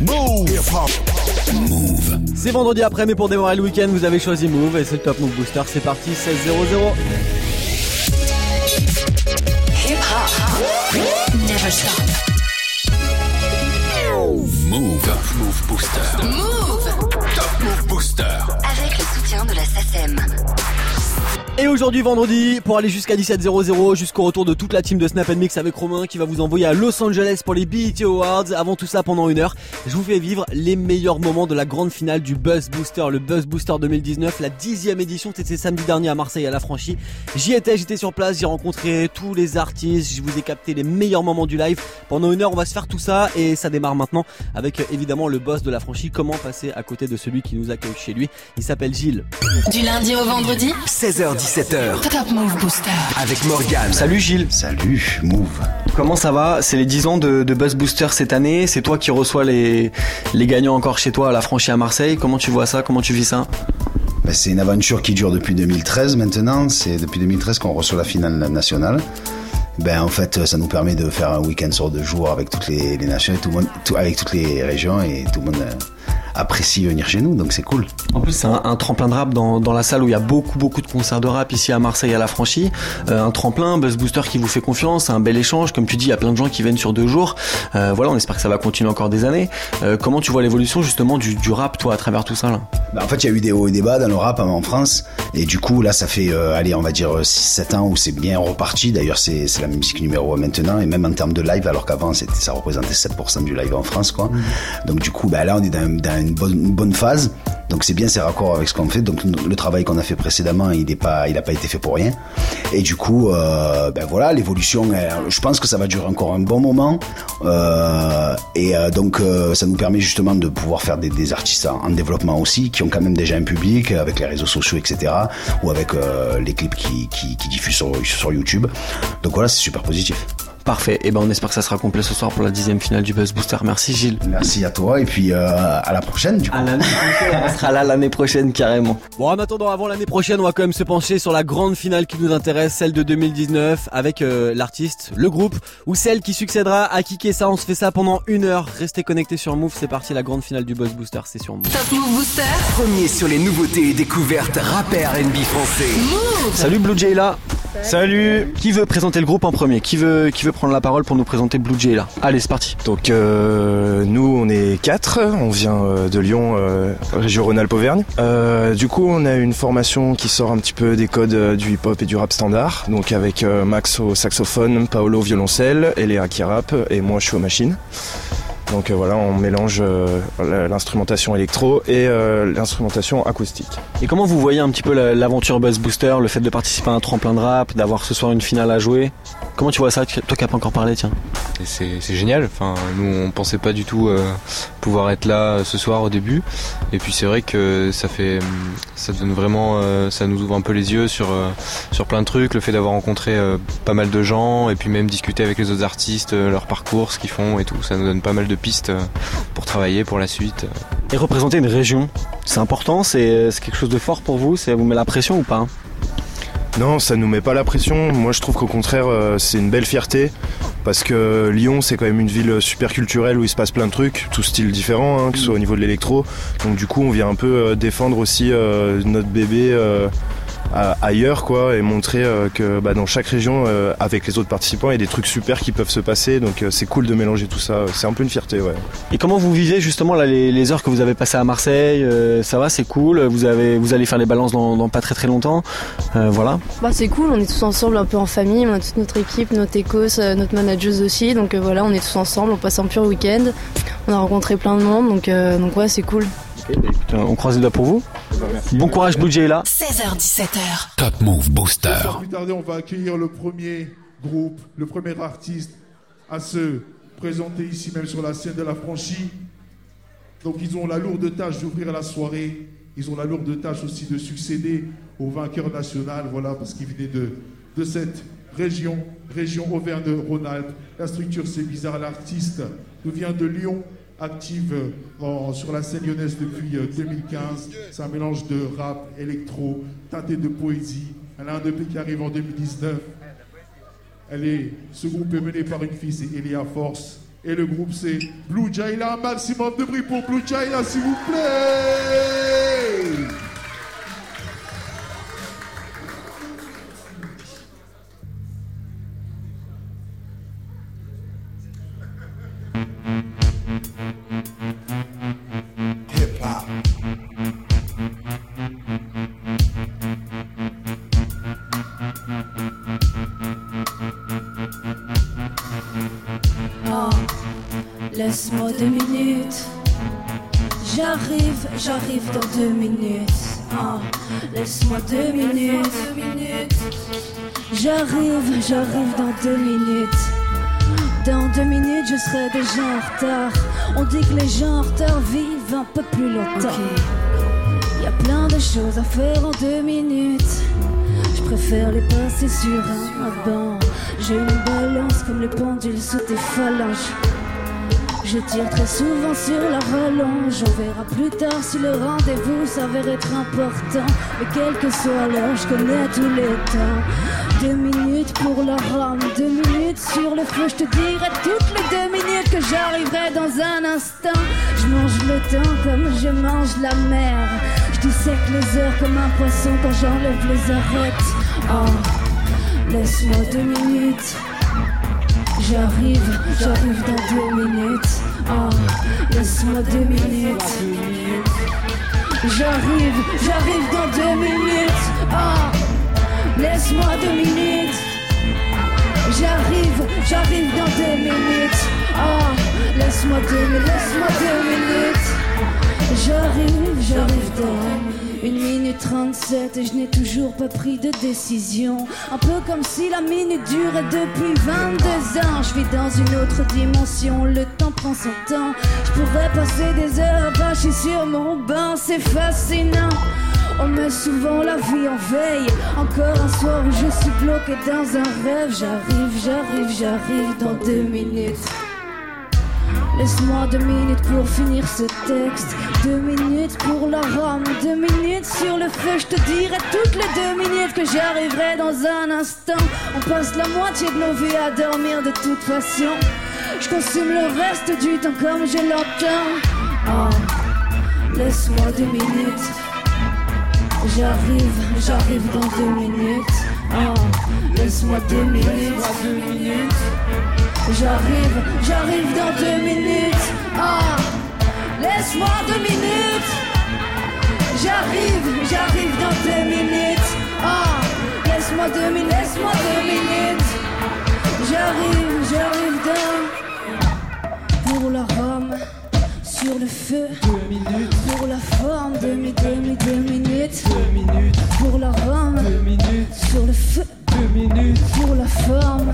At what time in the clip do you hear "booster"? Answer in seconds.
5.34-5.62, 15.68-16.00, 17.88-18.22, 32.68-33.06, 33.46-33.72, 52.58-52.90, 57.76-58.08, 83.96-84.20, 133.32-133.56, 150.94-151.20, 152.16-152.42, 185.78-186.16, 261.50-261.94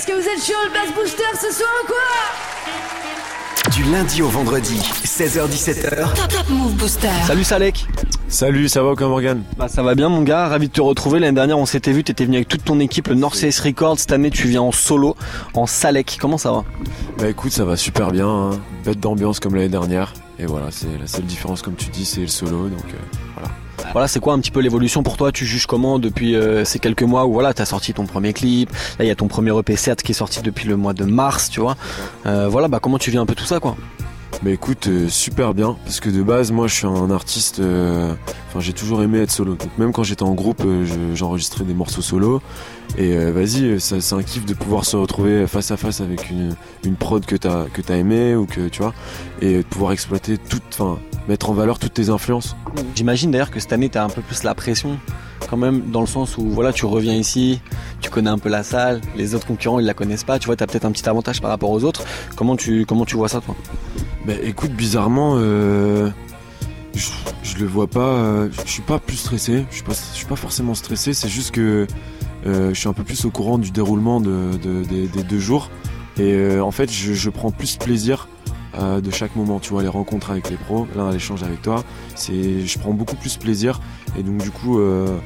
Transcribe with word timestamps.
Est-ce 0.00 0.06
que 0.06 0.12
vous 0.14 0.26
êtes 0.26 0.42
chaud 0.42 0.54
le 0.64 0.72
Bass 0.72 0.94
Booster 0.94 1.22
ce 1.34 1.54
soir 1.54 1.68
ou 1.84 1.86
quoi 1.86 3.70
Du 3.70 3.82
lundi 3.92 4.22
au 4.22 4.28
vendredi, 4.28 4.80
16h-17h, 5.04 6.14
Top 6.14 6.28
Top 6.28 6.48
Move 6.48 6.72
Booster. 6.72 7.10
Salut 7.26 7.44
Salek 7.44 7.86
Salut, 8.26 8.70
ça 8.70 8.82
va 8.82 8.94
comme 8.94 9.10
Morgan 9.10 9.42
Bah 9.58 9.68
ça 9.68 9.82
va 9.82 9.94
bien 9.94 10.08
mon 10.08 10.22
gars, 10.22 10.48
ravi 10.48 10.68
de 10.68 10.72
te 10.72 10.80
retrouver. 10.80 11.18
L'année 11.18 11.34
dernière 11.34 11.58
on 11.58 11.66
s'était 11.66 11.92
vu, 11.92 12.02
t'étais 12.02 12.24
venu 12.24 12.36
avec 12.36 12.48
toute 12.48 12.64
ton 12.64 12.80
équipe, 12.80 13.08
le 13.08 13.14
North 13.14 13.36
Face 13.36 13.60
Records. 13.60 13.98
Cette 13.98 14.12
année 14.12 14.30
tu 14.30 14.48
viens 14.48 14.62
en 14.62 14.72
solo, 14.72 15.16
en 15.52 15.66
Salek. 15.66 16.16
Comment 16.18 16.38
ça 16.38 16.50
va 16.50 16.64
Bah 17.18 17.28
écoute, 17.28 17.52
ça 17.52 17.66
va 17.66 17.76
super 17.76 18.10
bien, 18.10 18.26
hein. 18.26 18.50
bête 18.86 19.00
d'ambiance 19.00 19.38
comme 19.38 19.54
l'année 19.54 19.68
dernière. 19.68 20.14
Et 20.38 20.46
voilà, 20.46 20.68
c'est 20.70 20.98
la 20.98 21.08
seule 21.08 21.26
différence 21.26 21.60
comme 21.60 21.74
tu 21.74 21.90
dis, 21.90 22.06
c'est 22.06 22.22
le 22.22 22.28
solo, 22.28 22.70
donc 22.70 22.86
euh, 22.88 23.16
voilà. 23.92 24.08
C'est 24.08 24.20
quoi 24.20 24.34
un 24.34 24.38
petit 24.40 24.50
peu 24.50 24.60
l'évolution 24.60 25.02
pour 25.02 25.16
toi? 25.16 25.32
Tu 25.32 25.46
juges 25.46 25.66
comment 25.66 25.98
depuis 25.98 26.34
euh, 26.34 26.64
ces 26.64 26.78
quelques 26.78 27.02
mois 27.02 27.26
où 27.26 27.32
voilà, 27.32 27.54
t'as 27.54 27.64
sorti 27.64 27.92
ton 27.92 28.06
premier 28.06 28.32
clip? 28.32 28.70
Là, 28.98 29.04
il 29.04 29.08
y 29.08 29.10
a 29.10 29.14
ton 29.14 29.28
premier 29.28 29.56
EP 29.58 29.76
7 29.76 30.02
qui 30.02 30.12
est 30.12 30.14
sorti 30.14 30.42
depuis 30.42 30.68
le 30.68 30.76
mois 30.76 30.92
de 30.92 31.04
mars, 31.04 31.50
tu 31.50 31.60
vois. 31.60 31.76
Euh, 32.26 32.48
voilà, 32.48 32.68
bah 32.68 32.78
comment 32.80 32.98
tu 32.98 33.10
vis 33.10 33.18
un 33.18 33.26
peu 33.26 33.34
tout 33.34 33.44
ça, 33.44 33.60
quoi? 33.60 33.76
Bah 34.42 34.50
écoute, 34.50 34.86
euh, 34.86 35.06
super 35.10 35.52
bien, 35.52 35.76
parce 35.84 36.00
que 36.00 36.08
de 36.08 36.22
base, 36.22 36.50
moi 36.50 36.66
je 36.66 36.74
suis 36.74 36.86
un 36.86 37.10
artiste, 37.10 37.60
euh, 37.60 38.14
enfin 38.48 38.60
j'ai 38.60 38.72
toujours 38.72 39.02
aimé 39.02 39.18
être 39.18 39.30
solo. 39.30 39.54
Donc 39.54 39.68
même 39.76 39.92
quand 39.92 40.02
j'étais 40.02 40.22
en 40.22 40.32
groupe, 40.32 40.62
euh, 40.64 40.86
je- 40.86 41.14
j'enregistrais 41.14 41.64
des 41.64 41.74
morceaux 41.74 42.00
solo. 42.00 42.40
Et 42.96 43.14
vas-y, 43.30 43.78
c'est 43.80 44.12
un 44.14 44.22
kiff 44.22 44.44
de 44.46 44.54
pouvoir 44.54 44.84
se 44.84 44.96
retrouver 44.96 45.46
face 45.46 45.70
à 45.70 45.76
face 45.76 46.00
avec 46.00 46.28
une, 46.30 46.56
une 46.84 46.96
prod 46.96 47.24
que 47.24 47.36
t'as 47.36 47.66
que 47.66 47.80
t'as 47.82 47.94
aimé 47.96 48.34
ou 48.34 48.46
que 48.46 48.66
tu 48.68 48.82
vois, 48.82 48.94
et 49.40 49.58
de 49.58 49.62
pouvoir 49.62 49.92
exploiter 49.92 50.38
toute, 50.38 50.62
enfin 50.72 50.98
mettre 51.28 51.50
en 51.50 51.52
valeur 51.52 51.78
toutes 51.78 51.94
tes 51.94 52.08
influences. 52.08 52.56
J'imagine 52.96 53.30
d'ailleurs 53.30 53.50
que 53.52 53.60
cette 53.60 53.72
année 53.72 53.90
t'as 53.90 54.04
un 54.04 54.08
peu 54.08 54.22
plus 54.22 54.42
la 54.42 54.56
pression, 54.56 54.98
quand 55.48 55.56
même, 55.56 55.90
dans 55.90 56.00
le 56.00 56.06
sens 56.06 56.36
où 56.38 56.48
voilà, 56.50 56.72
tu 56.72 56.86
reviens 56.86 57.14
ici, 57.14 57.60
tu 58.00 58.10
connais 58.10 58.30
un 58.30 58.38
peu 58.38 58.48
la 58.48 58.62
salle, 58.62 59.00
les 59.16 59.34
autres 59.34 59.46
concurrents 59.46 59.78
ils 59.80 59.86
la 59.86 59.94
connaissent 59.94 60.24
pas, 60.24 60.38
tu 60.38 60.46
vois, 60.46 60.56
t'as 60.56 60.66
peut-être 60.66 60.84
un 60.84 60.92
petit 60.92 61.08
avantage 61.08 61.40
par 61.40 61.50
rapport 61.50 61.70
aux 61.70 61.84
autres. 61.84 62.04
Comment 62.36 62.56
tu 62.56 62.84
comment 62.86 63.04
tu 63.04 63.16
vois 63.16 63.28
ça, 63.28 63.40
toi? 63.40 63.54
Bah 64.26 64.34
écoute, 64.42 64.72
bizarrement, 64.72 65.34
euh, 65.38 66.10
je, 66.94 67.08
je 67.42 67.56
le 67.58 67.66
vois 67.66 67.86
pas. 67.86 68.00
euh, 68.00 68.48
je 68.66 68.70
suis 68.70 68.82
pas 68.82 68.98
plus 68.98 69.16
stressé. 69.16 69.64
Je 69.70 69.76
suis 69.76 69.84
pas, 69.84 69.92
je 69.92 70.16
suis 70.16 70.26
pas 70.26 70.36
forcément 70.36 70.74
stressé. 70.74 71.14
C'est 71.14 71.28
juste 71.28 71.52
que 71.52 71.86
euh, 72.46 72.70
je 72.72 72.78
suis 72.78 72.88
un 72.88 72.92
peu 72.92 73.02
plus 73.04 73.24
au 73.24 73.30
courant 73.30 73.58
du 73.58 73.70
déroulement 73.70 74.20
de, 74.20 74.50
de- 74.62 74.82
des, 74.84 75.22
deux 75.22 75.38
jours. 75.40 75.70
Et 76.18 76.58
en 76.60 76.70
fait, 76.70 76.90
je, 76.92 77.14
je 77.14 77.30
prends 77.30 77.50
plus 77.50 77.76
plaisir 77.76 78.28
euh, 78.78 79.00
de 79.00 79.10
chaque 79.10 79.34
moment. 79.36 79.58
Tu 79.60 79.70
vois, 79.70 79.82
les 79.82 79.88
rencontres 79.88 80.30
avec 80.30 80.50
les 80.50 80.56
pros, 80.56 80.86
là, 80.94 81.10
l'échange 81.12 81.42
avec 81.42 81.62
toi, 81.62 81.84
c'est, 82.14 82.66
je 82.66 82.78
prends 82.78 82.92
beaucoup 82.92 83.16
plus 83.16 83.36
plaisir. 83.36 83.80
Et 84.18 84.22
donc, 84.22 84.38
du 84.38 84.50
coup, 84.50 84.78
euh, 84.78 85.18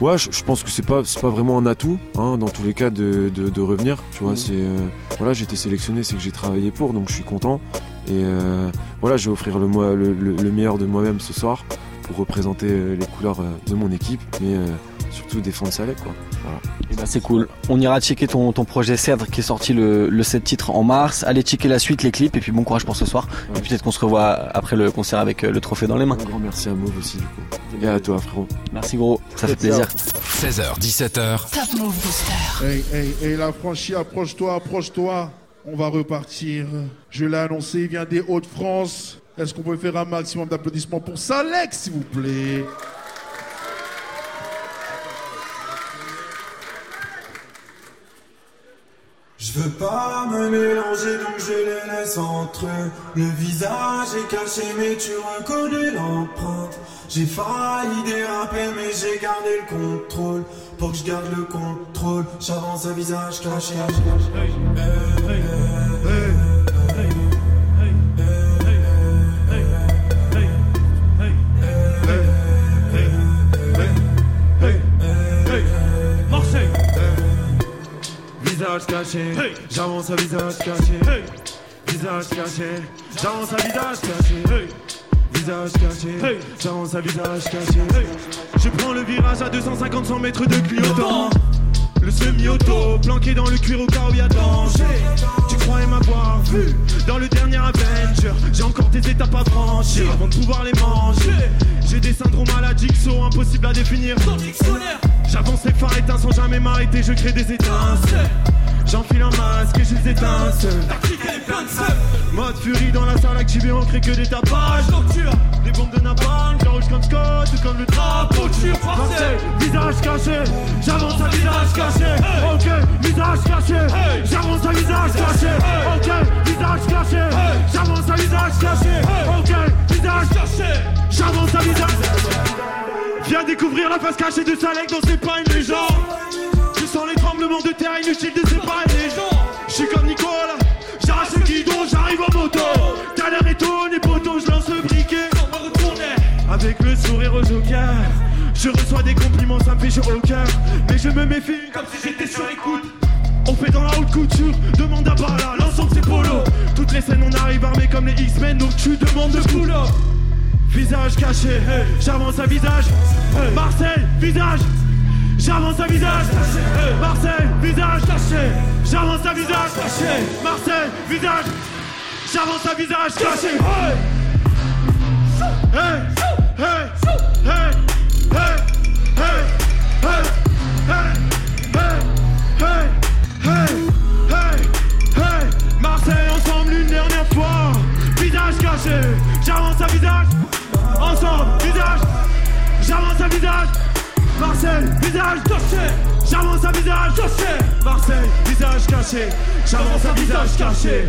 ouais, 0.00 0.18
je, 0.18 0.30
je 0.30 0.42
pense 0.42 0.62
que 0.62 0.70
c'est 0.70 0.84
pas, 0.84 1.02
c'est 1.04 1.20
pas 1.20 1.28
vraiment 1.28 1.58
un 1.58 1.66
atout, 1.66 1.98
hein, 2.16 2.38
dans 2.38 2.48
tous 2.48 2.64
les 2.64 2.74
cas, 2.74 2.90
de, 2.90 3.30
de, 3.34 3.48
de 3.48 3.60
revenir. 3.60 4.02
Tu 4.12 4.24
vois, 4.24 4.36
c'est, 4.36 4.52
euh, 4.52 4.78
voilà, 5.18 5.32
j'ai 5.32 5.44
été 5.44 5.56
sélectionné, 5.56 6.02
c'est 6.02 6.16
que 6.16 6.22
j'ai 6.22 6.32
travaillé 6.32 6.70
pour, 6.70 6.92
donc 6.92 7.08
je 7.08 7.14
suis 7.14 7.24
content. 7.24 7.60
Et 8.08 8.24
voilà, 9.00 9.16
je 9.16 9.26
vais 9.26 9.32
offrir 9.32 9.60
le, 9.60 10.50
meilleur 10.50 10.76
de 10.76 10.86
moi-même 10.86 11.20
ce 11.20 11.32
soir 11.32 11.64
pour 12.02 12.16
représenter 12.16 12.96
les 12.96 13.06
couleurs 13.06 13.38
de 13.64 13.74
mon 13.76 13.92
équipe, 13.92 14.20
mais 14.40 14.56
surtout 15.12 15.40
défendre 15.40 15.72
Salek, 15.72 15.96
quoi. 16.02 16.12
Voilà. 16.42 16.58
Eh 16.90 16.94
ben, 16.96 17.06
c'est 17.06 17.20
cool. 17.20 17.48
On 17.68 17.80
ira 17.80 18.00
checker 18.00 18.26
ton, 18.26 18.52
ton 18.52 18.64
projet 18.64 18.96
Cèdre 18.96 19.26
qui 19.26 19.40
est 19.40 19.44
sorti 19.44 19.72
le, 19.72 20.08
le 20.08 20.22
7 20.22 20.42
titres 20.44 20.70
en 20.70 20.82
mars. 20.82 21.24
Allez 21.26 21.42
checker 21.42 21.68
la 21.68 21.78
suite, 21.78 22.02
les 22.02 22.10
clips 22.10 22.36
et 22.36 22.40
puis 22.40 22.52
bon 22.52 22.64
courage 22.64 22.84
pour 22.84 22.96
ce 22.96 23.06
soir. 23.06 23.28
Et 23.54 23.60
puis 23.60 23.68
peut-être 23.70 23.82
qu'on 23.82 23.90
se 23.90 24.00
revoit 24.00 24.32
après 24.54 24.76
le 24.76 24.90
concert 24.90 25.18
avec 25.18 25.44
euh, 25.44 25.50
le 25.50 25.60
trophée 25.60 25.86
dans 25.86 25.96
les 25.96 26.06
mains. 26.06 26.18
Un 26.20 26.24
grand 26.24 26.38
merci 26.38 26.68
à 26.68 26.74
Mauve 26.74 26.96
aussi, 26.98 27.18
du 27.18 27.24
coup. 27.24 27.40
Et 27.82 27.88
à 27.88 27.98
toi, 28.00 28.18
frérot. 28.18 28.46
Merci 28.72 28.96
gros, 28.96 29.20
ça 29.36 29.46
fait 29.48 29.56
plaisir. 29.56 29.86
16h, 29.86 30.78
17h. 30.78 31.50
Top 31.50 31.80
Move 31.80 31.94
Booster. 31.94 32.64
Hey, 32.64 32.84
hey, 32.92 33.14
hey, 33.22 33.36
la 33.36 33.52
franchie, 33.52 33.94
approche-toi, 33.94 34.54
approche-toi. 34.54 35.30
On 35.66 35.76
va 35.76 35.88
repartir. 35.88 36.66
Je 37.10 37.24
l'ai 37.24 37.38
annoncé, 37.38 37.80
il 37.82 37.88
vient 37.88 38.04
des 38.04 38.20
Hauts-de-France. 38.20 39.18
Est-ce 39.38 39.54
qu'on 39.54 39.62
peut 39.62 39.76
faire 39.76 39.96
un 39.96 40.04
maximum 40.04 40.48
d'applaudissements 40.48 41.00
pour 41.00 41.16
Salek, 41.16 41.72
s'il 41.72 41.92
vous 41.94 42.00
plaît? 42.00 42.64
Je 49.44 49.58
veux 49.58 49.70
pas 49.70 50.24
me 50.30 50.50
mélanger 50.50 51.18
donc 51.18 51.34
je 51.36 51.52
les 51.52 51.92
laisse 51.92 52.16
entre 52.16 52.64
eux. 52.64 52.90
Le 53.16 53.24
visage 53.24 54.14
est 54.16 54.28
caché 54.28 54.62
mais 54.78 54.94
tu 54.94 55.10
reconnais 55.16 55.90
l'empreinte. 55.90 56.78
J'ai 57.08 57.26
failli 57.26 58.04
déraper 58.04 58.68
mais 58.76 58.92
j'ai 58.94 59.18
gardé 59.18 59.58
le 59.62 59.98
contrôle. 59.98 60.44
Pour 60.78 60.92
que 60.92 60.98
je 60.98 61.02
garde 61.02 61.26
le 61.36 61.42
contrôle, 61.42 62.24
j'avance 62.38 62.86
à 62.86 62.92
visage 62.92 63.40
caché. 63.40 63.74
Visage 78.62 78.86
caché, 78.86 79.32
j'avance 79.70 80.10
à 80.10 80.14
visage 80.14 80.58
caché. 80.58 81.24
Visage 81.88 82.28
caché, 82.28 82.68
j'avance 83.20 83.52
à 83.52 83.56
visage 83.56 84.00
caché. 84.00 84.68
Visage 85.34 85.72
caché, 85.72 86.38
j'avance 86.60 86.94
à 86.94 87.00
visage 87.00 87.44
caché. 87.44 87.80
je 88.62 88.68
prends 88.68 88.92
le 88.92 89.00
virage 89.00 89.42
à 89.42 89.48
250 89.48 90.06
100 90.06 90.18
mètres 90.20 90.46
de 90.46 90.54
clignotant. 90.68 91.30
Le 92.02 92.10
semi-auto, 92.10 92.98
planqué 93.00 93.32
dans 93.32 93.48
le 93.48 93.56
cuir 93.56 93.80
au 93.80 93.86
cas 93.86 94.08
où 94.10 94.14
y 94.14 94.20
a 94.20 94.28
danger. 94.28 94.82
Tu 95.48 95.56
croyais 95.56 95.86
m'avoir 95.86 96.40
vu 96.50 96.74
dans 97.06 97.18
le 97.18 97.28
dernier 97.28 97.58
Avenger. 97.58 98.32
J'ai 98.52 98.64
encore 98.64 98.88
des 98.88 99.08
étapes 99.08 99.34
à 99.34 99.44
franchir 99.48 100.10
avant 100.12 100.26
de 100.26 100.34
pouvoir 100.34 100.64
les 100.64 100.72
manger. 100.80 101.30
J'ai 101.88 102.00
des 102.00 102.12
syndromes 102.12 102.50
à 102.58 102.60
la 102.60 102.76
Jigsaw, 102.76 103.22
impossible 103.22 103.66
à 103.66 103.72
définir. 103.72 104.16
J'avance 105.30 105.64
les 105.64 105.72
phares 105.72 105.96
éteints 105.96 106.18
sans 106.18 106.32
jamais 106.32 106.58
m'arrêter, 106.58 107.02
je 107.02 107.12
crée 107.12 107.32
des 107.32 107.52
étincelles. 107.52 108.28
J'enfile 108.86 109.22
un 109.22 109.30
masque 109.30 109.78
et 109.78 109.84
je 109.84 109.94
les 109.94 110.10
étincelle. 110.10 110.82
Mode 112.32 112.56
furie 112.56 112.92
dans 112.92 113.04
la 113.04 113.16
salle 113.18 113.36
activée, 113.38 113.72
on 113.72 113.84
crée 113.84 114.00
que 114.00 114.10
des 114.10 114.26
tapages. 114.26 114.84
Des 115.64 115.70
bombes 115.70 115.94
de 115.94 116.00
napalm, 116.00 116.58
je 116.62 116.68
rouge 116.68 116.88
comme 116.90 117.02
Scott, 117.02 117.50
tout 117.50 117.62
comme 117.62 117.78
le 117.78 117.86
drapeau 117.86 118.48
turc. 118.48 118.82
Marseille, 118.84 119.38
visage 119.60 120.00
caché, 120.02 120.44
j'avance 120.84 121.20
à 121.20 121.28
visage 121.28 121.72
caché. 121.74 122.16
Ok, 122.52 122.66
visage 123.00 123.38
caché, 123.44 123.78
j'avance 124.24 124.66
à 124.66 124.70
visage 124.72 125.12
caché. 125.12 125.52
Ok, 125.94 126.10
visage 126.44 126.86
caché, 126.88 127.24
j'avance 127.72 128.10
à 128.10 128.14
visage 128.14 128.58
caché. 128.60 128.94
Ok, 129.38 129.52
visage 129.90 130.28
caché, 130.34 130.72
j'avance 131.10 131.54
à 131.54 131.58
visage. 131.58 131.90
Viens 133.28 133.44
découvrir 133.44 133.88
la 133.88 133.98
face 133.98 134.16
cachée 134.16 134.44
de 134.44 134.58
Salek 134.58 134.90
dans 134.90 135.00
c'est 135.06 135.20
pas 135.20 135.38
une 135.46 135.54
légende. 135.54 135.78
Je 136.92 136.98
sens 136.98 137.08
les 137.08 137.14
tremblements 137.14 137.62
de 137.62 137.70
terre 137.70 137.98
inutiles 138.04 138.34
de 138.34 138.46
séparer 138.46 138.84
les 138.88 139.08
gens. 139.08 139.38
Je 139.66 139.72
suis 139.72 139.86
comme 139.94 140.06
Nicolas, 140.06 140.58
j'arrache 141.06 141.32
le 141.34 141.42
guidon, 141.42 141.86
j'arrive 141.90 142.20
en 142.20 142.38
moto. 142.38 142.58
T'as 143.16 143.30
l'air 143.30 143.46
étonné, 143.46 143.98
poteau, 143.98 144.38
je 144.38 144.50
lance 144.50 144.68
le 144.68 144.82
briquet. 144.86 145.30
Avec 146.52 146.78
le 146.80 146.94
sourire 146.94 147.32
au 147.32 147.42
joker, 147.42 147.94
je 148.54 148.68
reçois 148.68 149.02
des 149.02 149.14
compliments, 149.14 149.58
ça 149.60 149.74
me 149.74 149.80
fait 149.80 149.90
chaud 149.90 150.02
au 150.14 150.20
cœur. 150.20 150.44
Mais 150.90 150.98
je 150.98 151.08
me 151.08 151.24
méfie 151.24 151.70
comme 151.72 151.86
si 151.90 152.08
j'étais 152.08 152.26
sur 152.26 152.44
écoute. 152.50 152.84
On 153.48 153.54
fait 153.54 153.70
dans 153.70 153.84
la 153.84 153.98
haute 153.98 154.10
couture, 154.10 154.54
demande 154.76 155.08
à 155.08 155.14
Bala, 155.14 155.54
l'ensemble 155.58 155.92
c'est 155.94 156.06
polo. 156.06 156.44
Toutes 156.76 156.92
les 156.92 157.00
scènes 157.00 157.24
on 157.26 157.34
arrive 157.42 157.64
armés 157.64 157.88
comme 157.90 158.06
les 158.06 158.22
X-Men, 158.22 158.58
donc 158.58 158.76
tu 158.76 158.98
demandes 158.98 159.32
de 159.32 159.40
boulot. 159.50 159.88
Visage 160.68 161.16
caché, 161.16 161.58
j'avance 162.00 162.38
à 162.38 162.44
visage. 162.44 162.84
Marseille, 163.54 164.04
visage. 164.20 164.60
J'avance 165.38 165.80
à 165.80 165.86
visage 165.86 166.26
caché. 166.30 166.94
Marseille, 167.00 167.48
visage 167.60 168.02
caché. 168.02 168.52
J'avance 168.84 169.26
à 169.26 169.34
visage 169.34 169.70
caché. 169.74 170.22
Marseille, 170.42 170.90
visage. 171.08 171.46
J'avance 172.32 172.66
à 172.66 172.74
visage 172.74 173.14
caché. 173.14 173.58
Hey, 175.74 175.78
hey, 175.78 176.02
hey, 176.58 176.84
hey, 177.44 177.70
hey, 178.24 178.54
hey, 179.16 179.42
hey, 180.88 181.02
hey, 182.60 182.86
hey, 184.28 184.56
hey. 185.16 185.44
Marseille 185.80 186.28
ensemble 186.34 186.72
une 186.72 186.86
dernière 186.86 187.26
fois. 187.34 187.72
Visage 188.18 188.56
caché. 188.58 189.00
J'avance 189.44 189.80
à 189.80 189.86
visage. 189.86 190.26
Ensemble, 191.00 191.62
visage. 191.62 192.00
J'avance 192.82 193.20
à 193.20 193.28
visage. 193.28 193.68
Marseille, 194.42 194.84
visage 195.00 195.38
caché. 195.44 196.28
J'avance 196.28 196.64
à 196.64 196.72
visage 196.72 197.14
caché. 197.14 197.64
Marseille, 197.84 198.28
visage 198.46 198.86
caché. 198.88 199.28
J'avance 199.64 200.04
à 200.04 200.12
visage 200.14 200.56
caché. 200.58 201.04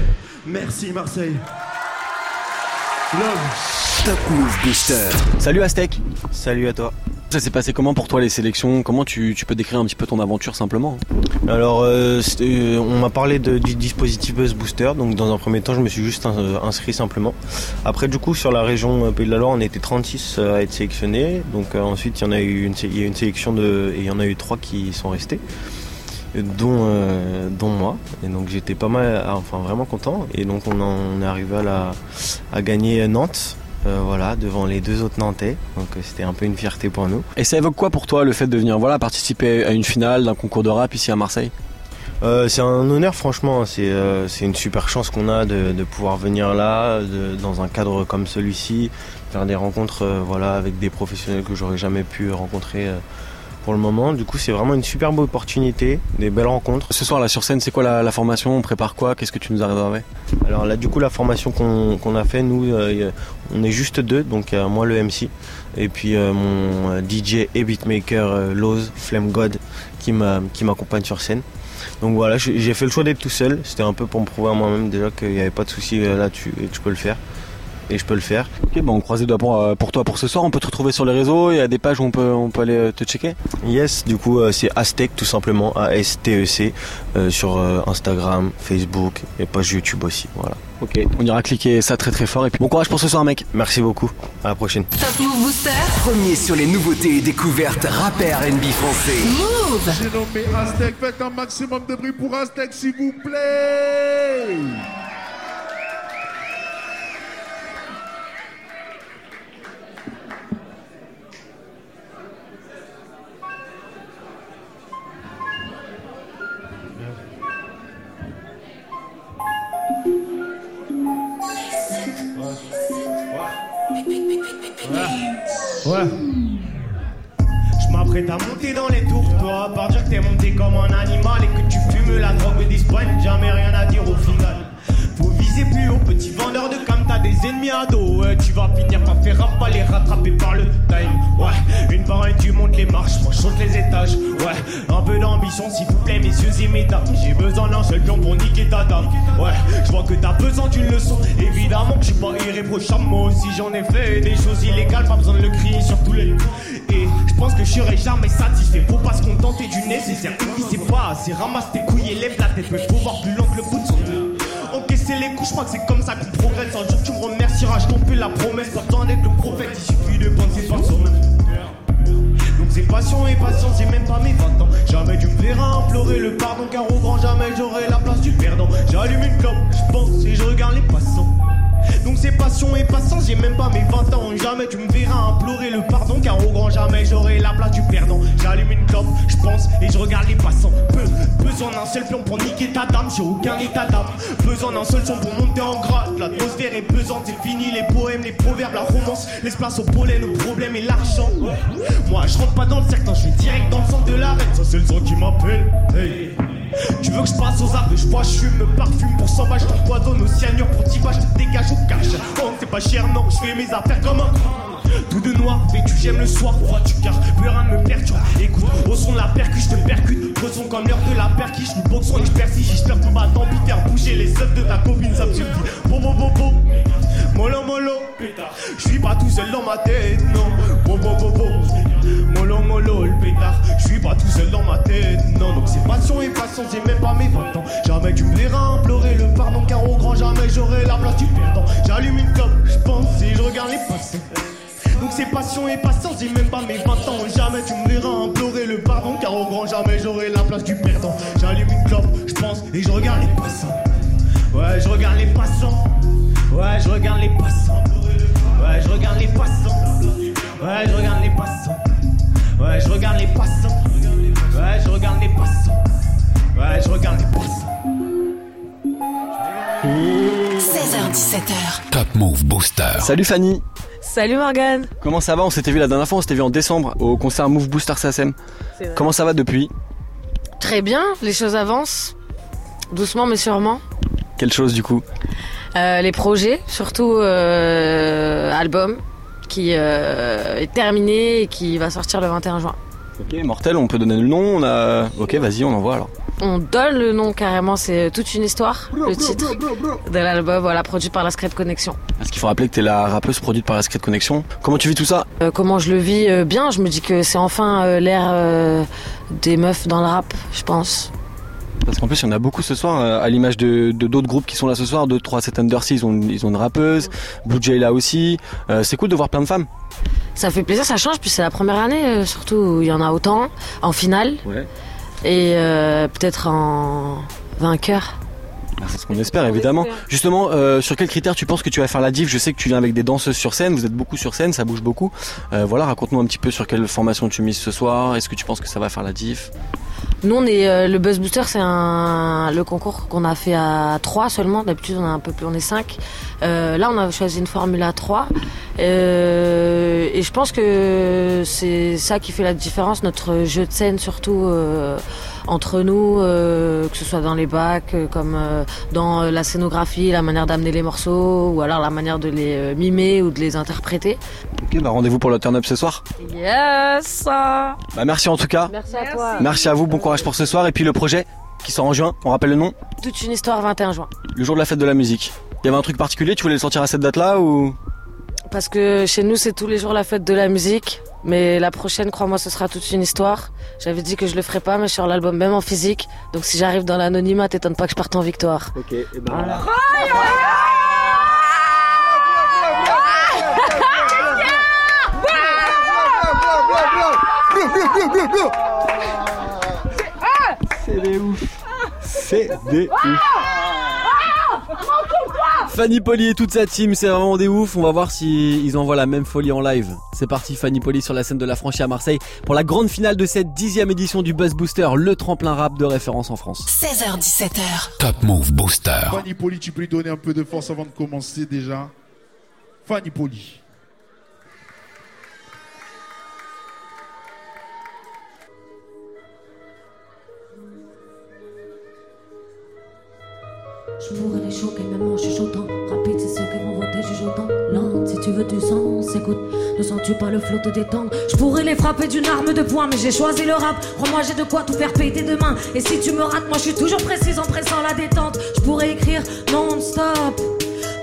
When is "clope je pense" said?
179.38-180.26, 188.86-189.68, 242.34-243.22, 251.84-252.64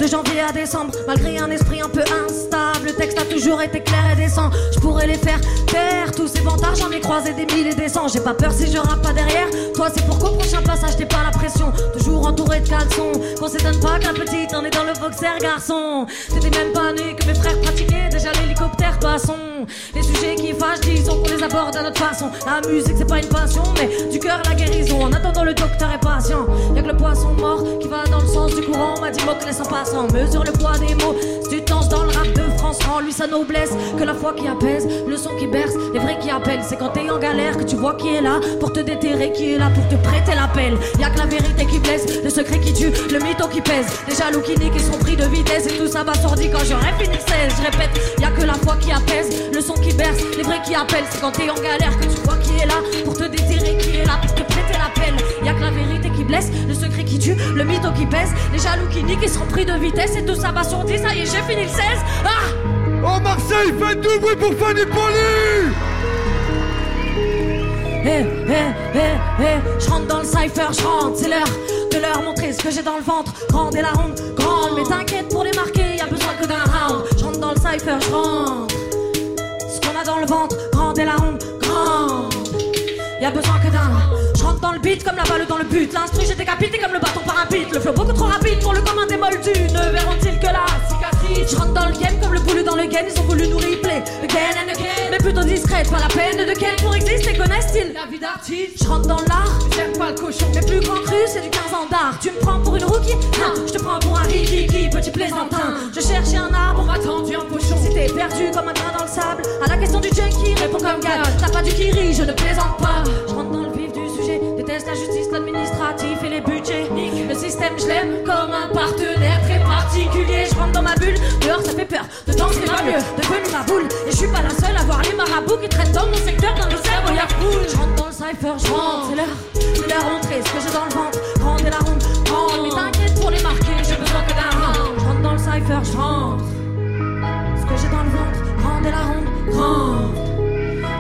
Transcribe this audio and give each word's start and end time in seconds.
de 0.01 0.07
janvier 0.07 0.41
à 0.41 0.51
décembre, 0.51 0.95
malgré 1.07 1.39
un 1.39 1.51
esprit 1.51 1.83
un 1.83 1.89
peu 1.89 2.01
instable, 2.01 2.87
le 2.87 2.93
texte 2.95 3.19
a 3.19 3.25
toujours 3.25 3.61
été 3.61 3.81
clair 3.81 4.03
et 4.13 4.17
décent. 4.17 4.51
Je 4.75 4.81
pourrais 4.81 5.07
les 5.07 5.19
faire 5.19 5.39
taire, 5.67 6.11
tous 6.13 6.29
ces 6.29 6.41
vantards, 6.41 6.75
j'en 6.75 6.91
ai 6.91 7.01
croisé 7.01 7.35
des 7.35 7.45
mille 7.55 7.67
et 7.67 7.75
des 7.75 7.89
cents. 7.89 8.09
J'ai 8.09 8.21
pas 8.21 8.33
peur 8.33 8.51
si 8.51 8.71
je 8.71 8.79
rappe 8.79 9.03
pas 9.03 9.13
derrière. 9.13 9.49
Toi, 9.75 9.89
c'est 9.95 10.05
pour 10.07 10.19
qu'au 10.19 10.31
prochain 10.31 10.63
passage, 10.63 10.97
t'es 10.97 11.05
pas 11.05 11.23
la 11.23 11.31
pression. 11.31 11.71
Toujours 11.93 12.27
entouré 12.27 12.61
de 12.61 12.69
caleçons, 12.69 13.13
qu'on 13.39 13.49
s'étonne 13.49 13.79
pas 13.81 13.99
que 13.99 14.07
la 14.07 14.15
petite 14.15 14.55
en 14.55 14.65
est 14.65 14.71
dans 14.71 14.85
le 14.85 14.99
boxer, 14.99 15.39
garçon. 15.41 16.07
T'étais 16.33 16.59
même 16.59 16.73
pas 16.73 16.93
né 16.93 17.15
que 17.15 17.27
mes 17.27 17.35
frères 17.35 17.61
pratiquaient 17.61 18.09
déjà 18.11 18.33
l'hélicoptère, 18.33 18.99
passons. 19.01 19.50
Les 19.95 20.03
sujets 20.03 20.35
qui 20.37 20.53
fâchent, 20.53 20.81
disons 20.81 21.23
qu'on 21.23 21.29
les 21.29 21.43
aborde 21.43 21.77
à 21.77 21.83
notre 21.83 22.01
façon. 22.01 22.31
La 22.47 22.67
musique, 22.69 22.95
c'est 22.97 23.09
pas 23.09 23.19
une 23.19 23.29
passion, 23.29 23.63
mais 23.79 24.11
du 24.11 24.19
cœur 24.19 24.41
la 24.45 24.55
guérison. 24.55 25.03
En 25.03 25.13
attendant, 25.13 25.45
le 25.45 25.55
docteur 25.55 25.91
est 25.93 26.01
patient. 26.01 26.47
Y'a 26.75 26.83
que 26.83 26.89
le 26.89 26.97
poisson 26.97 27.33
mort 27.35 27.65
qui 27.81 27.89
va 27.89 28.05
dans 28.05 28.21
le 28.21 28.27
sens 28.27 28.55
du 28.55 28.63
courant. 28.63 29.01
M'a 29.01 29.11
dit 29.11 29.25
mot 29.25 29.33
laisse 29.45 29.61
en 29.61 29.65
passant. 29.65 30.07
Mesure 30.13 30.45
le 30.45 30.53
poids 30.53 30.79
des 30.79 30.95
mots. 30.95 31.15
Si 31.43 31.49
tu 31.49 31.61
danses 31.63 31.89
dans 31.89 32.05
lui 33.03 33.13
sa 33.13 33.27
noblesse. 33.27 33.71
Que 33.99 34.05
la 34.05 34.15
foi 34.15 34.33
qui 34.35 34.47
apaise, 34.49 34.87
le 35.07 35.17
son 35.17 35.31
qui 35.37 35.47
berce, 35.47 35.75
les 35.93 35.99
vrais 35.99 36.19
qui 36.19 36.31
appellent. 36.31 36.63
C'est 36.69 36.77
quand 36.77 36.91
t'es 36.91 37.11
en 37.11 37.19
galère 37.19 37.57
que 37.57 37.65
tu 37.65 37.77
vois 37.77 37.95
qui 37.95 38.09
est 38.09 38.21
là 38.21 38.41
pour 38.59 38.73
te 38.73 38.81
déterrer, 38.81 39.33
qui 39.33 39.53
est 39.53 39.59
là 39.59 39.71
pour 39.75 39.87
te 39.89 39.97
prêter 39.97 40.35
l'appel. 40.35 40.77
Y'a 40.99 41.11
que 41.11 41.19
la 41.19 41.27
vérité 41.27 41.67
qui 41.67 41.79
blesse, 41.79 42.07
le 42.23 42.31
secret 42.31 42.61
qui 42.61 42.73
tue, 42.73 42.91
le 43.11 43.19
mytho 43.19 43.49
qui 43.49 43.61
pèse. 43.61 43.87
Les 44.09 44.15
jaloux 44.15 44.41
qui 44.41 44.57
niquent, 44.59 44.75
ils 44.75 44.81
sont 44.81 44.99
pris 44.99 45.17
de 45.17 45.25
vitesse 45.25 45.67
et 45.67 45.79
tout 45.79 45.89
ça 45.89 46.03
va 46.05 46.15
sordi 46.15 46.51
quand 46.51 46.65
j'aurai 46.65 46.93
fini 46.99 47.17
16. 47.17 47.55
Je 47.59 47.63
répète, 47.65 47.91
y'a 48.21 48.31
que 48.31 48.43
la 48.43 48.55
foi 48.55 48.77
qui 48.81 48.93
apaise, 48.93 49.29
le 49.53 49.61
son 49.61 49.75
qui 49.75 49.93
berce, 49.93 50.19
les 50.37 50.43
vrais 50.43 50.63
qui 50.63 50.75
appellent. 50.75 51.07
C'est 51.11 51.21
quand 51.21 51.33
t'es 51.33 51.51
en 51.51 51.55
galère 51.55 51.97
que 51.99 52.05
tu 52.05 52.21
vois 52.25 52.37
qui 52.37 52.53
est 52.63 52.67
là 52.67 52.81
pour 53.05 53.15
te 53.15 53.25
déterrer, 53.25 53.77
qui 53.79 53.97
est 53.97 54.07
là 54.07 54.19
pour 54.23 54.35
te 54.35 54.43
prêter 54.43 54.75
l'appel. 54.75 55.15
Y'a 55.45 55.55
que 55.55 55.61
la 55.61 55.71
vérité 55.71 55.90
blesse, 56.31 56.51
le 56.69 56.75
secret 56.75 57.05
qui 57.05 57.19
tue, 57.19 57.35
le 57.55 57.65
mytho 57.65 57.91
qui 57.93 58.07
pèse. 58.07 58.31
Les 58.53 58.59
jaloux 58.59 58.89
qui 58.91 59.03
niquent, 59.03 59.23
ils 59.23 59.29
sont 59.29 59.47
pris 59.47 59.65
de 59.65 59.73
vitesse 59.73 60.17
et 60.17 60.25
tout 60.25 60.37
ça 60.37 60.53
va 60.53 60.63
sur 60.63 60.85
10. 60.85 60.99
Ça 61.03 61.15
y 61.15 61.21
est, 61.21 61.27
j'ai 61.27 61.43
fini 61.43 61.65
le 61.65 61.69
16. 61.69 61.83
Ah! 62.25 62.29
Oh 63.03 63.21
Marseille, 63.21 63.73
faites 63.81 64.01
du 64.01 64.19
bruit 64.21 64.37
pour 64.37 64.53
Fanny 64.55 64.85
Poli 64.85 65.73
Eh, 68.05 68.09
eh, 68.09 68.53
eh, 68.95 68.99
eh, 69.41 69.81
je 69.81 69.91
rentre 69.91 70.07
dans 70.07 70.19
le 70.19 70.25
cypher, 70.25 70.69
je 70.73 70.83
rentre, 70.87 71.17
c'est 71.17 71.29
l'heure 71.29 71.53
de 71.93 71.99
leur 71.99 72.23
montrer 72.23 72.53
ce 72.53 72.63
que 72.63 72.71
j'ai 72.71 72.83
dans 72.83 72.97
le 72.97 73.03
ventre. 73.03 73.33
Grande 73.49 73.75
et 73.75 73.83
la 73.83 73.91
ronde, 73.91 74.19
grande, 74.37 74.73
mais 74.77 74.85
t'inquiète 74.85 75.29
pour 75.31 75.45
les 75.45 75.53
marquer, 75.53 75.97
y 75.97 76.01
a 76.01 76.07
besoin 76.07 76.35
que 76.41 76.47
d'un 76.47 76.65
round. 76.65 77.05
Je 77.19 77.25
rentre 77.25 77.41
dans 77.41 77.53
le 77.53 77.57
cypher, 77.57 77.97
je 78.01 78.13
rentre. 78.15 78.75
Ce 79.69 79.81
qu'on 79.81 79.99
a 79.99 80.05
dans 80.05 80.21
le 80.21 80.27
ventre, 80.27 80.57
grande 80.73 80.99
et 80.99 81.05
la 81.05 81.17
ronde, 81.17 81.43
grande. 81.61 82.35
Y 83.21 83.25
a 83.25 83.31
besoin 83.31 83.59
que 83.59 83.71
d'un. 83.71 84.30
Dans 84.61 84.73
le 84.73 84.79
beat 84.79 85.03
comme 85.03 85.17
la 85.17 85.25
balle 85.25 85.47
dans 85.47 85.57
le 85.57 85.65
but. 85.65 85.93
L'instru, 85.93 86.25
j'ai 86.27 86.35
décapité 86.35 86.79
comme 86.79 86.93
le 86.93 86.99
bâton 86.99 87.21
par 87.25 87.39
un 87.39 87.47
beat. 87.47 87.73
Le 87.73 87.81
flow 87.81 87.93
beaucoup 87.93 88.13
trop 88.13 88.27
rapide 88.27 88.59
pour 88.61 88.75
le 88.75 88.83
commun 88.83 89.07
des 89.07 89.17
moldus. 89.17 89.73
Ne 89.73 89.91
verront-ils 89.91 90.39
que 90.39 90.47
la 90.47 90.67
cicatrice? 90.89 91.51
Je 91.51 91.57
rentre 91.57 91.73
dans 91.73 91.87
le 91.87 91.93
game 91.93 92.21
comme 92.21 92.35
le 92.35 92.41
boulot 92.41 92.63
dans 92.63 92.77
le 92.77 92.85
game. 92.85 93.07
Ils 93.09 93.21
ont 93.21 93.25
voulu 93.25 93.49
nous 93.49 93.57
replay 93.57 94.03
again 94.23 94.53
and 94.61 94.71
again. 94.71 95.09
Mais 95.11 95.19
plutôt 95.19 95.43
discrète, 95.43 95.91
pas 95.91 95.99
la 95.99 96.09
peine 96.09 96.47
de 96.47 96.53
ken 96.53 96.77
pour 96.83 96.95
exister. 96.95 97.37
Connaissent-ils 97.37 97.95
la 97.95 98.07
vie 98.07 98.19
d'artiste? 98.19 98.83
Je 98.83 98.89
rentre 98.89 99.09
dans 99.09 99.21
l'art, 99.21 99.59
j'aime 99.75 99.97
pas 99.97 100.11
le 100.11 100.15
cochon. 100.15 100.47
Mes 100.55 100.61
plus 100.61 100.81
grands 100.81 101.01
crus, 101.01 101.29
c'est 101.29 101.41
du 101.41 101.49
15 101.49 101.63
ans 101.73 101.87
d'art. 101.91 102.19
Tu 102.21 102.31
me 102.31 102.39
prends 102.41 102.61
pour 102.61 102.77
une 102.77 102.85
rookie? 102.85 103.15
Non, 103.41 103.55
je 103.67 103.73
te 103.73 103.83
prends 103.83 103.99
pour 103.99 104.19
un 104.19 104.25
rikiki, 104.25 104.91
petit 104.91 105.11
plaisantin. 105.11 105.75
Je 105.95 106.01
cherchais 106.01 106.37
un 106.37 106.53
arbre, 106.53 106.81
on 106.83 106.85
m'a 106.85 106.99
tendu 106.99 107.35
un 107.35 107.47
pochon. 107.47 107.77
Si 107.83 107.95
t'es 107.95 108.13
perdu 108.13 108.51
comme 108.53 108.69
un 108.69 108.75
grain 108.75 108.93
dans 108.99 109.05
le 109.05 109.11
sable, 109.11 109.43
à 109.65 109.69
la 109.69 109.79
question 109.79 110.01
du 110.01 110.09
junkie, 110.09 110.55
réponds 110.61 110.79
comme 110.79 111.01
Gad. 111.01 111.27
T'as 111.41 111.51
pas 111.51 111.63
du 111.63 111.73
kiri, 111.73 112.13
je 112.13 112.25
ne 112.25 112.33
plaisante 112.33 112.77
pas. 112.79 113.03
Je 113.27 113.33
rentre 113.33 113.51
dans 113.51 113.63
le 113.63 113.71
déteste 114.81 114.87
la 114.87 114.95
justice, 114.95 115.31
l'administratif 115.33 116.19
et 116.25 116.29
les 116.29 116.41
budgets. 116.41 116.89
Le 117.29 117.35
système, 117.35 117.75
je 117.79 117.87
l'aime 117.87 118.25
comme 118.25 118.53
un 118.53 118.69
partenaire 118.73 119.41
très 119.43 119.61
particulier. 119.61 120.47
Je 120.51 120.55
rentre 120.59 120.73
dans 120.73 120.83
ma 120.83 120.95
bulle, 120.95 121.15
dehors 121.41 121.63
ça 121.63 121.73
fait 121.73 121.85
peur. 121.85 122.05
Dedans 122.27 122.49
c'est 122.53 122.67
pas 122.67 122.83
mieux, 122.83 123.01
devenu 123.17 123.53
ma 123.53 123.63
boule. 123.65 123.89
Et 124.07 124.11
je 124.11 124.17
suis 124.17 124.29
pas 124.29 124.43
la 124.43 124.51
seule 124.51 124.77
à 124.77 124.85
voir 124.85 125.03
les 125.03 125.15
marabouts 125.15 125.59
qui 125.63 125.69
traînent 125.69 125.93
dans 125.93 126.07
mon 126.07 126.15
secteur, 126.15 126.55
dans 126.55 126.67
le 126.67 126.77
cerveau 126.77 127.15
y'a 127.15 127.29
foule. 127.29 127.67
Je 127.69 127.77
rentre 127.77 127.95
dans 127.95 128.07
le 128.07 128.13
cypher, 128.13 128.55
je 128.59 128.73
rentre, 128.73 129.07
c'est 129.09 129.17
l'heure, 129.17 129.37
c'est 129.55 129.89
l'heure 129.89 130.05
rentrée. 130.05 130.41
Ce 130.45 130.53
que 130.53 130.61
j'ai 130.61 130.75
dans 130.75 130.85
le 130.85 130.95
ventre, 130.95 131.19
grande 131.39 131.61
et 131.61 131.71
la 131.71 131.79
ronde, 131.79 132.03
grande. 132.25 132.63
Mais 132.63 132.71
t'inquiète 132.71 133.21
pour 133.21 133.31
les 133.31 133.43
marquer, 133.43 133.77
j'ai 133.83 133.97
besoin 133.97 134.23
que 134.23 134.35
d'un 134.35 134.53
round. 134.61 134.99
Je 134.99 135.05
rentre 135.05 135.23
dans 135.23 135.33
le 135.33 135.39
cypher, 135.39 135.81
je 135.85 135.97
rentre. 135.97 136.45
Ce 137.61 137.65
que 137.67 137.77
j'ai 137.81 137.89
dans 137.89 138.05
le 138.05 138.13
ventre, 138.17 138.41
grande 138.59 138.87
et 138.87 138.91
la 138.91 139.05
ronde, 139.09 139.29
grande. 139.51 140.15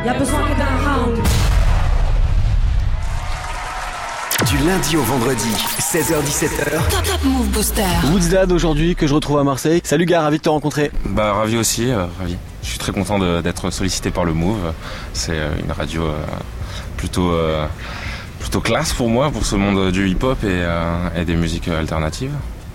Y'a 0.05 0.15
besoin 0.15 0.41
que 0.49 0.57
d'un 0.59 0.77
round. 0.85 1.50
Du 4.51 4.59
lundi 4.67 4.97
au 4.97 5.03
vendredi, 5.03 5.49
16h17h. 5.79 6.71
Top 6.91 7.03
Top 7.05 7.25
Move 7.25 7.49
Booster. 7.51 7.83
Woodsdad 8.13 8.51
aujourd'hui 8.51 8.97
que 8.97 9.07
je 9.07 9.15
retrouve 9.15 9.39
à 9.39 9.45
Marseille. 9.45 9.81
Salut 9.85 10.07
gars, 10.07 10.23
ravi 10.23 10.39
de 10.39 10.43
te 10.43 10.49
rencontrer. 10.49 10.91
Bah 11.05 11.33
ravi 11.35 11.57
aussi, 11.57 11.91
euh, 11.91 12.07
ravi. 12.19 12.37
Je 12.63 12.69
suis 12.69 12.79
très 12.79 12.91
content 12.93 13.19
d'être 13.41 13.71
sollicité 13.71 14.11
par 14.11 14.25
le 14.25 14.33
Move. 14.33 14.73
C'est 15.13 15.33
euh, 15.39 15.51
une 15.65 15.71
radio 15.71 16.03
euh, 16.03 16.15
plutôt 16.97 17.31
euh, 17.31 17.65
plutôt 18.41 18.61
classe 18.61 18.93
pour 18.93 19.09
moi, 19.09 19.31
pour 19.31 19.47
ce 19.47 19.55
monde 19.55 19.93
du 19.93 20.09
hip-hop 20.09 20.43
et, 20.43 20.47
euh, 20.49 21.09
et 21.17 21.25
des 21.25 21.37
musiques 21.37 21.69
alternatives. 21.69 22.33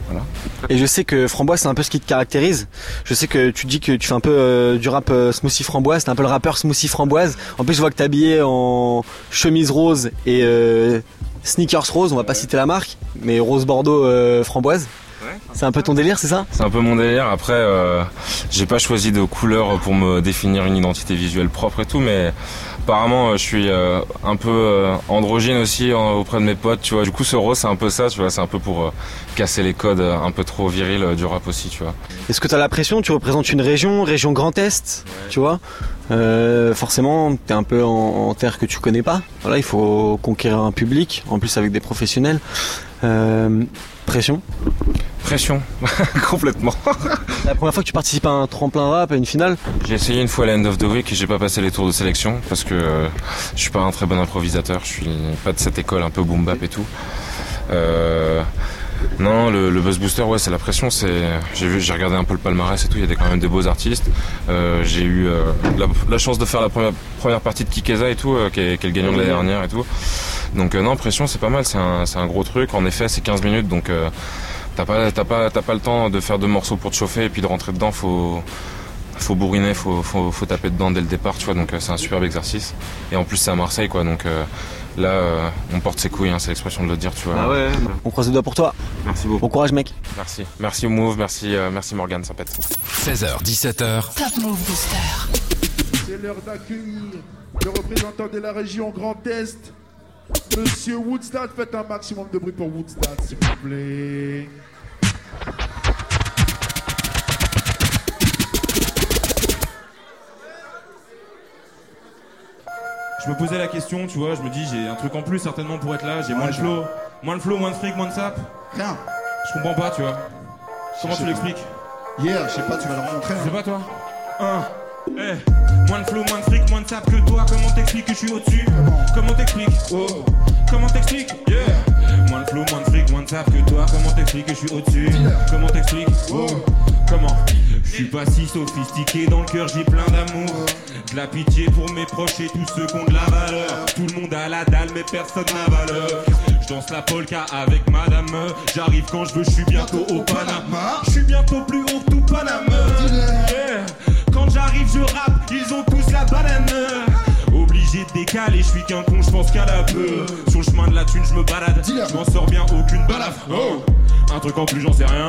Voilà. 0.07 0.23
Et 0.69 0.77
je 0.77 0.85
sais 0.85 1.03
que 1.03 1.27
Framboise 1.27 1.61
c'est 1.61 1.67
un 1.67 1.73
peu 1.73 1.81
ce 1.81 1.89
qui 1.89 1.99
te 1.99 2.07
caractérise. 2.07 2.67
Je 3.05 3.15
sais 3.15 3.25
que 3.25 3.49
tu 3.49 3.65
dis 3.65 3.79
que 3.79 3.93
tu 3.93 4.07
fais 4.07 4.13
un 4.13 4.19
peu 4.19 4.29
euh, 4.29 4.77
du 4.77 4.87
rap 4.87 5.09
euh, 5.09 5.31
smoothie 5.31 5.63
framboise, 5.63 6.03
t'es 6.03 6.11
un 6.11 6.15
peu 6.15 6.21
le 6.21 6.29
rappeur 6.29 6.59
smoothie 6.59 6.87
framboise. 6.87 7.37
En 7.57 7.63
plus 7.65 7.73
je 7.73 7.79
vois 7.79 7.89
que 7.89 7.95
t'es 7.95 8.03
habillé 8.03 8.39
en 8.43 9.03
chemise 9.31 9.71
rose 9.71 10.11
et 10.27 10.41
euh, 10.43 10.99
sneakers 11.45 11.89
rose, 11.93 12.11
on 12.11 12.17
va 12.17 12.25
pas 12.25 12.33
citer 12.33 12.57
la 12.57 12.65
marque, 12.65 12.97
mais 13.21 13.39
rose 13.39 13.65
bordeaux 13.65 14.03
euh, 14.03 14.43
framboise. 14.43 14.87
C'est 15.53 15.65
un 15.65 15.71
peu 15.71 15.81
ton 15.81 15.93
délire, 15.93 16.19
c'est 16.19 16.27
ça? 16.27 16.45
C'est 16.51 16.63
un 16.63 16.69
peu 16.69 16.81
mon 16.81 16.97
délire. 16.97 17.27
Après, 17.27 17.53
euh, 17.53 18.03
j'ai 18.51 18.65
pas 18.65 18.77
choisi 18.77 19.11
de 19.11 19.23
couleur 19.23 19.79
pour 19.79 19.93
me 19.93 20.21
définir 20.21 20.65
une 20.65 20.75
identité 20.75 21.15
visuelle 21.15 21.49
propre 21.49 21.81
et 21.81 21.85
tout, 21.85 21.99
mais 21.99 22.33
apparemment, 22.85 23.29
euh, 23.29 23.33
je 23.33 23.41
suis 23.43 23.69
euh, 23.69 24.01
un 24.23 24.35
peu 24.35 24.49
euh, 24.49 24.95
androgyne 25.09 25.57
aussi 25.57 25.91
auprès 25.91 26.37
de 26.37 26.43
mes 26.43 26.53
potes, 26.55 26.81
tu 26.81 26.93
vois. 26.93 27.03
Du 27.03 27.11
coup, 27.11 27.23
ce 27.23 27.35
rose, 27.35 27.57
c'est 27.57 27.67
un 27.67 27.75
peu 27.75 27.89
ça, 27.89 28.09
tu 28.09 28.19
vois. 28.19 28.29
C'est 28.29 28.41
un 28.41 28.47
peu 28.47 28.59
pour 28.59 28.93
casser 29.35 29.63
les 29.63 29.73
codes 29.73 29.99
un 29.99 30.31
peu 30.31 30.43
trop 30.43 30.67
virils 30.67 31.15
du 31.15 31.25
rap 31.25 31.47
aussi, 31.47 31.69
tu 31.69 31.83
vois. 31.83 31.93
Est-ce 32.29 32.39
que 32.39 32.47
t'as 32.47 32.57
la 32.59 32.69
pression? 32.69 33.01
Tu 33.01 33.11
représentes 33.11 33.49
une 33.49 33.61
région, 33.61 34.03
région 34.03 34.31
Grand 34.33 34.57
Est, 34.57 35.05
tu 35.29 35.39
vois? 35.39 35.59
Euh, 36.11 36.75
Forcément, 36.75 37.35
t'es 37.35 37.53
un 37.53 37.63
peu 37.63 37.83
en, 37.83 37.89
en 38.29 38.33
terre 38.35 38.59
que 38.59 38.67
tu 38.67 38.79
connais 38.79 39.01
pas. 39.01 39.21
Voilà, 39.41 39.57
il 39.57 39.63
faut 39.63 40.19
conquérir 40.21 40.59
un 40.59 40.71
public, 40.71 41.23
en 41.29 41.39
plus 41.39 41.57
avec 41.57 41.71
des 41.71 41.79
professionnels. 41.79 42.39
Euh, 43.03 43.63
pression 44.05 44.41
Pression, 45.23 45.59
complètement. 46.29 46.73
La 47.45 47.55
première 47.55 47.73
fois 47.73 47.81
que 47.81 47.87
tu 47.87 47.93
participes 47.93 48.27
à 48.27 48.29
un 48.29 48.45
tremplin 48.45 48.87
rap, 48.91 49.11
à 49.11 49.15
une 49.15 49.25
finale 49.25 49.57
J'ai 49.87 49.95
essayé 49.95 50.21
une 50.21 50.27
fois 50.27 50.45
à 50.45 50.55
l'end 50.55 50.63
of 50.65 50.77
the 50.77 50.83
week 50.83 51.11
et 51.11 51.15
j'ai 51.15 51.25
pas 51.25 51.39
passé 51.39 51.61
les 51.61 51.71
tours 51.71 51.87
de 51.87 51.91
sélection 51.91 52.39
parce 52.47 52.63
que 52.63 52.75
euh, 52.75 53.07
je 53.55 53.61
suis 53.61 53.71
pas 53.71 53.79
un 53.79 53.89
très 53.89 54.05
bon 54.05 54.19
improvisateur, 54.21 54.81
je 54.83 54.87
suis 54.87 55.09
pas 55.43 55.51
de 55.51 55.57
cette 55.59 55.79
école 55.79 56.03
un 56.03 56.11
peu 56.11 56.21
boom 56.21 56.45
bap 56.45 56.61
et 56.61 56.67
tout. 56.67 56.85
Euh, 57.71 58.43
Non, 59.19 59.49
le, 59.49 59.71
le 59.71 59.81
Buzz 59.81 59.97
Booster, 59.99 60.21
ouais, 60.23 60.37
c'est 60.39 60.51
la 60.51 60.57
pression. 60.59 60.89
C'est, 60.91 61.23
j'ai 61.55 61.67
vu, 61.67 61.81
j'ai 61.81 61.91
regardé 61.93 62.15
un 62.15 62.23
peu 62.23 62.33
le 62.33 62.39
palmarès 62.39 62.83
et 62.83 62.87
tout. 62.87 62.97
Il 62.97 63.01
y 63.01 63.03
a 63.03 63.07
des- 63.07 63.15
quand 63.15 63.27
même 63.29 63.39
des 63.39 63.47
beaux 63.47 63.67
artistes. 63.67 64.05
Euh, 64.49 64.83
j'ai 64.83 65.01
eu 65.03 65.27
euh, 65.27 65.43
la, 65.77 65.87
la 66.09 66.17
chance 66.17 66.37
de 66.37 66.45
faire 66.45 66.61
la 66.61 66.69
première, 66.69 66.91
première 67.19 67.41
partie 67.41 67.65
de 67.65 67.69
Kikeza 67.69 68.09
et 68.09 68.15
tout, 68.15 68.35
euh, 68.35 68.49
qui, 68.49 68.61
est, 68.61 68.77
qui 68.79 68.85
est 68.87 68.89
le 68.89 68.95
gagnant 68.95 69.11
de 69.11 69.17
l'année 69.17 69.29
dernière 69.29 69.63
et 69.63 69.67
tout. 69.67 69.85
Donc 70.53 70.75
euh, 70.75 70.81
non, 70.81 70.95
pression, 70.95 71.27
c'est 71.27 71.39
pas 71.39 71.49
mal. 71.49 71.65
C'est 71.65 71.77
un, 71.77 72.05
c'est 72.05 72.17
un 72.17 72.27
gros 72.27 72.43
truc. 72.43 72.73
En 72.73 72.85
effet, 72.85 73.07
c'est 73.07 73.21
15 73.21 73.43
minutes, 73.43 73.67
donc 73.67 73.89
euh, 73.89 74.09
t'as 74.75 74.85
pas, 74.85 75.11
t'as 75.11 75.23
pas, 75.23 75.49
t'as 75.49 75.61
pas 75.61 75.73
le 75.73 75.79
temps 75.79 76.09
de 76.09 76.19
faire 76.19 76.39
deux 76.39 76.47
morceaux 76.47 76.77
pour 76.77 76.91
te 76.91 76.95
chauffer 76.95 77.25
et 77.25 77.29
puis 77.29 77.41
de 77.41 77.47
rentrer 77.47 77.71
dedans. 77.71 77.91
Faut 77.91 78.41
faut 79.17 79.35
bourriner, 79.35 79.73
faut, 79.73 80.03
faut, 80.03 80.31
faut 80.31 80.45
taper 80.45 80.69
dedans 80.69 80.91
dès 80.91 81.01
le 81.01 81.07
départ, 81.07 81.37
tu 81.37 81.45
vois. 81.45 81.53
Donc 81.53 81.73
euh, 81.73 81.79
c'est 81.79 81.91
un 81.91 81.97
superbe 81.97 82.23
exercice. 82.23 82.73
Et 83.11 83.15
en 83.15 83.23
plus 83.23 83.37
c'est 83.37 83.51
à 83.51 83.55
Marseille, 83.55 83.89
quoi. 83.89 84.03
Donc 84.03 84.25
euh, 84.25 84.43
là, 84.97 85.09
euh, 85.09 85.49
on 85.73 85.79
porte 85.79 85.99
ses 85.99 86.09
couilles, 86.09 86.29
hein, 86.29 86.39
c'est 86.39 86.49
l'expression 86.49 86.83
de 86.83 86.89
le 86.89 86.97
dire, 86.97 87.13
tu 87.13 87.25
vois. 87.25 87.35
Ah 87.39 87.49
ouais. 87.49 87.69
On 88.03 88.09
croise 88.09 88.27
les 88.27 88.33
doigts 88.33 88.43
pour 88.43 88.55
toi. 88.55 88.73
Merci 89.05 89.27
beaucoup. 89.27 89.41
Bon 89.41 89.49
courage, 89.49 89.71
mec. 89.71 89.93
Merci. 90.17 90.43
Merci 90.59 90.87
Move, 90.87 91.17
merci, 91.17 91.55
euh, 91.55 91.69
merci 91.71 91.95
Morgan, 91.95 92.23
ça 92.23 92.33
pète. 92.33 92.49
16h, 93.05 93.43
17h. 93.43 94.13
Top 94.15 94.43
Move 94.43 94.59
Booster. 94.67 95.39
C'est 96.07 96.21
l'heure 96.21 96.35
d'accueillir 96.45 97.01
le 97.63 97.69
représentant 97.69 98.27
de 98.31 98.39
la 98.39 98.51
région 98.51 98.89
Grand 98.91 99.25
Est, 99.25 99.73
Monsieur 100.57 100.97
Woodstad. 100.97 101.49
Faites 101.55 101.75
un 101.75 101.83
maximum 101.83 102.27
de 102.31 102.37
bruit 102.39 102.51
pour 102.53 102.67
Woodstad, 102.73 103.19
s'il 103.21 103.37
vous 103.37 103.55
plaît. 103.67 104.47
Je 113.23 113.29
me 113.31 113.35
posais 113.37 113.57
la 113.57 113.67
question, 113.67 114.05
tu 114.07 114.17
vois, 114.19 114.35
je 114.35 114.41
me 114.41 114.49
dis 114.49 114.65
j'ai 114.71 114.87
un 114.87 114.95
truc 114.95 115.15
en 115.15 115.21
plus 115.21 115.39
certainement 115.39 115.77
pour 115.79 115.95
être 115.95 116.05
là, 116.05 116.21
j'ai 116.21 116.33
moins 116.35 116.47
de 116.47 116.51
flow, 116.53 116.83
moins 117.23 117.37
de 117.37 117.41
flow, 117.41 117.57
moins 117.57 117.71
de 117.71 117.75
fric, 117.75 117.95
moins 117.95 118.07
de 118.07 118.13
sap. 118.13 118.37
Rien. 118.73 118.97
Je 119.47 119.53
comprends 119.53 119.73
pas, 119.73 119.89
tu 119.91 120.01
vois. 120.01 120.17
Comment 121.01 121.13
Je 121.13 121.19
tu 121.19 121.23
sais 121.23 121.29
l'expliques? 121.29 121.63
Hier, 122.19 122.47
je 122.47 122.53
sais 122.53 122.61
pas, 122.61 122.77
tu 122.77 122.87
vas 122.87 122.95
leur 122.95 123.13
montrer. 123.13 123.33
hein. 123.33 123.37
C'est 123.43 123.51
pas 123.51 123.63
toi 123.63 123.79
Un. 124.39 124.63
Eh, 125.07 125.35
moins 125.87 126.01
de 126.01 126.05
flow, 126.05 126.23
moins 126.29 126.39
de 126.39 126.43
fric, 126.43 126.69
moins 126.69 126.81
de 126.81 126.87
sap 126.87 127.05
que 127.05 127.25
toi. 127.27 127.45
Comment 127.47 127.69
t'expliques 127.71 128.05
que 128.05 128.13
je 128.13 128.17
suis 128.17 128.31
au-dessus? 128.31 128.65
Comment 129.13 129.33
t'expliques? 129.33 129.69
Oh. 129.91 130.25
Comment 130.69 130.87
t'expliques? 130.87 131.29
Yeah. 131.47 131.59
Moins 132.29 132.41
de 132.41 132.49
flow, 132.49 132.65
moins 132.71 132.81
de 132.81 132.85
fric, 132.85 133.11
moins 133.11 133.23
de 133.23 133.29
sap 133.29 133.45
que 133.45 133.69
toi. 133.69 133.85
Comment 133.91 134.11
t'expliques 134.11 134.45
que 134.47 134.53
je 134.53 134.59
suis 134.59 134.71
au-dessus? 134.71 135.09
Comment 135.49 135.67
t'expliques? 135.67 136.07
Oh. 136.31 136.47
Comment? 137.09 137.35
Je 137.83 137.91
suis 137.91 138.05
pas 138.05 138.25
si 138.25 138.47
sophistiqué 138.47 139.27
dans 139.27 139.41
le 139.41 139.45
cœur, 139.45 139.67
j'ai 139.67 139.83
plein 139.83 140.05
d'amour. 140.07 140.65
De 141.11 141.15
la 141.15 141.27
pitié 141.27 141.69
pour 141.69 141.89
mes 141.93 142.05
proches 142.05 142.39
et 142.39 142.47
tous 142.47 142.65
ceux 142.75 142.87
qui 142.87 142.95
ont 142.95 143.05
de 143.05 143.13
la 143.13 143.25
valeur. 143.25 143.85
Tout 143.95 144.07
le 144.07 144.21
monde 144.21 144.33
a 144.33 144.49
la 144.49 144.65
dalle, 144.65 144.89
mais 144.93 145.03
personne 145.09 145.45
n'a 145.45 145.77
valeur. 145.77 146.09
Je 146.61 146.67
danse 146.67 146.89
la 146.89 147.03
polka 147.03 147.45
avec 147.51 147.89
madame. 147.89 148.25
J'arrive 148.75 149.05
quand 149.11 149.25
je 149.25 149.35
veux, 149.35 149.43
je 149.43 149.51
suis 149.51 149.65
bientôt 149.65 150.05
au 150.09 150.23
Panama. 150.23 151.01
Je 151.05 151.11
suis 151.11 151.21
bientôt 151.21 151.61
plus 151.61 151.83
haut 151.83 152.01
que 152.05 152.11
tout 152.11 152.21
Panama. 152.21 152.75
Yeah. 154.55 154.65
J'arrive, 154.65 154.87
je 154.93 154.99
rappe, 154.99 155.51
ils 155.51 155.73
ont 155.73 155.83
tous 155.83 156.11
la 156.11 156.25
banane. 156.25 156.65
Obligé 157.53 158.05
de 158.05 158.19
décaler, 158.19 158.59
je 158.59 158.67
suis 158.69 158.83
qu'un 158.85 159.03
con, 159.03 159.21
je 159.21 159.29
pense 159.29 159.51
qu'à 159.51 159.65
la 159.65 159.83
peu. 159.83 160.25
Sur 160.49 160.59
le 160.59 160.65
chemin 160.65 160.87
de 160.87 160.95
la 160.95 161.05
thune, 161.05 161.23
je 161.27 161.33
me 161.33 161.43
balade. 161.43 161.85
Je 161.85 162.13
m'en 162.13 162.25
sors 162.25 162.45
bien, 162.45 162.63
aucune 162.63 163.05
balafre. 163.07 163.47
Oh. 163.51 163.83
Un 164.33 164.39
truc 164.39 164.57
en 164.57 164.65
plus, 164.65 164.81
j'en 164.81 164.93
sais 164.93 165.05
rien. 165.05 165.27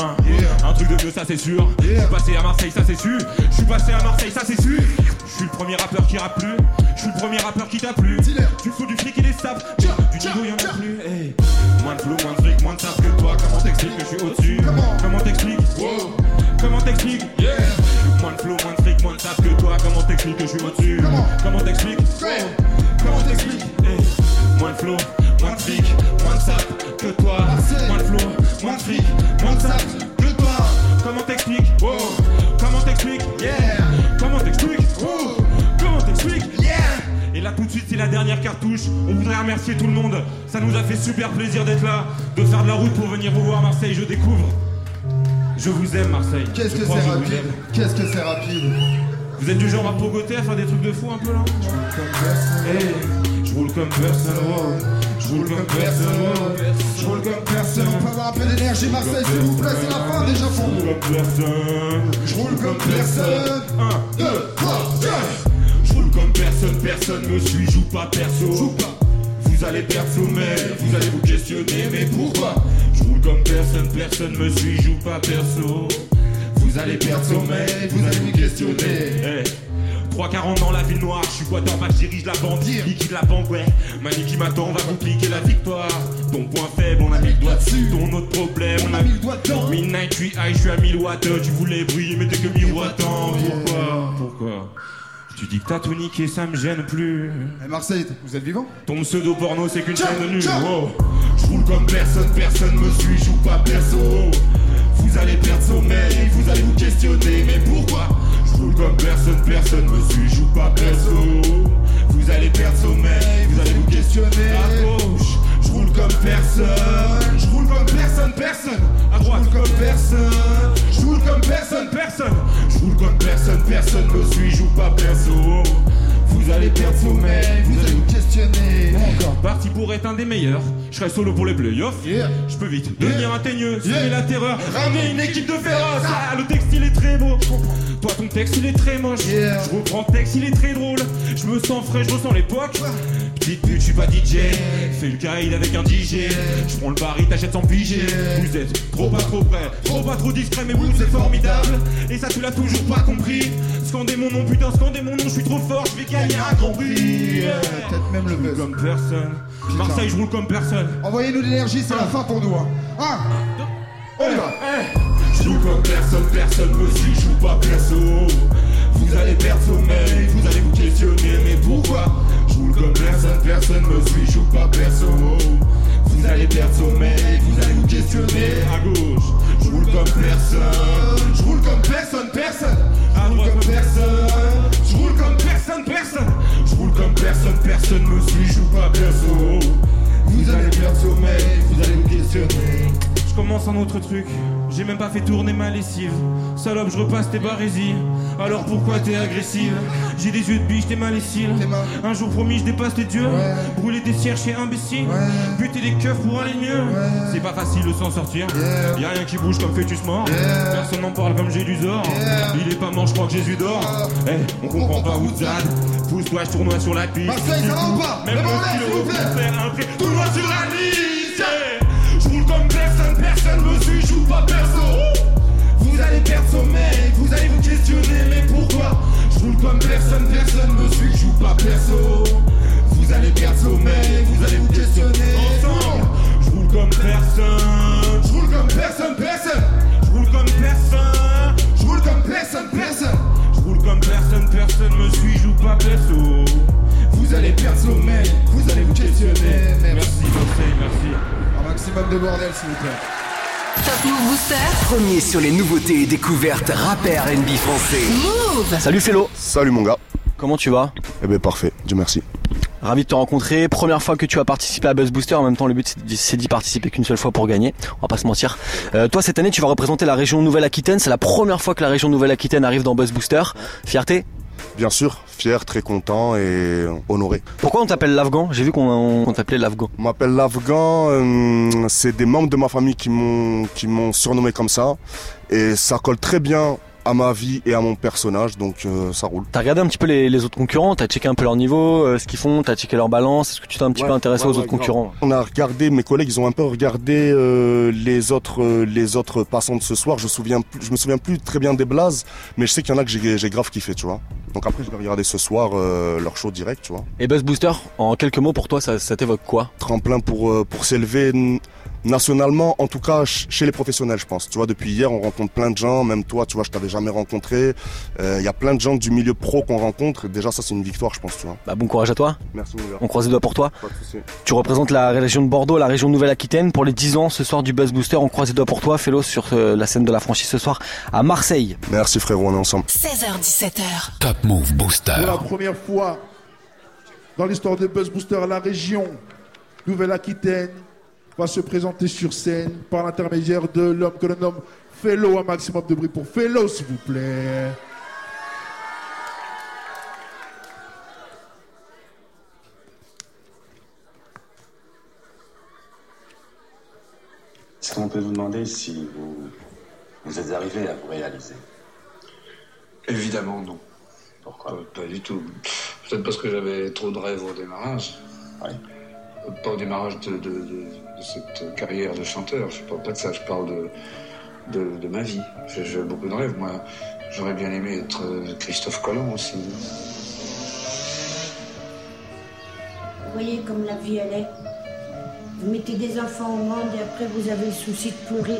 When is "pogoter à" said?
49.97-50.43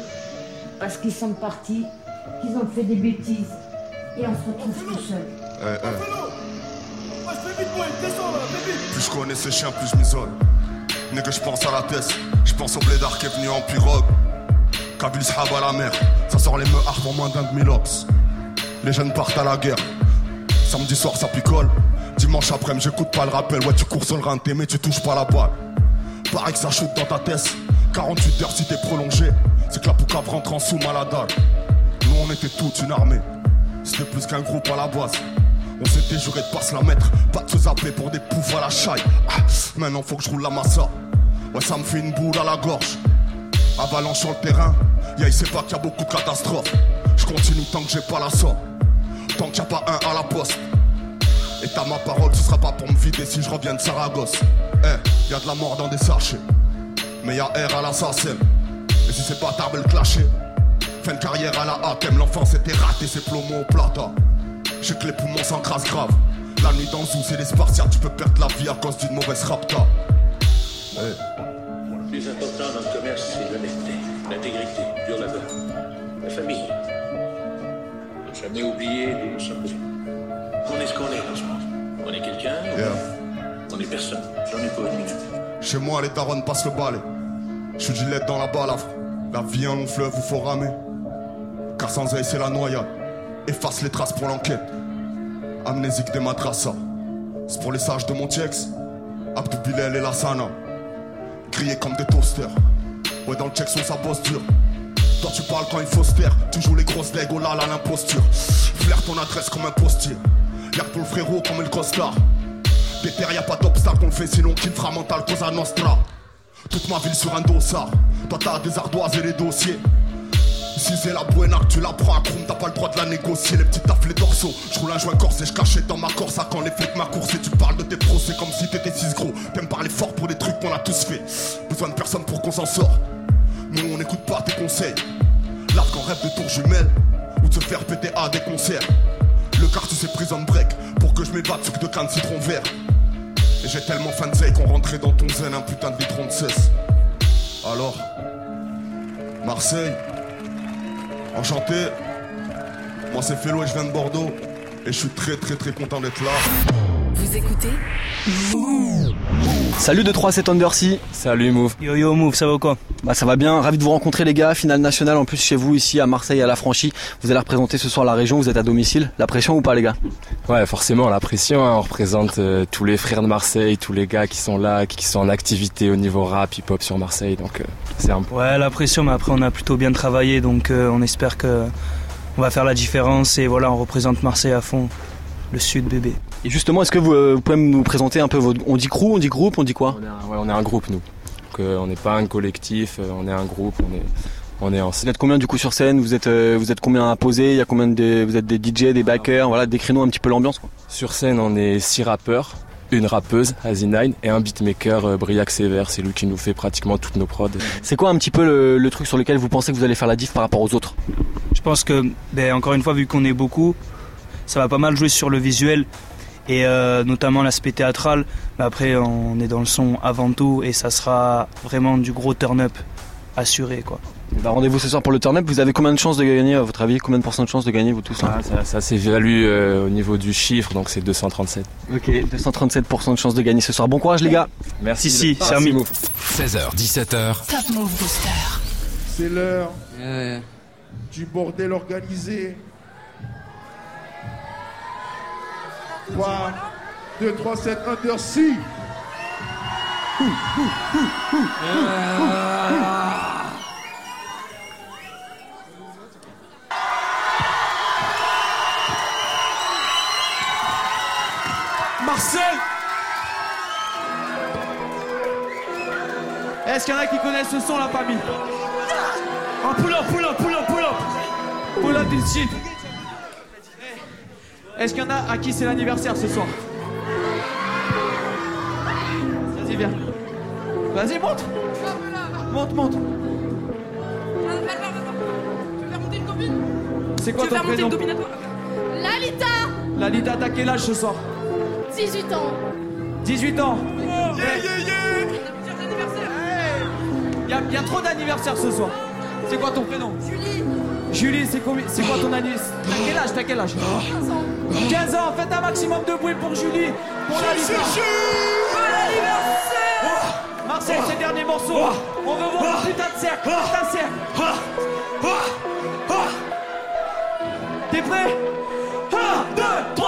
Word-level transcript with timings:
parce 0.81 0.96
qu'ils 0.96 1.12
sont 1.12 1.33
partis, 1.35 1.85
qu'ils 2.40 2.57
ont 2.57 2.66
fait 2.75 2.83
des 2.85 2.96
bêtises 2.96 3.53
et 4.18 4.27
on 4.27 4.33
se 4.35 4.49
retrouve 4.51 4.75
tout 4.94 5.01
seul. 5.01 5.27
Plus 8.92 9.03
je 9.05 9.11
connais 9.11 9.35
ces 9.35 9.51
chiens, 9.51 9.72
plus 9.72 9.88
je 9.90 9.96
m'isole. 9.96 10.29
Nigga, 11.12 11.31
je 11.31 11.40
pense 11.40 11.64
à 11.66 11.71
la 11.71 11.83
tête. 11.83 12.14
Je 12.45 12.55
pense 12.55 12.77
au 12.77 12.81
blédard 12.81 13.19
qui 13.19 13.27
est 13.27 13.37
venu 13.37 13.49
en 13.49 13.61
pirogue. 13.61 14.05
Kabyl 14.99 15.23
Sahab 15.23 15.49
à 15.57 15.61
la 15.61 15.73
mer. 15.73 15.92
Ça 16.29 16.38
sort 16.38 16.59
les 16.59 16.69
meurs 16.71 16.83
pour 17.03 17.14
moins 17.14 17.29
d'un 17.29 17.42
demi-lox. 17.45 18.07
Les 18.85 18.92
jeunes 18.92 19.12
partent 19.12 19.38
à 19.38 19.45
la 19.45 19.57
guerre. 19.57 19.77
Samedi 20.69 20.97
soir, 20.97 21.16
ça 21.16 21.29
picole. 21.29 21.71
Dimanche 22.16 22.51
après-midi, 22.51 22.85
j'écoute 22.90 23.11
pas 23.12 23.25
le 23.25 23.31
rappel. 23.31 23.64
Ouais, 23.66 23.75
tu 23.75 23.85
cours 23.85 24.05
sur 24.05 24.16
le 24.16 24.23
rinté, 24.23 24.55
mais 24.55 24.66
tu 24.66 24.79
touches 24.79 25.03
pas 25.03 25.14
la 25.14 25.25
balle. 25.25 25.51
Pareil 26.33 26.53
que 26.53 26.59
ça 26.59 26.71
shoot 26.71 26.88
dans 26.97 27.05
ta 27.05 27.19
tête. 27.19 27.55
48 27.95 28.42
heures 28.42 28.51
si 28.51 28.64
t'es 28.66 28.77
prolongé. 28.79 29.31
C'est 29.71 29.81
que 29.83 29.87
la 29.87 29.95
poucave 29.95 30.29
rentre 30.29 30.53
en 30.53 30.59
sous 30.59 30.79
maladal. 30.79 31.27
Nous, 32.05 32.16
on 32.27 32.33
était 32.33 32.49
toute 32.49 32.81
une 32.81 32.92
armée. 32.92 33.21
C'était 33.85 34.05
plus 34.05 34.27
qu'un 34.27 34.40
groupe 34.40 34.69
à 34.73 34.77
la 34.77 34.88
base. 34.88 35.12
On 35.80 35.84
s'était 35.84 36.18
juré 36.18 36.40
de 36.40 36.56
pas 36.56 36.62
se 36.62 36.74
la 36.74 36.82
mettre, 36.82 37.10
pas 37.32 37.42
de 37.42 37.50
se 37.50 37.58
zapper 37.58 37.90
pour 37.90 38.10
des 38.10 38.20
poufs 38.20 38.54
à 38.56 38.60
la 38.60 38.70
chaille. 38.70 39.02
Ah, 39.28 39.42
maintenant 39.76 40.02
faut 40.02 40.16
que 40.16 40.24
je 40.24 40.30
roule 40.30 40.42
la 40.42 40.50
massa. 40.50 40.88
Ouais, 41.54 41.60
ça 41.60 41.76
me 41.76 41.84
fait 41.84 41.98
une 41.98 42.12
boule 42.12 42.38
à 42.38 42.44
la 42.44 42.56
gorge. 42.56 42.96
Avalanche 43.78 44.20
sur 44.20 44.30
le 44.30 44.36
terrain, 44.36 44.74
yeah, 45.18 45.28
il 45.28 45.32
sait 45.32 45.44
pas 45.46 45.62
qu'il 45.62 45.76
y 45.76 45.80
a 45.80 45.82
beaucoup 45.82 46.04
de 46.04 46.08
catastrophes. 46.08 46.72
Je 47.16 47.26
continue 47.26 47.64
tant 47.70 47.82
que 47.82 47.90
j'ai 47.90 48.00
pas 48.00 48.18
la 48.20 48.30
somme, 48.30 48.56
tant 49.36 49.50
qu'il 49.50 49.60
a 49.60 49.64
pas 49.66 49.84
un 49.86 50.10
à 50.10 50.14
la 50.14 50.22
poste. 50.22 50.58
Et 51.62 51.68
t'as 51.68 51.84
ma 51.84 51.98
parole, 51.98 52.34
ce 52.34 52.42
sera 52.42 52.58
pas 52.58 52.72
pour 52.72 52.90
me 52.90 52.96
vider 52.96 53.26
si 53.26 53.42
je 53.42 53.50
reviens 53.50 53.74
de 53.74 53.80
Saragosse. 53.80 54.40
Eh, 54.82 55.30
y 55.30 55.34
a 55.34 55.40
de 55.40 55.46
la 55.46 55.54
mort 55.54 55.76
dans 55.76 55.88
des 55.88 55.98
sachets, 55.98 56.40
mais 57.24 57.36
y 57.36 57.40
a 57.40 57.50
air 57.54 57.76
à 57.76 57.82
l'assassin. 57.82 58.36
Et 59.08 59.12
si 59.12 59.20
c'est 59.20 59.40
pas 59.40 59.52
table 59.52 59.78
le 59.78 59.90
clasher, 59.90 60.26
fin 61.02 61.14
de 61.14 61.18
carrière 61.18 61.58
à 61.60 61.64
la 61.66 61.74
ATM, 61.90 62.16
l'enfance 62.16 62.54
était 62.54 62.72
ratée, 62.72 63.06
c'est 63.06 63.24
plomo 63.24 63.60
au 63.60 63.64
plata. 63.64 64.10
J'ai 64.87 64.94
que 64.94 65.07
les 65.07 65.12
poumons 65.12 65.42
s'encrassent 65.42 65.83
grave. 65.83 66.11
La 66.62 66.72
nuit 66.75 66.88
dans 66.92 67.03
Zou, 67.03 67.18
c'est 67.25 67.37
les 67.37 67.44
Spartiates, 67.44 67.90
tu 67.90 67.99
peux 67.99 68.09
perdre 68.09 68.40
la 68.40 68.46
vie 68.57 68.69
à 68.69 68.75
cause 68.75 68.96
d'une 68.98 69.17
mauvaise 69.17 69.42
rapta. 69.42 69.79
Le 70.96 72.08
plus 72.08 72.29
important 72.29 72.73
dans 72.73 72.88
le 72.88 72.96
commerce, 72.96 73.33
c'est 73.35 73.52
l'honnêteté, 73.52 73.94
l'intégrité, 74.31 74.83
le 74.96 75.06
dur 75.13 75.27
labeur, 75.27 75.42
la 76.23 76.31
famille. 76.31 76.69
Ne 78.29 78.35
jamais 78.40 78.63
oublier 78.63 79.06
d'où 79.06 79.33
nous 79.35 79.40
sommes. 79.40 79.65
On 80.71 80.81
est 80.81 80.87
ce 80.87 80.94
qu'on 80.94 81.06
est 81.06 81.29
dans 81.29 81.35
ce 81.35 81.42
monde? 81.42 81.63
On 82.06 82.13
est 82.13 82.21
quelqu'un, 82.23 82.54
Yeah. 82.79 82.87
on 83.75 83.81
est 83.81 83.90
personne? 83.90 84.21
J'en 84.52 84.58
ai 84.58 84.69
pas 84.69 84.88
une 84.88 84.98
minute. 84.98 85.15
Chez 85.63 85.79
moi, 85.79 86.00
les 86.00 86.10
darons 86.10 86.42
passent 86.42 86.65
le 86.65 86.71
balai. 86.71 86.98
Je 87.77 87.83
suis 87.87 87.94
Gillette 87.96 88.27
dans 88.27 88.38
la 88.38 88.46
balafre. 88.46 88.87
La 89.33 89.42
vie 89.42 89.67
en 89.67 89.75
long 89.75 89.87
fleuve 89.88 90.17
où 90.17 90.23
faut 90.23 90.38
ramer. 90.38 90.71
Car 91.77 91.90
sans 91.90 92.15
elle, 92.15 92.25
c'est 92.25 92.38
la 92.38 92.50
noyade. 92.50 92.87
Efface 93.48 93.83
les 93.83 93.90
traces 93.90 94.13
pour 94.13 94.29
l'enquête. 94.29 94.60
Amnésique 95.67 96.12
des 96.12 96.21
madrassas. 96.21 96.75
C'est 97.48 97.60
pour 97.60 97.73
les 97.73 97.81
sages 97.81 98.06
de 98.06 98.12
mon 98.12 98.29
Tiex. 98.29 98.69
Abdou 99.35 99.56
Bilal 99.64 99.96
et 99.96 100.00
la 100.00 100.12
Sana. 100.12 100.48
Grillés 101.50 101.75
comme 101.75 101.96
des 101.96 102.04
toasters. 102.06 102.50
Ouais, 103.27 103.35
dans 103.35 103.46
le 103.46 103.50
check, 103.50 103.69
son 103.69 103.83
sa 103.83 103.96
dure. 104.23 104.40
Toi 105.21 105.31
tu 105.35 105.42
parles 105.42 105.64
quand 105.69 105.81
il 105.81 105.87
faut 105.87 106.04
se 106.04 106.12
taire, 106.12 106.37
tu 106.52 106.60
joues 106.60 106.77
les 106.77 106.85
grosses 106.85 107.12
legs, 107.14 107.31
oh 107.33 107.40
là 107.40 107.56
là 107.56 107.67
l'imposture. 107.67 108.23
Flaire 108.31 109.02
ton 109.02 109.19
adresse 109.19 109.50
comme 109.50 109.67
un 109.67 109.73
postier. 109.73 110.17
Garde 110.73 110.90
pour 110.90 111.00
le 111.00 111.06
frérot 111.06 111.42
comme 111.44 111.60
le 111.60 111.69
costard. 111.69 112.14
Péter, 113.02 113.25
y 113.35 113.37
a 113.37 113.42
pas 113.42 113.56
d'obstacle, 113.56 113.98
on 114.02 114.06
le 114.06 114.12
fait 114.12 114.29
sinon 114.29 114.52
qu'il 114.54 114.71
fera 114.71 114.92
mental 114.92 115.25
cosa 115.27 115.50
nostra. 115.50 115.98
Toute 116.71 116.88
ma 116.88 116.98
ville 116.98 117.14
sur 117.14 117.35
un 117.35 117.40
dossard. 117.40 117.90
Toi 118.29 118.38
t'as 118.40 118.60
des 118.60 118.79
ardoises 118.79 119.17
et 119.19 119.23
les 119.23 119.33
dossiers. 119.33 119.81
Si 120.79 120.94
c'est 120.96 121.12
la 121.14 121.24
buena 121.24 121.58
que 121.58 121.66
tu 121.66 121.81
la 121.81 121.92
prends 121.92 122.16
à 122.16 122.22
t'as 122.46 122.54
pas 122.54 122.66
le 122.68 122.74
droit 122.74 122.90
de 122.90 122.98
la 122.98 123.06
négocier. 123.06 123.56
Les 123.56 123.64
petits 123.64 123.81
tafs, 123.81 124.06
les 124.06 124.14
dorsaux. 124.14 124.54
Je 124.70 124.79
roule 124.79 124.92
un 124.92 124.98
joint 124.98 125.16
corse 125.16 125.40
et 125.40 125.46
je 125.46 125.52
cachais 125.52 125.81
dans 125.81 125.96
ma 125.96 126.08
corse. 126.08 126.38
À 126.38 126.46
quand 126.50 126.60
les 126.60 126.70
flics 126.70 126.94
m'a 126.96 127.06
coursé, 127.06 127.38
tu 127.38 127.50
parles 127.50 127.77
de 127.77 127.83
tes 127.83 127.96
pros, 127.96 128.18
c'est 128.18 128.37
comme 128.37 128.52
si 128.52 128.68
t'étais 128.68 128.92
6 128.92 129.14
gros. 129.14 129.33
T'aimes 129.54 129.68
parler 129.68 129.88
fort 129.88 130.14
pour 130.14 130.29
des 130.29 130.37
trucs 130.37 130.60
qu'on 130.60 130.72
a 130.72 130.79
tous 130.79 131.04
fait. 131.04 131.22
Besoin 131.70 131.88
de 131.88 131.94
personne 131.94 132.24
pour 132.24 132.42
qu'on 132.42 132.52
s'en 132.52 132.66
sort. 132.66 132.98
Nous 133.70 133.83
on 133.92 133.98
n'écoute 133.98 134.20
pas 134.27 134.42
tes 134.42 134.52
conseils. 134.52 134.94
L'arc 135.74 135.96
en 135.96 136.02
rêve 136.02 136.22
de 136.22 136.29
tour 136.37 136.48
jumelle 136.48 136.90
ou 137.42 137.48
de 137.48 137.54
se 137.54 137.60
faire 137.60 137.85
péter 137.85 138.10
à 138.14 138.29
des 138.29 138.40
concerts. 138.40 138.87
Le 139.58 139.66
quartier 139.68 139.96
c'est 139.98 140.12
prison 140.12 140.42
break 140.42 140.68
pour 141.00 141.14
que 141.14 141.24
je 141.24 141.33
m'évade 141.33 141.64
sur 141.64 141.72
de 141.79 141.87
canne 141.87 142.08
citron 142.08 142.38
vert. 142.38 142.62
Et 143.64 143.68
j'ai 143.68 143.81
tellement 143.81 144.10
faim 144.10 144.29
de 144.29 144.52
qu'on 144.52 144.66
rentrait 144.66 144.98
dans 144.98 145.12
ton 145.12 145.29
zen 145.29 145.54
un 145.54 145.62
putain 145.62 145.90
de 145.90 145.96
de 145.96 146.31
cesse. 146.31 146.70
Alors, 147.64 147.96
Marseille, 149.44 149.92
enchanté. 151.37 151.74
Moi 153.12 153.22
c'est 153.22 153.37
Félo 153.37 153.62
et 153.62 153.66
je 153.66 153.72
viens 153.72 153.84
de 153.84 153.92
Bordeaux. 153.92 154.30
Et 154.84 154.92
je 154.92 154.98
suis 154.98 155.08
très 155.08 155.37
très 155.37 155.56
très 155.56 155.72
content 155.72 156.00
d'être 156.00 156.22
là. 156.22 156.85
Vous 157.17 157.37
écoutez 157.37 157.69
Salut 159.79 160.04
de 160.04 160.12
3 160.12 160.33
c'est 160.33 160.48
Undersea. 160.48 160.98
Salut 161.12 161.50
Move. 161.50 161.75
Yo 161.81 161.94
yo 161.94 162.14
Move, 162.14 162.35
ça 162.35 162.46
va 162.46 162.54
ou 162.54 162.58
quoi 162.58 162.77
Bah 163.04 163.14
ça 163.14 163.25
va 163.25 163.37
bien, 163.37 163.60
ravi 163.60 163.79
de 163.79 163.83
vous 163.83 163.90
rencontrer 163.90 164.25
les 164.25 164.35
gars, 164.35 164.54
finale 164.54 164.81
nationale 164.81 165.17
en 165.17 165.25
plus 165.25 165.37
chez 165.37 165.56
vous 165.56 165.75
ici 165.75 166.00
à 166.00 166.06
Marseille 166.06 166.42
à 166.42 166.46
la 166.46 166.56
franchie. 166.56 166.92
Vous 167.23 167.31
allez 167.31 167.38
représenter 167.38 167.79
ce 167.79 167.88
soir 167.88 168.04
la 168.04 168.14
région, 168.14 168.37
vous 168.37 168.48
êtes 168.48 168.56
à 168.56 168.62
domicile. 168.62 169.10
La 169.19 169.27
pression 169.27 169.56
ou 169.56 169.62
pas 169.62 169.75
les 169.75 169.83
gars 169.83 169.94
Ouais 170.48 170.67
forcément 170.67 171.08
la 171.08 171.21
pression, 171.21 171.64
hein. 171.64 171.77
on 171.77 171.81
représente 171.83 172.38
euh, 172.38 172.64
tous 172.71 172.85
les 172.85 172.96
frères 172.96 173.23
de 173.23 173.27
Marseille, 173.29 173.79
tous 173.79 173.92
les 173.92 174.06
gars 174.06 174.27
qui 174.27 174.38
sont 174.38 174.58
là, 174.58 174.87
qui 174.87 175.04
sont 175.06 175.21
en 175.21 175.29
activité 175.29 175.90
au 175.90 175.96
niveau 175.96 176.25
rap, 176.25 176.56
hip-hop 176.58 176.83
sur 176.83 176.98
Marseille, 176.98 177.37
donc 177.37 177.60
euh, 177.60 177.64
c'est 177.98 178.10
un 178.10 178.23
Ouais 178.31 178.58
la 178.58 178.71
pression 178.71 179.04
mais 179.04 179.12
après 179.12 179.33
on 179.33 179.42
a 179.42 179.50
plutôt 179.50 179.77
bien 179.77 179.92
travaillé 179.92 180.40
donc 180.40 180.71
euh, 180.71 180.90
on 180.92 181.00
espère 181.02 181.37
que 181.37 181.64
on 182.38 182.42
va 182.42 182.50
faire 182.50 182.64
la 182.64 182.75
différence 182.75 183.38
et 183.38 183.46
voilà 183.46 183.71
on 183.73 183.77
représente 183.77 184.23
Marseille 184.23 184.52
à 184.52 184.60
fond, 184.60 184.88
le 185.53 185.59
sud 185.59 185.87
bébé. 185.87 186.13
Et 186.44 186.51
justement, 186.51 186.83
est-ce 186.83 186.90
que 186.90 186.99
vous, 186.99 187.13
euh, 187.15 187.35
vous 187.37 187.40
pouvez 187.40 187.57
nous 187.57 187.83
présenter 187.83 188.21
un 188.21 188.29
peu 188.29 188.38
votre... 188.38 188.61
On 188.67 188.77
dit 188.77 188.88
crew, 188.88 189.05
on 189.13 189.19
dit 189.19 189.29
groupe, 189.29 189.59
on 189.59 189.65
dit 189.65 189.75
quoi? 189.75 189.97
On 189.99 190.03
est 190.03 190.07
un, 190.07 190.31
ouais, 190.31 190.38
on 190.40 190.49
est 190.49 190.53
un 190.53 190.63
groupe 190.63 190.88
nous. 190.88 191.01
Donc, 191.01 191.61
euh, 191.61 191.79
on 191.79 191.87
n'est 191.87 191.94
pas 191.97 192.15
un 192.17 192.27
collectif, 192.27 192.99
euh, 192.99 193.11
on 193.17 193.27
est 193.29 193.33
un 193.33 193.44
groupe, 193.44 193.75
on 193.81 193.94
est, 193.94 194.03
on 194.61 194.73
est 194.75 194.81
en... 194.81 194.90
Vous 194.90 195.09
êtes 195.09 195.19
combien 195.19 195.38
du 195.38 195.47
coup 195.47 195.59
sur 195.59 195.73
scène? 195.73 196.01
Vous 196.01 196.15
êtes, 196.15 196.27
euh, 196.27 196.57
vous 196.59 196.73
êtes 196.73 196.81
combien 196.81 197.11
à 197.11 197.17
poser? 197.17 197.53
Il 197.53 197.57
y 197.57 197.61
a 197.61 197.65
combien 197.65 197.87
de, 197.87 198.25
vous 198.27 198.37
êtes 198.37 198.47
des 198.47 198.57
DJ, 198.57 198.92
des 198.92 199.03
backers? 199.03 199.49
Voilà, 199.49 199.67
décris-nous 199.67 200.03
un 200.03 200.09
petit 200.09 200.19
peu 200.19 200.29
l'ambiance. 200.29 200.59
quoi. 200.59 200.69
Sur 200.88 201.13
scène 201.13 201.38
on 201.40 201.57
est 201.57 201.79
six 201.79 202.03
rappeurs, 202.03 202.55
une 202.90 203.07
rappeuse, 203.07 203.55
Asinine, 203.65 204.15
et 204.23 204.29
un 204.29 204.40
beatmaker, 204.40 205.05
euh, 205.05 205.17
Briac 205.17 205.51
Sévère, 205.51 205.90
c'est 205.90 206.03
lui 206.03 206.13
qui 206.13 206.27
nous 206.27 206.37
fait 206.37 206.55
pratiquement 206.55 206.99
toutes 206.99 207.17
nos 207.17 207.27
prods. 207.27 207.49
C'est 207.83 207.97
quoi 207.97 208.11
un 208.11 208.17
petit 208.17 208.31
peu 208.31 208.44
le, 208.44 208.79
le 208.79 208.90
truc 208.90 209.07
sur 209.07 209.17
lequel 209.17 209.38
vous 209.38 209.49
pensez 209.49 209.73
que 209.73 209.77
vous 209.77 209.85
allez 209.85 209.94
faire 209.94 210.09
la 210.09 210.17
diff 210.17 210.33
par 210.33 210.42
rapport 210.42 210.61
aux 210.61 210.75
autres? 210.75 210.94
Je 211.55 211.61
pense 211.63 211.83
que, 211.85 212.03
ben, 212.33 212.53
encore 212.53 212.75
une 212.75 212.83
fois, 212.83 212.92
vu 212.92 213.07
qu'on 213.07 213.25
est 213.25 213.33
beaucoup, 213.33 213.75
ça 214.47 214.61
va 214.61 214.69
pas 214.69 214.79
mal 214.79 214.97
jouer 214.97 215.09
sur 215.09 215.31
le 215.31 215.38
visuel 215.38 215.85
et 216.49 216.65
euh, 216.65 217.05
notamment 217.05 217.42
l'aspect 217.42 217.73
théâtral. 217.73 218.25
Mais 218.59 218.65
après, 218.65 218.97
on 218.97 219.38
est 219.40 219.49
dans 219.49 219.61
le 219.61 219.67
son 219.67 219.99
avant 220.03 220.33
tout 220.33 220.63
et 220.65 220.73
ça 220.73 220.90
sera 220.90 221.49
vraiment 221.65 221.99
du 221.99 222.13
gros 222.13 222.35
turn-up 222.35 222.73
assuré. 223.37 223.83
quoi. 223.85 224.01
Bah, 224.42 224.51
Rendez-vous 224.51 224.79
ce 224.79 224.88
soir 224.88 225.03
pour 225.03 225.13
le 225.13 225.19
turn-up. 225.19 225.44
Vous 225.47 225.61
avez 225.61 225.73
combien 225.73 225.92
de 225.92 225.99
chances 225.99 226.17
de 226.17 226.25
gagner 226.25 226.55
à 226.55 226.63
votre 226.63 226.83
avis? 226.83 226.99
Combien 226.99 227.19
de 227.19 227.23
pourcents 227.25 227.44
de 227.44 227.49
chances 227.49 227.65
de 227.65 227.71
gagner 227.71 227.92
vous 227.92 228.01
tous 228.01 228.23
là 228.23 228.37
Ah, 228.38 228.42
ça 228.42 228.65
ça 228.65 228.81
s'évalue 228.81 229.44
euh, 229.44 229.87
au 229.87 229.88
niveau 229.88 230.17
du 230.17 230.33
chiffre, 230.33 230.73
donc 230.73 230.88
c'est 230.88 231.01
237. 231.01 231.65
Ok, 231.94 232.09
237% 232.09 233.13
de 233.13 233.17
chances 233.17 233.35
de 233.35 233.42
gagner 233.42 233.61
ce 233.61 233.73
soir. 233.73 233.88
Bon 233.88 233.99
courage 233.99 234.23
les 234.23 234.31
gars. 234.31 234.49
Merci. 234.83 235.11
Si, 235.11 235.35
si, 235.35 235.38
c'est. 235.40 235.73
Move. 235.73 235.90
16h, 236.38 236.75
17h. 236.77 237.35
Top 237.47 237.75
Move 237.75 237.90
Booster. 237.99 238.29
C'est 239.09 239.29
l'heure 239.29 239.71
du 241.13 241.27
bordel 241.27 241.73
organisé. 241.73 242.57
3, 246.13 246.52
2, 247.21 247.35
3, 247.35 247.57
7, 247.57 247.79
Undersea. 247.87 248.57
Marseille 262.04 262.40
Est-ce 266.67 266.85
qu'il 266.85 266.94
y 266.94 266.96
en 266.96 267.00
a 267.00 267.07
qui 267.07 267.19
connaissent 267.19 267.50
ce 267.50 267.61
son, 267.61 267.79
la 267.79 267.88
famille 267.88 268.17
Un 269.65 269.75
pull 269.75 269.92
up, 269.92 270.07
pull 270.09 270.25
up, 270.25 270.37
pull 270.37 270.54
up, 270.54 270.67
pull 270.67 270.85
up 270.85 270.96
Pull 271.83 271.96
up 271.96 272.75
Est-ce 274.79 274.94
qu'il 274.94 275.02
y 275.02 275.06
en 275.06 275.10
a 275.10 275.31
à 275.31 275.38
qui 275.38 275.52
c'est 275.52 275.64
l'anniversaire 275.64 276.16
ce 276.16 276.29
soir 276.29 276.46
Vas-y, 279.56 279.77
viens. 279.77 279.90
Vas-y, 280.94 281.18
monte. 281.18 281.44
Monte, 282.52 282.74
monte. 282.74 282.96
C'est 287.22 287.33
quoi 287.33 287.44
Tu 287.44 287.48
ton 287.48 287.54
veux 287.54 287.60
faire 287.60 287.64
monter 287.64 287.74
prénom 287.74 287.87
une 287.88 287.92
copine 287.92 288.10
à 288.10 288.14
toi 288.14 288.29
Lalita. 289.02 289.46
Lalita, 289.98 290.37
t'as 290.38 290.48
quel 290.50 290.68
âge 290.68 290.81
ce 290.81 290.94
soir 290.94 291.14
18 291.96 292.33
ans. 292.35 292.52
18 293.24 293.60
ans. 293.60 293.79
Il 297.48 297.50
y, 297.50 297.52
a- 297.52 297.60
y 297.72 297.77
a 297.77 297.83
trop 297.83 298.00
d'anniversaires 298.00 298.56
ce 298.56 298.70
soir. 298.70 298.90
C'est 299.48 299.56
quoi 299.58 299.70
ton 299.70 299.83
prénom 299.83 300.12
Julie. 300.20 300.62
Julie, 301.12 301.46
C'est 301.46 301.60
quoi 301.60 301.74
ton 302.20 302.33
anniversaire 302.33 302.74
T'as 302.85 302.96
quel 303.06 303.16
âge 303.18 303.31
T'as 303.35 303.42
quel 303.44 303.60
âge 303.60 303.74
15 303.74 304.31
ans 304.31 304.42
15 304.88 305.14
ans, 305.14 305.33
faites 305.37 305.52
un 305.52 305.60
maximum 305.60 306.04
de 306.04 306.14
bruit 306.14 306.35
pour 306.35 306.54
Julie 306.54 306.92
Pour 307.29 307.38
la 307.38 307.46
Marcel, 310.67 310.96
c'est 311.06 311.12
le 311.14 311.19
dernier 311.19 311.44
morceau 311.44 311.75
On 312.27 312.35
veut 312.35 312.58
voir 312.58 312.79
un 312.83 312.87
putain 312.87 313.08
de 313.14 313.21
cercle 313.21 313.48
Putain 313.48 313.87
de 313.87 313.90
cercle. 313.92 314.12
T'es 317.90 318.02
prêt? 318.02 318.37
1, 319.12 319.54
2, 319.56 319.62
3, 319.94 320.06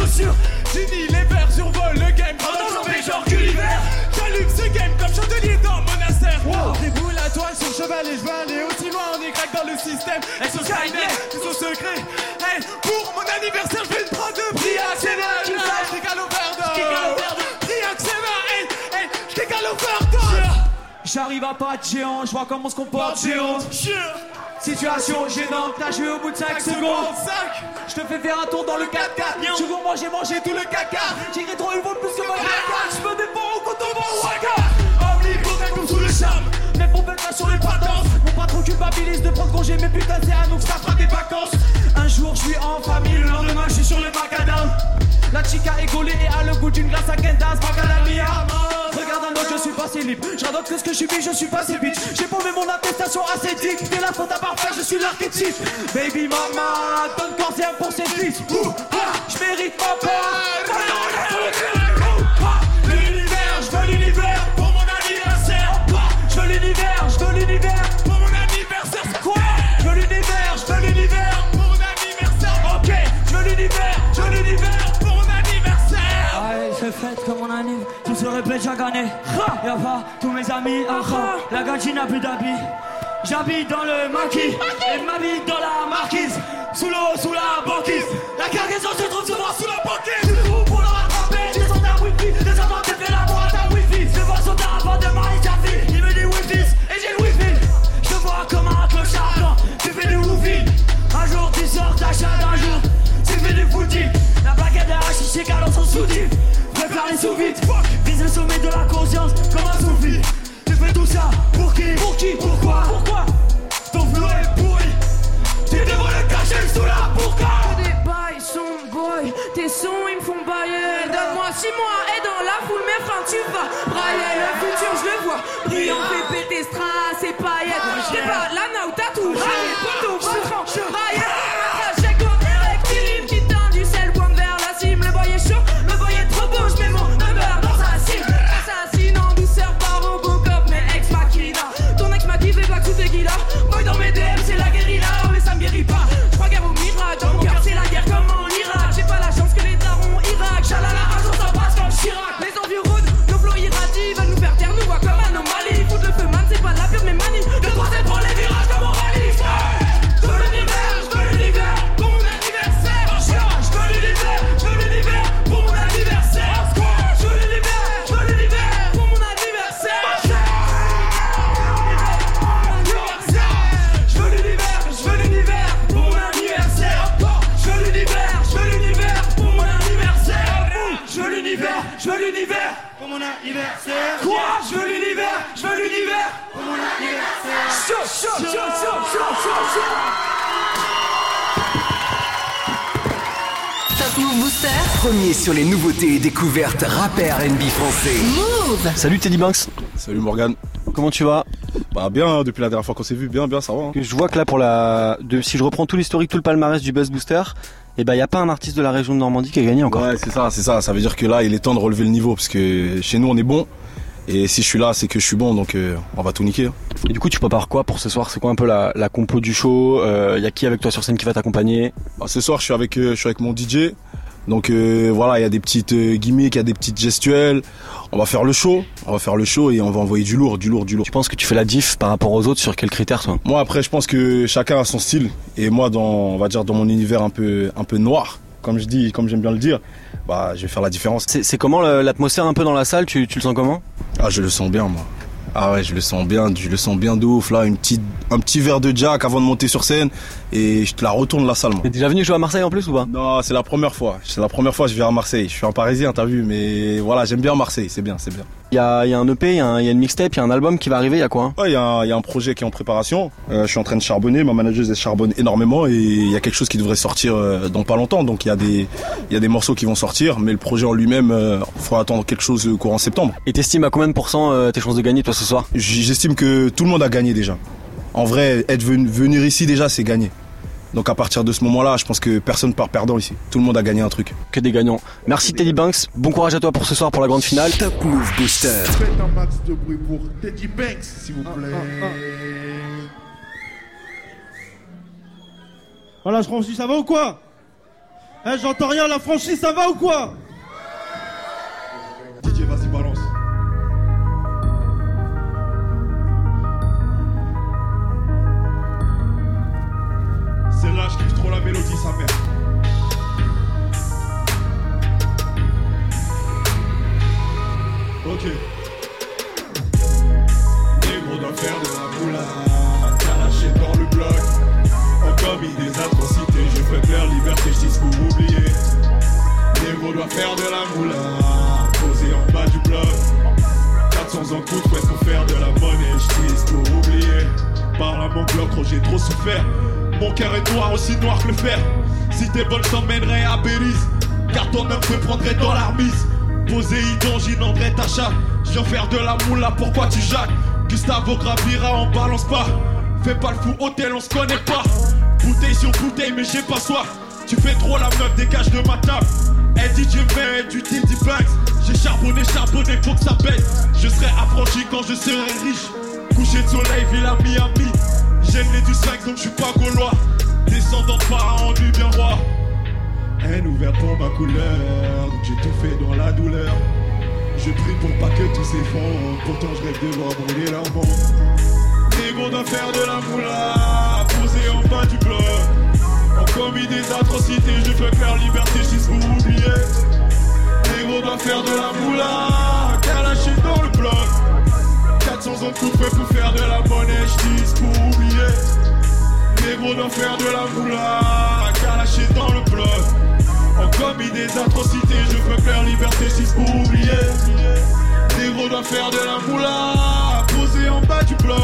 chaussures. 0.00 0.34
J'unis 0.72 1.06
les 1.08 1.24
verres, 1.24 1.52
survole 1.52 1.94
le 1.94 2.10
game. 2.12 2.36
Pendant 2.38 2.74
l'envers, 2.74 3.02
genre 3.02 3.24
Gulliver. 3.26 3.78
J'allume 4.16 4.48
ce 4.48 4.68
game 4.72 4.92
comme 4.98 5.14
chandelier 5.14 5.58
dans 5.62 5.80
monastère. 5.82 6.40
Déboule 6.80 7.14
la 7.14 7.30
toile 7.30 7.54
sur 7.56 7.68
le 7.68 7.74
cheval 7.74 8.06
et 8.06 8.16
je 8.16 8.24
vais 8.24 8.30
aller 8.30 8.62
aussi 8.64 8.90
loin. 8.90 9.02
On 9.18 9.22
est 9.22 9.32
crack 9.32 9.52
dans 9.54 9.70
le 9.70 9.76
système. 9.76 10.20
Elles 10.40 10.50
sont 10.50 10.64
Skynet, 10.64 11.10
ils 11.34 11.40
sont 11.40 11.52
secrets. 11.52 12.02
Hey, 12.40 12.60
pour 12.82 13.12
mon 13.14 13.26
anniversaire, 13.36 13.82
je 13.84 13.94
vais 13.94 14.02
une 14.02 14.08
prendre 14.08 14.34
de 14.34 14.40
d'or. 14.40 14.54
Briac 14.54 14.98
Sénat, 14.98 15.36
t'égale 19.34 19.64
au 19.72 19.76
verre 19.76 20.10
d'or. 20.12 20.54
J'arrive 21.04 21.44
à 21.44 21.54
pas 21.54 21.76
de 21.76 21.84
géant, 21.84 22.24
je 22.24 22.30
vois 22.30 22.46
comment 22.48 22.66
on 22.66 22.70
se 22.70 22.76
comporte 22.76 23.20
géante 23.20 23.66
Situation 24.62 25.26
gênante, 25.26 25.72
t'as 25.78 25.90
joué 25.90 26.10
au 26.10 26.18
bout 26.18 26.30
de 26.30 26.36
5 26.36 26.60
secondes. 26.60 27.06
Je 27.88 27.94
te 27.94 28.00
fais 28.00 28.18
faire 28.18 28.40
un 28.42 28.46
tour 28.46 28.62
dans 28.66 28.76
le 28.76 28.84
4x4 28.84 29.56
Je 29.58 29.64
veux 29.64 29.82
manger, 29.82 30.08
manger 30.10 30.40
tout 30.44 30.52
le 30.52 30.62
caca. 30.64 31.16
J'irai 31.32 31.56
trop 31.56 31.72
une 31.72 31.80
plus 31.80 32.14
que 32.14 32.28
mon 32.28 32.34
caca. 32.34 32.80
Je 32.92 32.98
me 33.00 33.16
défends 33.16 33.56
au 33.56 33.60
coton 33.60 33.86
mon 33.94 34.28
waka 34.28 35.16
Omnipotent 35.16 35.74
comme 35.74 35.88
sous 35.88 35.96
le 35.96 36.08
charme. 36.12 36.44
Mes 36.78 36.86
pompes 36.88 37.06
là 37.06 37.32
sur 37.34 37.48
les 37.48 37.58
patences 37.58 38.06
Mon 38.26 38.32
patron 38.32 38.62
culpabilise 38.62 39.22
de 39.22 39.30
prendre 39.30 39.52
congé 39.52 39.76
Mais 39.80 39.88
putain 39.88 40.16
c'est 40.22 40.32
un 40.32 40.54
ouf, 40.54 40.60
ça 40.60 40.74
fera 40.74 40.94
des 40.94 41.06
vacances. 41.06 41.52
Un 41.96 42.08
jour 42.08 42.34
je 42.34 42.40
suis 42.40 42.56
en 42.58 42.82
famille, 42.82 43.16
le 43.18 43.30
lendemain 43.30 43.64
je 43.68 43.74
suis 43.74 43.84
sur 43.84 43.98
le 43.98 44.10
macadam 44.12 44.70
la 45.32 45.44
chica 45.44 45.72
est 45.80 45.86
collée 45.86 46.12
et 46.12 46.26
a 46.26 46.42
le 46.42 46.56
goût 46.58 46.70
d'une 46.70 46.88
glace 46.88 47.08
à 47.08 47.14
Kendas, 47.14 47.54
Regarde 48.92 49.24
un 49.24 49.32
autre, 49.32 49.46
je 49.52 49.58
suis 49.58 49.70
pas 49.70 49.86
si 49.86 50.02
libre. 50.02 50.26
J'adore 50.36 50.64
que 50.64 50.76
ce 50.76 50.82
que 50.82 50.90
je 50.90 50.96
suis, 50.96 51.08
je 51.22 51.30
suis 51.30 51.46
pas 51.46 51.64
si 51.64 51.76
vite. 51.78 51.94
J'ai 52.14 52.24
paumé 52.24 52.50
mon 52.54 52.68
attestation 52.68 53.22
ascétique. 53.32 53.88
T'es 53.88 54.00
la 54.00 54.12
faute 54.12 54.32
à 54.32 54.38
parfaire, 54.38 54.72
je 54.76 54.82
suis 54.82 54.98
l'archétype. 54.98 55.54
Baby 55.94 56.26
mama, 56.26 57.08
donne 57.16 57.36
cordière 57.38 57.76
pour 57.76 57.92
ses 57.92 58.06
fils. 58.06 58.42
Ah, 58.92 58.96
je 59.28 59.38
mérite 59.38 59.74
ma 59.78 60.08
part. 60.08 60.42
Ah, 62.42 62.60
l'univers, 62.88 63.60
je 63.60 63.76
veux 63.76 63.86
l'univers 63.86 64.46
pour 64.56 64.72
mon 64.72 64.80
anniversaire. 64.80 65.80
Ah, 65.94 66.08
je 66.28 66.40
veux 66.40 66.48
l'univers, 66.48 67.08
je 67.08 67.24
veux 67.24 67.38
l'univers. 67.38 67.89
Chaque 78.58 78.80
année. 78.80 79.06
Y'a 79.64 79.76
pas 79.76 80.02
tous 80.20 80.32
mes 80.32 80.50
amis. 80.50 80.84
La 81.50 81.62
gâchine 81.62 81.94
n'a 81.94 82.06
plus 82.06 82.20
d'habits. 82.20 82.58
J'habite 83.22 83.68
dans 83.68 83.84
le 83.84 84.08
maquis 84.10 84.56
et 84.56 85.04
ma 85.04 85.18
vie 85.18 85.40
dans 85.46 85.54
la 85.54 85.88
marquise. 85.88 86.38
Sous 86.74 86.88
l'eau, 86.88 87.16
sous 87.16 87.32
la 87.32 87.62
banquise. 87.64 88.06
La 88.38 88.48
cargaison 88.48 88.88
se 88.96 89.02
trouve 89.04 89.26
souvent 89.26 89.52
sous 89.56 89.66
la 89.66 89.82
banquise. 89.84 90.26
Du 90.26 90.50
coup, 90.50 90.64
pour 90.66 90.80
le 90.80 90.86
rattraper, 90.86 91.52
descends 91.54 91.80
ta 91.80 92.02
wifi. 92.02 92.44
Descends 92.44 92.80
t'es 92.82 93.04
fait 93.04 93.12
l'amour 93.12 93.40
à 93.46 93.50
ta 93.50 93.74
wifi. 93.74 94.08
Je 94.12 94.20
vois 94.20 94.36
son 94.38 94.56
avant 94.78 94.98
de 94.98 95.06
marier 95.14 95.40
ta 95.42 95.52
fille. 95.62 95.84
Il 95.90 96.02
me 96.02 96.12
dit 96.12 96.24
wifi 96.24 96.58
et 96.58 97.00
j'ai 97.00 97.12
le 97.16 97.22
wifi. 97.22 97.66
Je 98.02 98.14
vois 98.14 98.46
comme 98.48 98.68
un 98.68 98.88
clochard 98.88 99.56
tu 99.78 99.90
fais 99.90 100.08
du 100.08 100.16
wifi. 100.16 100.64
Un 101.14 101.26
jour 101.26 101.50
tu 101.52 101.66
sors 101.66 101.94
ta 101.96 102.06
chatte, 102.06 102.42
un 102.52 102.56
jour 102.56 102.80
tu 103.26 103.34
fais 103.34 103.52
du 103.52 103.66
footy. 103.70 104.04
La 104.44 104.52
plaquette 104.52 104.88
de 104.88 104.92
hachiché 104.92 105.44
dans 105.44 105.72
son. 105.72 105.80
Prépare 106.80 107.08
les 107.10 107.16
sous 107.18 107.34
vite. 107.34 107.60
Vise 108.06 108.22
le 108.22 108.28
sommet 108.28 108.58
de 108.58 108.68
la 108.68 108.84
conscience 108.90 109.32
comme 109.52 109.68
un 109.68 109.78
soufi. 109.84 110.20
Tu 110.64 110.72
fais 110.72 110.92
tout 110.92 111.04
ça 111.04 111.30
pour 111.52 111.74
qui? 111.74 111.92
Pour 111.96 112.16
qui? 112.16 112.32
Pourquoi 112.40 112.84
Pourquoi? 112.88 113.26
Ton 113.92 114.06
flow 114.14 114.26
est 114.26 114.48
pourri. 114.56 114.88
Tu 115.68 115.76
devrais 115.76 116.22
le 116.22 116.28
cacher 116.28 116.66
sous 116.72 116.86
la 116.86 117.12
pourquoi 117.14 117.48
Des 117.76 117.92
bails 118.04 118.40
sont 118.40 118.80
boy, 118.90 119.32
tes 119.54 119.68
sons 119.68 120.08
ils 120.10 120.16
me 120.16 120.22
font 120.22 120.40
bailler. 120.46 121.04
Donne-moi 121.04 121.52
6 121.52 121.66
mois 121.76 122.00
et 122.16 122.20
dans 122.24 122.42
la 122.48 122.66
foule, 122.66 122.84
mes 122.88 123.04
freins 123.04 123.24
tu 123.28 123.40
vas 123.52 123.68
brailler. 123.92 124.32
Le 124.40 124.52
futur, 124.64 124.92
je 124.96 125.04
le 125.04 125.16
vois, 125.28 125.40
brillant, 125.66 126.02
fait 126.08 126.24
péter 126.32 126.62
strass 126.64 127.20
et 127.22 127.34
paillettes. 127.34 127.88
J'étais 128.10 128.26
pas 128.26 128.48
raillé, 129.20 129.72
poteau, 129.82 130.18
ventrant, 130.18 130.64
raillé. 130.64 131.09
Découvertes 196.50 196.82
rap 196.82 197.12
R&B 197.14 197.60
français. 197.68 198.10
Move 198.34 198.90
Salut 198.96 199.20
Teddy 199.20 199.36
Banks. 199.36 199.68
Salut 199.94 200.18
Morgan. 200.18 200.54
Comment 200.92 201.12
tu 201.12 201.22
vas? 201.22 201.44
Bah 201.94 202.10
bien, 202.10 202.26
hein, 202.26 202.42
depuis 202.42 202.60
la 202.60 202.68
dernière 202.68 202.84
fois 202.84 202.92
qu'on 202.96 203.04
s'est 203.04 203.14
vu, 203.14 203.28
bien, 203.28 203.46
bien, 203.46 203.60
ça 203.60 203.72
va. 203.72 203.82
hein. 203.84 203.92
Je 203.94 204.16
vois 204.16 204.28
que 204.28 204.36
là 204.36 204.44
pour 204.44 204.58
la, 204.58 205.16
de, 205.20 205.42
si 205.42 205.58
je 205.58 205.62
reprends 205.62 205.86
tout 205.86 205.96
l'historique, 205.96 206.28
tout 206.28 206.36
le 206.36 206.42
palmarès 206.42 206.82
du 206.82 206.90
Buzz 206.90 207.08
Booster, 207.12 207.42
et 207.98 208.02
ben 208.02 208.14
il 208.14 208.18
y 208.18 208.20
a 208.20 208.26
pas 208.26 208.40
un 208.40 208.48
artiste 208.48 208.76
de 208.76 208.82
la 208.82 208.90
région 208.90 209.14
de 209.14 209.20
Normandie 209.20 209.52
qui 209.52 209.60
a 209.60 209.62
gagné 209.62 209.84
encore. 209.84 210.02
Ouais, 210.02 210.16
c'est 210.16 210.30
ça, 210.32 210.48
c'est 210.50 210.62
ça. 210.62 210.80
Ça 210.80 210.92
veut 210.92 210.98
dire 211.00 211.14
que 211.14 211.24
là, 211.24 211.44
il 211.44 211.54
est 211.54 211.60
temps 211.60 211.74
de 211.74 211.78
relever 211.78 212.02
le 212.02 212.10
niveau 212.10 212.34
parce 212.34 212.48
que 212.48 213.00
chez 213.00 213.20
nous, 213.20 213.28
on 213.28 213.36
est 213.36 213.44
bon. 213.44 213.68
Et 214.26 214.48
si 214.48 214.62
je 214.62 214.66
suis 214.66 214.78
là, 214.80 214.92
c'est 214.92 215.06
que 215.06 215.20
je 215.20 215.26
suis 215.26 215.36
bon, 215.36 215.54
donc 215.54 215.76
euh, 215.76 215.96
on 216.16 216.22
va 216.22 216.32
tout 216.32 216.42
niquer. 216.42 216.66
hein. 216.66 216.74
Et 217.08 217.12
du 217.12 217.20
coup, 217.20 217.28
tu 217.28 217.38
prépares 217.38 217.68
quoi 217.68 217.84
pour 217.84 218.00
ce 218.00 218.08
soir? 218.08 218.28
C'est 218.28 218.40
quoi 218.40 218.50
un 218.50 218.56
peu 218.56 218.66
la, 218.66 218.90
la 218.96 219.08
compo 219.08 219.38
du 219.38 219.54
show? 219.54 220.02
Il 220.36 220.42
y 220.42 220.46
a 220.46 220.50
qui 220.50 220.66
avec 220.66 220.80
toi 220.80 220.90
sur 220.90 221.04
scène 221.04 221.16
qui 221.16 221.24
va 221.26 221.32
t'accompagner? 221.32 221.92
Bah, 222.18 222.26
ce 222.28 222.40
soir, 222.40 222.58
je 222.58 222.64
suis 222.64 222.74
avec, 222.74 222.96
euh, 222.98 223.10
je 223.10 223.14
suis 223.14 223.28
avec 223.28 223.38
mon 223.38 223.54
DJ. 223.54 223.92
Donc 224.48 224.70
euh, 224.70 225.10
voilà, 225.14 225.38
il 225.38 225.42
y 225.42 225.44
a 225.44 225.48
des 225.48 225.60
petites 225.60 225.92
euh, 225.92 226.16
gimmicks, 226.16 226.54
il 226.54 226.58
y 226.58 226.60
a 226.60 226.64
des 226.64 226.74
petites 226.74 226.98
gestuelles. 226.98 227.62
On 228.12 228.18
va 228.18 228.26
faire 228.26 228.42
le 228.42 228.52
show, 228.52 228.82
on 229.06 229.12
va 229.12 229.18
faire 229.18 229.36
le 229.36 229.44
show 229.44 229.70
et 229.70 229.80
on 229.80 229.90
va 229.90 230.00
envoyer 230.00 230.24
du 230.24 230.36
lourd, 230.36 230.58
du 230.58 230.68
lourd, 230.68 230.84
du 230.84 230.96
lourd. 230.96 231.04
Tu 231.04 231.12
penses 231.12 231.28
que 231.28 231.36
tu 231.36 231.46
fais 231.46 231.54
la 231.54 231.64
diff 231.64 231.96
par 231.96 232.08
rapport 232.08 232.32
aux 232.32 232.46
autres 232.46 232.60
sur 232.60 232.74
quels 232.74 232.90
critères 232.90 233.22
toi? 233.22 233.38
Moi 233.44 233.60
après, 233.60 233.82
je 233.82 233.90
pense 233.90 234.06
que 234.06 234.46
chacun 234.46 234.80
a 234.80 234.84
son 234.84 234.98
style 234.98 235.30
et 235.56 235.70
moi 235.70 235.90
dans, 235.90 236.00
on 236.00 236.38
va 236.38 236.48
dire 236.48 236.64
dans 236.64 236.74
mon 236.74 236.88
univers 236.88 237.22
un 237.22 237.30
peu, 237.30 237.70
un 237.76 237.84
peu 237.84 237.98
noir, 237.98 238.40
comme 238.62 238.78
je 238.78 238.86
dis, 238.86 239.12
comme 239.12 239.28
j'aime 239.28 239.42
bien 239.42 239.52
le 239.52 239.58
dire, 239.58 239.78
bah 240.26 240.52
je 240.56 240.62
vais 240.62 240.68
faire 240.68 240.82
la 240.82 240.90
différence. 240.90 241.26
C'est 241.28 241.58
comment 241.58 241.82
l'atmosphère 241.82 242.46
un 242.46 242.54
peu 242.54 242.64
dans 242.64 242.72
la 242.72 242.84
salle? 242.84 243.06
Tu, 243.06 243.28
tu 243.28 243.38
le 243.38 243.42
sens 243.42 243.54
comment? 243.54 243.82
Ah, 244.18 244.30
je 244.30 244.42
le 244.42 244.48
sens 244.48 244.70
bien, 244.70 244.88
moi. 244.88 245.02
Ah 245.54 245.72
ouais, 245.72 245.82
je 245.82 245.94
le 245.94 246.00
sens 246.00 246.26
bien, 246.26 246.46
je 246.54 246.68
le 246.68 246.76
sens 246.76 246.96
bien 246.96 247.16
de 247.16 247.26
ouf 247.26 247.50
là, 247.50 247.64
une 247.64 247.76
petite, 247.76 248.02
un 248.30 248.38
petit 248.38 248.60
verre 248.60 248.80
de 248.80 248.96
Jack 248.96 249.24
avant 249.24 249.40
de 249.40 249.46
monter 249.46 249.66
sur 249.66 249.82
scène 249.82 250.08
et 250.52 250.84
je 250.84 250.94
te 250.94 251.02
la 251.04 251.10
retourne 251.10 251.46
la 251.46 251.54
salle. 251.54 251.72
T'es 251.82 251.90
déjà 251.90 252.08
venu 252.08 252.24
jouer 252.24 252.34
à 252.36 252.38
Marseille 252.38 252.62
en 252.62 252.70
plus 252.70 252.88
ou 252.88 252.92
pas 252.92 253.06
Non, 253.10 253.40
c'est 253.42 253.54
la 253.54 253.62
première 253.62 253.94
fois. 253.94 254.18
C'est 254.24 254.40
la 254.40 254.48
première 254.48 254.74
fois 254.74 254.86
que 254.86 254.90
je 254.92 254.96
viens 254.96 255.08
à 255.08 255.12
Marseille. 255.12 255.48
Je 255.48 255.54
suis 255.54 255.66
un 255.66 255.72
Parisien, 255.72 256.12
t'as 256.12 256.24
vu, 256.24 256.42
mais 256.42 256.98
voilà, 257.00 257.24
j'aime 257.24 257.40
bien 257.40 257.54
Marseille, 257.54 257.88
c'est 257.88 258.02
bien, 258.02 258.16
c'est 258.18 258.32
bien. 258.34 258.44
Il 258.72 258.76
y 258.76 258.78
a, 258.78 259.04
il 259.04 259.10
y 259.10 259.14
a 259.14 259.18
un 259.18 259.26
EP, 259.26 259.50
il 259.50 259.56
y, 259.56 259.60
a 259.60 259.80
y 259.82 259.88
une 259.90 259.98
mixtape, 259.98 260.32
il 260.34 260.36
y 260.36 260.40
a 260.40 260.44
un 260.44 260.50
album 260.50 260.78
qui 260.78 260.88
va 260.90 260.96
arriver, 260.96 261.16
il 261.16 261.20
y 261.20 261.24
a 261.24 261.28
quoi 261.28 261.42
hein 261.46 261.54
Ouais, 261.58 261.70
il 261.70 261.72
y, 261.72 261.76
a 261.76 261.82
un- 261.82 262.04
il 262.04 262.08
y 262.08 262.12
a 262.12 262.16
un 262.16 262.20
projet 262.20 262.54
qui 262.54 262.62
est 262.62 262.66
en 262.66 262.70
préparation. 262.70 263.32
Euh, 263.50 263.62
je 263.66 263.70
suis 263.70 263.80
en 263.80 263.82
train 263.82 263.96
de 263.96 264.02
charbonner. 264.02 264.44
Ma 264.44 264.52
manageuse 264.52 264.88
elle 264.90 264.94
charbonne 264.96 265.32
énormément 265.36 265.88
et 265.88 265.92
il 265.92 266.30
y 266.30 266.36
a 266.36 266.40
quelque 266.40 266.54
chose 266.54 266.68
qui 266.68 266.78
devrait 266.78 266.94
sortir 266.94 267.34
euh, 267.34 267.68
dans 267.68 267.82
pas 267.82 267.96
longtemps. 267.96 268.22
Donc 268.22 268.44
il 268.44 268.48
y 268.48 268.52
a 268.52 268.56
des, 268.56 268.86
y 269.32 269.34
a 269.36 269.40
des 269.40 269.48
morceaux 269.48 269.74
qui 269.74 269.86
vont 269.86 269.96
sortir, 269.96 270.38
mais 270.38 270.52
le 270.52 270.58
projet 270.58 270.86
en 270.86 270.92
lui-même, 270.92 271.32
euh, 271.32 271.58
faut 271.78 271.96
attendre 271.96 272.24
quelque 272.24 272.42
chose 272.44 272.68
euh, 272.68 272.76
courant 272.76 272.98
septembre. 272.98 273.34
Et 273.44 273.52
t'estimes 273.52 273.82
à 273.82 273.90
combien 273.90 274.06
de 274.06 274.12
pourcents 274.12 274.52
euh, 274.52 274.70
tes 274.70 274.80
chances 274.80 274.94
de 274.94 275.02
gagner 275.02 275.24
toi 275.24 275.34
ce 275.34 275.42
soir 275.44 275.64
J'estime 275.74 276.36
que 276.36 276.68
tout 276.68 276.84
le 276.84 276.90
monde 276.90 277.02
a 277.02 277.08
gagné 277.08 277.34
déjà. 277.34 277.56
En 278.12 278.24
vrai, 278.24 278.64
être 278.68 278.82
venu, 278.82 279.06
venir 279.06 279.44
ici 279.44 279.66
déjà, 279.66 279.88
c'est 279.88 280.04
gagner. 280.04 280.30
Donc 280.92 281.08
à 281.08 281.14
partir 281.14 281.44
de 281.44 281.52
ce 281.52 281.62
moment-là, 281.64 281.96
je 281.96 282.04
pense 282.04 282.18
que 282.18 282.40
personne 282.40 282.74
part 282.74 282.88
perdant 282.88 283.16
ici. 283.16 283.34
Tout 283.50 283.60
le 283.60 283.64
monde 283.64 283.76
a 283.76 283.82
gagné 283.82 284.00
un 284.00 284.08
truc. 284.08 284.34
Que 284.50 284.58
des 284.58 284.72
gagnants. 284.72 285.00
Merci 285.28 285.52
Teddy 285.52 285.72
Banks, 285.72 286.08
bon 286.16 286.32
courage 286.32 286.54
à 286.54 286.60
toi 286.60 286.72
pour 286.72 286.84
ce 286.84 286.96
soir 286.96 287.12
pour 287.12 287.22
la 287.22 287.28
grande 287.28 287.44
finale. 287.44 287.70
Top 287.72 288.04
Move 288.04 288.32
Booster. 288.36 288.82
Faites 288.84 289.08
un 289.20 289.28
max 289.28 289.54
de 289.66 289.74
bruit 289.74 289.98
pour 289.98 290.18
Teddy 290.42 290.66
Banks, 290.66 291.04
s'il 291.04 291.36
vous 291.36 291.44
plaît. 291.44 291.68
Voilà, 296.24 296.42
je 296.42 296.48
franchis, 296.48 296.74
ça 296.74 296.86
va 296.88 296.96
ou 296.96 297.04
quoi? 297.04 297.40
Eh, 298.44 298.58
j'entends 298.60 298.88
rien, 298.88 299.06
la 299.06 299.20
franchise, 299.20 299.60
ça 299.60 299.72
va 299.72 299.88
ou 299.88 299.94
quoi? 299.94 300.34
Si 342.40 342.48
t'es 342.48 342.64
bonne, 342.64 342.80
je 342.82 343.44
à 343.44 343.56
Belize. 343.58 344.08
Car 344.54 344.70
ton 344.70 344.90
homme 344.90 345.00
te 345.00 345.12
prendrait 345.26 345.54
dans 345.56 345.74
la 345.74 345.88
remise. 345.88 346.26
Poséidon, 346.66 347.38
j'inonderai 347.38 347.92
ta 347.92 348.08
chatte. 348.08 348.32
Je 348.64 348.70
viens 348.70 348.84
faire 348.84 349.08
de 349.08 349.18
la 349.18 349.36
moula, 349.46 349.70
pourquoi 349.72 350.06
tu 350.06 350.22
jacques? 350.22 350.48
Gustavo 350.88 351.36
gravira, 351.36 352.00
on 352.00 352.10
balance 352.10 352.44
pas. 352.44 352.64
Fais 353.22 353.34
pas 353.34 353.50
le 353.50 353.56
fou, 353.58 353.76
hôtel, 353.78 354.14
on 354.14 354.20
se 354.20 354.30
connaît 354.30 354.56
pas. 354.64 354.82
Bouteille 355.44 355.74
sur 355.74 355.90
bouteille, 355.92 356.32
mais 356.34 356.44
j'ai 356.44 356.62
pas 356.62 356.80
soif. 356.80 357.08
Tu 357.46 357.56
fais 357.56 357.74
trop 357.74 357.98
la 357.98 358.08
meuf, 358.08 358.34
dégage 358.36 358.70
de 358.70 358.80
ma 358.88 358.96
table. 358.96 359.26
Elle 359.76 359.92
dit 359.92 360.08
je 360.10 360.34
fais 360.34 360.66
du 360.70 360.82
Tilty 360.82 361.16
Banks. 361.22 361.44
J'ai 361.86 361.94
charbonné, 361.94 362.40
charbonné, 362.54 362.98
faut 363.04 363.12
que 363.12 363.20
ça 363.20 363.36
baisse. 363.44 363.86
Je 364.00 364.08
serai 364.08 364.30
affranchi 364.42 364.86
quand 364.90 365.02
je 365.06 365.14
serai 365.14 365.44
riche. 365.62 365.90
Coucher 366.34 366.62
de 366.62 366.68
soleil, 366.68 367.04
Villa 367.12 367.36
Miami. 367.44 367.92
J'ai 368.50 368.62
le 368.62 368.70
nez 368.70 368.80
du 368.86 368.94
5 368.94 369.26
donc 369.26 369.36
je 369.36 369.42
suis 369.42 369.50
pas 369.50 369.72
gaulois. 369.76 370.12
Descendant 370.66 371.16
de 371.16 371.22
pharaon 371.22 371.72
du 371.72 371.90
bien 371.90 372.10
roi. 372.10 372.38
Haine 373.42 373.66
ouverte 373.66 373.96
pour 373.98 374.18
ma 374.18 374.28
couleur, 374.36 375.30
j'ai 375.42 375.54
tout 375.56 375.74
fait 375.80 375.96
dans 376.04 376.14
la 376.14 376.32
douleur. 376.32 376.74
Je 377.56 377.70
prie 377.70 377.94
pour 378.00 378.10
pas 378.18 378.34
que 378.34 378.42
tout 378.54 378.64
s'effondre, 378.64 379.38
pourtant 379.44 379.68
je 379.76 379.82
rêve 379.86 379.98
de 380.02 380.16
voir 380.16 380.30
brûler 380.34 380.70
leur 380.70 380.90
monde. 380.94 381.06
Négro 382.18 382.48
doit 382.50 382.64
faire 382.64 382.92
de 382.92 383.06
la 383.06 383.20
moula, 383.20 384.26
posé 384.40 384.68
en 384.70 384.80
bas 384.88 385.06
du 385.06 385.16
bloc. 385.18 385.40
On 386.40 386.44
commis 386.52 386.86
des 386.86 387.12
atrocités, 387.12 387.76
je 387.84 387.92
fais 387.92 388.10
que 388.10 388.20
leur 388.20 388.36
liberté, 388.36 388.78
juste 388.78 389.08
pour 389.08 389.16
oublier. 389.16 389.76
Négro 390.96 391.20
doit 391.22 391.38
faire 391.38 391.62
de 391.62 391.70
la 391.70 391.92
moula, 392.00 392.48
Doit 399.96 400.08
faire 400.08 400.36
de 400.38 400.44
la 400.44 400.66
moula, 400.72 401.20
lâché 401.98 402.22
dans 402.34 402.52
le 402.52 402.60
bloc. 402.70 402.86
On 403.76 403.90
commis 403.98 404.30
des 404.30 404.46
atrocités, 404.56 405.16
je 405.28 405.36
veux 405.36 405.60
faire 405.62 405.82
liberté, 405.82 406.26
juste 406.26 406.54
pour 406.54 406.76
oublier. 406.76 407.10
Négro 408.38 408.68
doit 408.68 408.84
faire 408.84 409.10
de 409.10 409.16
la 409.16 409.38
moula, 409.46 410.46
posé 410.46 410.88
en 410.88 411.00
bas 411.02 411.24
du 411.24 411.34
bloc. 411.34 411.58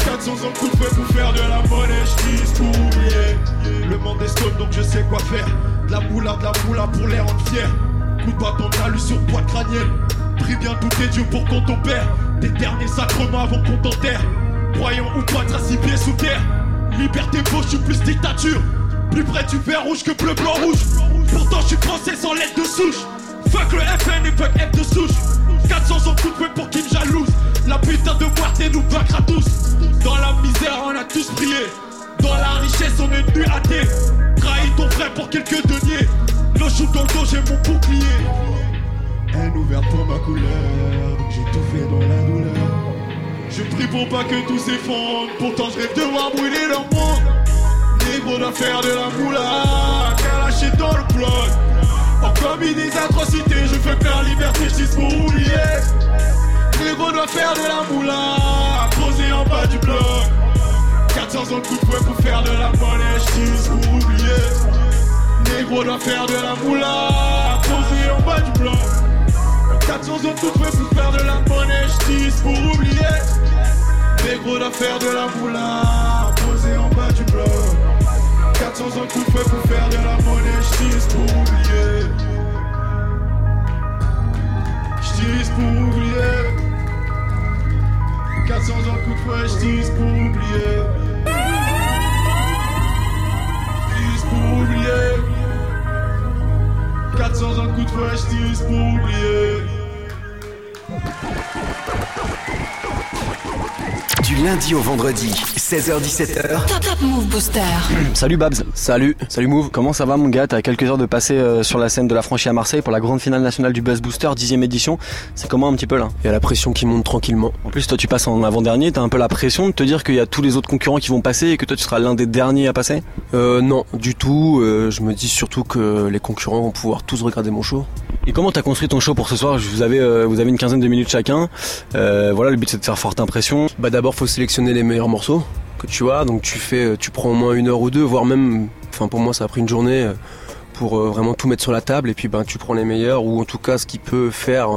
400 0.00 0.32
ans 0.32 0.52
coup 0.58 0.68
de 0.68 0.76
pour 0.76 1.06
faire 1.16 1.32
de 1.32 1.40
la 1.40 1.62
monnaie, 1.68 2.04
je 2.04 2.52
pour 2.52 2.68
oublier. 2.68 3.88
Le 3.88 3.96
monde 3.96 4.20
est 4.22 4.28
stone, 4.28 4.56
donc 4.58 4.68
je 4.70 4.82
sais 4.82 5.04
quoi 5.08 5.18
faire. 5.20 5.46
De 5.88 5.92
la 5.92 6.00
moula, 6.00 6.36
de 6.36 6.44
la 6.44 6.52
moula 6.66 6.86
pour 6.88 7.08
les 7.08 7.20
rendre 7.20 7.40
fiers. 7.48 8.22
Coup 8.22 8.32
de 8.32 8.38
bâton 8.38 8.68
de 8.68 8.98
sur 8.98 9.18
poids 9.26 9.42
crânienne. 9.48 9.90
Prie 10.38 10.56
bien 10.56 10.74
tous 10.74 10.90
tes 10.90 11.08
dieux 11.08 11.26
pour 11.30 11.44
qu'on 11.46 11.62
t'opère. 11.62 12.06
Des 12.40 12.50
derniers 12.50 12.86
sacrements 12.86 13.44
avant 13.44 13.62
qu'on 13.62 13.78
t'enterre. 13.78 14.20
Croyant 14.74 15.06
ou 15.16 15.22
pas, 15.22 15.40
à 15.54 15.58
six 15.58 15.78
pieds 15.78 15.96
sous 15.96 16.12
terre. 16.12 16.42
Liberté 16.98 17.38
fauche, 17.48 17.64
je 17.64 17.68
suis 17.70 17.78
plus 17.78 18.00
dictature. 18.02 18.60
Plus 19.10 19.24
près 19.24 19.44
du 19.44 19.58
vert 19.58 19.84
rouge 19.84 20.02
que 20.02 20.12
bleu, 20.12 20.34
blanc, 20.34 20.54
rouge. 20.54 20.78
Pourtant, 21.32 21.60
je 21.62 21.66
suis 21.68 21.76
français 21.76 22.16
sans 22.16 22.34
lettre 22.34 22.54
de 22.56 22.64
souche. 22.64 23.04
Fuck 23.50 23.72
le 23.72 23.80
FN 23.80 24.26
et 24.26 24.32
fuck 24.32 24.50
F 24.56 24.70
de 24.72 24.82
souche. 24.82 25.16
400 25.68 26.10
ans 26.10 26.16
coup 26.16 26.28
de 26.28 26.48
pour 26.54 26.70
qu'ils 26.70 26.84
me 26.84 26.88
jalouse. 26.88 27.28
La 27.66 27.78
putain 27.78 28.14
de 28.14 28.26
moitié 28.38 28.70
nous 28.70 28.82
vaincra 28.88 29.22
tous. 29.22 29.76
Dans 30.04 30.16
la 30.16 30.32
misère, 30.42 30.82
on 30.84 30.96
a 30.96 31.04
tous 31.04 31.30
prié. 31.32 31.66
Dans 32.20 32.34
la 32.34 32.60
richesse, 32.60 32.94
on 33.00 33.10
est 33.12 33.22
venu 33.32 33.44
athée. 33.44 33.88
Trahis 34.36 34.70
ton 34.76 34.88
frère 34.90 35.12
pour 35.14 35.28
quelques 35.30 35.62
deniers. 35.66 36.08
Le 36.54 36.68
shoot 36.68 36.90
dans 36.92 37.02
le 37.02 37.08
dos, 37.08 37.24
j'ai 37.30 37.38
mon 37.38 37.60
bouclier. 37.62 38.04
Haine 39.34 39.56
ouverte 39.56 39.84
pour 39.90 40.06
ma 40.06 40.18
couleur, 40.20 41.18
j'ai 41.30 41.44
tout 41.52 41.64
fait 41.72 41.84
dans 41.90 42.00
la 42.00 42.22
douleur. 42.26 42.73
Je 43.56 43.62
prie 43.62 43.86
pour 43.86 44.08
pas 44.08 44.24
que 44.24 44.44
tout 44.48 44.58
s'effondre, 44.58 45.30
pourtant 45.38 45.68
je 45.70 45.78
rêve 45.78 45.94
de 45.94 46.02
voir 46.10 46.32
brûler 46.32 46.66
leur 46.68 46.80
monde. 46.92 47.22
Négro 48.10 48.36
doit 48.36 48.50
faire 48.50 48.80
de 48.80 48.88
la 48.88 49.08
moula, 49.16 50.16
lâché 50.44 50.76
dans 50.76 50.96
le 50.96 51.04
bloc. 51.14 51.50
En 52.20 52.32
commis 52.42 52.74
des 52.74 52.90
atrocités, 52.96 53.66
je 53.66 53.78
fais 53.78 53.96
faire 54.02 54.24
liberté, 54.24 54.64
je 54.68 54.84
pour 54.96 55.06
oublier. 55.06 55.78
Négro 56.82 57.12
doit 57.12 57.28
faire 57.28 57.54
de 57.54 57.60
la 57.60 57.94
moula, 57.94 58.90
posé 58.90 59.30
en 59.32 59.44
bas 59.44 59.68
du 59.68 59.78
bloc. 59.78 60.00
400 61.14 61.38
ans 61.38 61.58
de 61.60 61.66
coup 61.66 61.76
de 61.76 62.04
pour 62.04 62.16
faire 62.16 62.42
de 62.42 62.50
la 62.50 62.70
monnaie, 62.70 63.20
je 63.20 63.68
pour 63.68 63.94
oublier. 63.94 65.56
Négro 65.56 65.84
doit 65.84 66.00
faire 66.00 66.26
de 66.26 66.34
la 66.34 66.56
moula, 66.56 67.60
posé 67.62 68.10
en 68.10 68.20
bas 68.20 68.40
du 68.40 68.58
bloc. 68.58 68.74
400 69.86 70.12
ans 70.12 70.18
tout 70.40 70.58
fait 70.58 70.76
pour 70.76 70.90
faire 70.98 71.12
de 71.12 71.22
la 71.22 71.34
monnaie, 71.48 71.86
j'tisse 72.00 72.40
pour 72.40 72.50
oublier. 72.50 73.43
Négro 74.24 74.58
doit 74.58 74.70
faire 74.70 74.98
de 74.98 75.06
la 75.06 75.26
moula, 75.36 76.32
posé 76.46 76.76
en 76.76 76.88
bas 76.88 77.12
du 77.12 77.24
bloc. 77.24 77.46
400 78.54 78.84
ans 78.84 79.06
tout 79.12 79.24
fait 79.30 79.50
pour 79.50 79.62
faire 79.68 79.88
de 79.90 79.96
la 79.96 80.16
monnaie, 80.24 80.62
j'tisse 80.62 81.06
pour 81.12 81.24
oublier. 81.24 82.08
J'tisse 85.02 85.50
pour 85.50 85.82
oublier. 85.82 86.64
400 88.48 88.72
ans 88.72 88.78
de 88.78 89.14
fouet, 89.24 89.46
j'tisse 89.46 89.90
pour 89.90 90.06
oublier. 90.06 90.82
J'tisse 93.90 94.22
pour 94.22 94.58
oublier. 94.58 95.04
400 97.18 97.58
ans 97.58 97.66
de 97.66 97.72
coup 97.72 97.84
de 97.84 97.90
fouet, 97.90 98.16
j'tisse 98.16 98.60
pour 98.62 98.70
oublier. 98.70 99.73
Du 104.22 104.36
lundi 104.36 104.74
au 104.74 104.80
vendredi, 104.80 105.28
16h17h. 105.28 106.66
Top, 106.66 106.80
top 106.80 107.00
Move 107.02 107.26
Booster. 107.26 107.60
Salut 108.14 108.38
Babs. 108.38 108.64
Salut, 108.72 109.16
salut 109.28 109.48
Move. 109.48 109.68
Comment 109.70 109.92
ça 109.92 110.06
va 110.06 110.16
mon 110.16 110.28
gars? 110.28 110.46
T'as 110.46 110.62
quelques 110.62 110.84
heures 110.84 110.96
de 110.96 111.04
passer 111.04 111.34
euh, 111.34 111.62
sur 111.62 111.78
la 111.78 111.90
scène 111.90 112.08
de 112.08 112.14
la 112.14 112.22
franchise 112.22 112.46
à 112.48 112.52
Marseille 112.54 112.80
pour 112.80 112.92
la 112.92 113.00
grande 113.00 113.20
finale 113.20 113.42
nationale 113.42 113.74
du 113.74 113.82
Buzz 113.82 114.00
Booster, 114.00 114.30
10 114.34 114.54
édition. 114.62 114.98
C'est 115.34 115.48
comment 115.48 115.68
un 115.68 115.74
petit 115.74 115.86
peu 115.86 115.98
là? 115.98 116.08
Il 116.22 116.26
y 116.26 116.30
a 116.30 116.32
la 116.32 116.40
pression 116.40 116.72
qui 116.72 116.86
monte 116.86 117.04
tranquillement. 117.04 117.52
En 117.64 117.70
plus 117.70 117.86
toi 117.86 117.98
tu 117.98 118.06
passes 118.08 118.26
en 118.26 118.42
avant-dernier, 118.42 118.92
t'as 118.92 119.02
un 119.02 119.10
peu 119.10 119.18
la 119.18 119.28
pression 119.28 119.68
de 119.68 119.74
te 119.74 119.82
dire 119.82 120.02
qu'il 120.04 120.14
y 120.14 120.20
a 120.20 120.26
tous 120.26 120.40
les 120.40 120.56
autres 120.56 120.70
concurrents 120.70 120.98
qui 120.98 121.08
vont 121.08 121.20
passer 121.20 121.48
et 121.48 121.56
que 121.58 121.66
toi 121.66 121.76
tu 121.76 121.82
seras 121.82 121.98
l'un 121.98 122.14
des 122.14 122.26
derniers 122.26 122.66
à 122.68 122.72
passer? 122.72 123.02
Euh 123.34 123.60
non, 123.60 123.84
du 123.92 124.14
tout. 124.14 124.60
Euh, 124.62 124.90
je 124.90 125.02
me 125.02 125.12
dis 125.12 125.28
surtout 125.28 125.64
que 125.64 126.08
les 126.08 126.20
concurrents 126.20 126.62
vont 126.62 126.70
pouvoir 126.70 127.02
tous 127.02 127.20
regarder 127.22 127.50
mon 127.50 127.62
show. 127.62 127.84
Et 128.26 128.32
comment 128.32 128.50
t'as 128.50 128.62
construit 128.62 128.88
ton 128.88 129.00
show 129.00 129.12
pour 129.12 129.28
ce 129.28 129.36
soir? 129.36 129.58
Vous 129.58 129.82
avez, 129.82 130.00
euh, 130.00 130.24
vous 130.24 130.40
avez 130.40 130.48
une 130.48 130.56
quinzaine 130.56 130.80
de 130.80 130.83
minutes 130.88 131.08
chacun. 131.08 131.48
Euh, 131.94 132.32
voilà, 132.34 132.50
le 132.50 132.56
but 132.56 132.68
c'est 132.68 132.78
de 132.78 132.84
faire 132.84 132.98
forte 132.98 133.20
impression. 133.20 133.66
Bah 133.78 133.90
d'abord 133.90 134.14
faut 134.14 134.26
sélectionner 134.26 134.72
les 134.72 134.82
meilleurs 134.82 135.08
morceaux 135.08 135.44
que 135.78 135.86
tu 135.86 136.10
as, 136.10 136.24
donc 136.24 136.42
tu 136.42 136.58
fais, 136.58 136.96
tu 136.96 137.10
prends 137.10 137.30
au 137.30 137.34
moins 137.34 137.54
une 137.54 137.68
heure 137.68 137.80
ou 137.80 137.90
deux, 137.90 138.02
voire 138.02 138.24
même, 138.24 138.68
enfin 138.90 139.08
pour 139.08 139.20
moi 139.20 139.34
ça 139.34 139.44
a 139.44 139.48
pris 139.48 139.60
une 139.60 139.68
journée 139.68 140.04
euh, 140.04 140.12
pour 140.72 140.96
vraiment 140.98 141.34
tout 141.34 141.46
mettre 141.46 141.62
sur 141.62 141.72
la 141.72 141.80
table 141.80 142.10
et 142.10 142.14
puis 142.14 142.28
ben 142.28 142.44
tu 142.44 142.58
prends 142.58 142.74
les 142.74 142.84
meilleurs 142.84 143.24
ou 143.24 143.40
en 143.40 143.44
tout 143.44 143.58
cas 143.58 143.78
ce 143.78 143.86
qui 143.86 143.98
peut 143.98 144.30
faire 144.30 144.70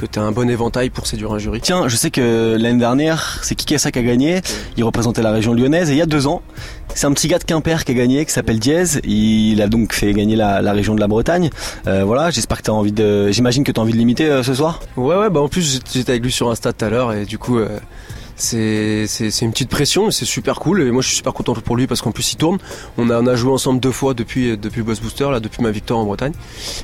que 0.00 0.06
tu 0.06 0.18
as 0.18 0.22
un 0.22 0.32
bon 0.32 0.48
éventail 0.48 0.88
pour 0.88 1.06
séduire 1.06 1.32
un 1.32 1.38
jury. 1.38 1.60
Tiens, 1.60 1.86
je 1.86 1.94
sais 1.94 2.10
que 2.10 2.56
l'année 2.58 2.78
dernière, 2.78 3.38
c'est 3.42 3.54
Kikessa 3.54 3.92
qui 3.92 3.98
a 3.98 4.02
gagné. 4.02 4.40
Il 4.78 4.84
représentait 4.84 5.20
la 5.20 5.30
région 5.30 5.52
lyonnaise. 5.52 5.90
Et 5.90 5.92
il 5.92 5.98
y 5.98 6.02
a 6.02 6.06
deux 6.06 6.26
ans, 6.26 6.40
c'est 6.94 7.06
un 7.06 7.12
petit 7.12 7.28
gars 7.28 7.38
de 7.38 7.44
Quimper 7.44 7.84
qui 7.84 7.92
a 7.92 7.94
gagné, 7.94 8.24
qui 8.24 8.32
s'appelle 8.32 8.58
Diez. 8.58 8.84
Il 9.04 9.60
a 9.60 9.68
donc 9.68 9.92
fait 9.92 10.12
gagner 10.14 10.36
la, 10.36 10.72
région 10.72 10.94
de 10.94 11.00
la 11.00 11.08
Bretagne. 11.08 11.50
Euh, 11.86 12.04
voilà, 12.04 12.30
j'espère 12.30 12.58
que 12.58 12.62
tu 12.62 12.70
as 12.70 12.74
envie 12.74 12.92
de. 12.92 13.30
J'imagine 13.30 13.62
que 13.62 13.72
tu 13.72 13.78
as 13.78 13.82
envie 13.82 13.92
de 13.92 13.98
l'imiter 13.98 14.24
euh, 14.24 14.42
ce 14.42 14.54
soir 14.54 14.80
Ouais, 14.96 15.16
ouais, 15.16 15.28
bah 15.28 15.40
en 15.40 15.48
plus 15.48 15.82
j'étais 15.92 16.12
avec 16.12 16.22
lui 16.22 16.32
sur 16.32 16.50
Insta 16.50 16.72
tout 16.72 16.84
à 16.84 16.88
l'heure 16.88 17.12
et 17.12 17.26
du 17.26 17.36
coup. 17.36 17.58
Euh, 17.58 17.68
c'est 18.40 19.40
une 19.42 19.52
petite 19.52 19.68
pression, 19.68 20.10
c'est 20.10 20.24
super 20.24 20.58
cool 20.60 20.82
et 20.82 20.90
moi 20.90 21.02
je 21.02 21.08
suis 21.08 21.16
super 21.16 21.32
content 21.32 21.54
pour 21.54 21.76
lui 21.76 21.86
parce 21.86 22.00
qu'en 22.00 22.12
plus 22.12 22.32
il 22.32 22.36
tourne. 22.36 22.58
On 22.96 23.10
a, 23.10 23.20
on 23.20 23.26
a 23.26 23.36
joué 23.36 23.52
ensemble 23.52 23.80
deux 23.80 23.92
fois 23.92 24.14
depuis 24.14 24.56
depuis 24.56 24.82
Boss 24.82 25.00
Booster 25.00 25.30
là, 25.30 25.40
depuis 25.40 25.62
ma 25.62 25.70
victoire 25.70 26.00
en 26.00 26.04
Bretagne. 26.04 26.32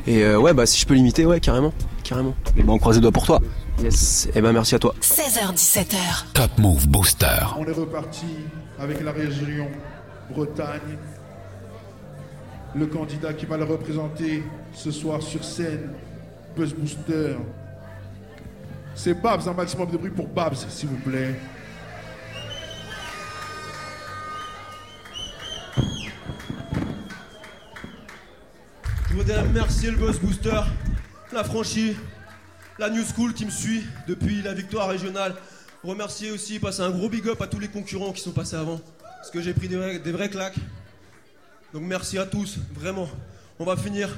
Et 0.06 0.22
euh, 0.22 0.38
ouais 0.38 0.52
bah 0.52 0.66
si 0.66 0.78
je 0.80 0.86
peux 0.86 0.94
l'imiter, 0.94 1.24
ouais 1.26 1.40
carrément, 1.40 1.72
carrément. 2.04 2.34
Et 2.56 2.62
ben 2.62 2.72
on 2.72 2.78
croise 2.78 2.96
les 2.96 3.02
doigts 3.02 3.12
pour 3.12 3.26
toi. 3.26 3.40
Yes. 3.82 4.26
Et 4.26 4.32
eh 4.36 4.40
ben 4.40 4.52
merci 4.52 4.74
à 4.74 4.78
toi. 4.78 4.94
16h 5.00 5.54
17h. 5.54 6.32
Top 6.34 6.50
Move 6.58 6.88
Booster. 6.88 7.26
On 7.58 7.66
est 7.66 7.72
reparti 7.72 8.26
avec 8.78 9.02
la 9.02 9.12
région 9.12 9.68
Bretagne. 10.30 10.98
Le 12.74 12.86
candidat 12.86 13.32
qui 13.32 13.46
va 13.46 13.56
le 13.56 13.64
représenter 13.64 14.42
ce 14.74 14.90
soir 14.90 15.22
sur 15.22 15.42
scène, 15.42 15.92
Buzz 16.54 16.74
Booster. 16.74 17.36
C'est 18.96 19.14
Babs, 19.14 19.46
un 19.46 19.52
maximum 19.52 19.90
de 19.90 19.98
bruit 19.98 20.10
pour 20.10 20.26
Babs, 20.26 20.56
s'il 20.70 20.88
vous 20.88 20.96
plaît. 20.96 21.34
Je 29.10 29.14
voudrais 29.14 29.40
remercier 29.42 29.90
le 29.90 29.98
Buzz 29.98 30.18
Booster, 30.18 30.60
la 31.32 31.44
franchise, 31.44 31.94
la 32.78 32.88
New 32.88 33.04
School 33.04 33.34
qui 33.34 33.44
me 33.44 33.50
suit 33.50 33.84
depuis 34.08 34.42
la 34.42 34.54
victoire 34.54 34.88
régionale. 34.88 35.34
Remercier 35.84 36.30
aussi, 36.30 36.58
passer 36.58 36.80
un 36.80 36.90
gros 36.90 37.08
big 37.08 37.28
up 37.28 37.40
à 37.42 37.46
tous 37.46 37.60
les 37.60 37.68
concurrents 37.68 38.12
qui 38.12 38.22
sont 38.22 38.32
passés 38.32 38.56
avant. 38.56 38.80
Parce 39.18 39.30
que 39.30 39.40
j'ai 39.40 39.52
pris 39.52 39.68
des 39.68 39.76
vrais, 39.76 39.98
des 39.98 40.12
vrais 40.12 40.30
claques. 40.30 40.56
Donc 41.72 41.82
merci 41.82 42.18
à 42.18 42.24
tous, 42.24 42.58
vraiment. 42.74 43.08
On 43.58 43.64
va 43.64 43.76
finir 43.76 44.08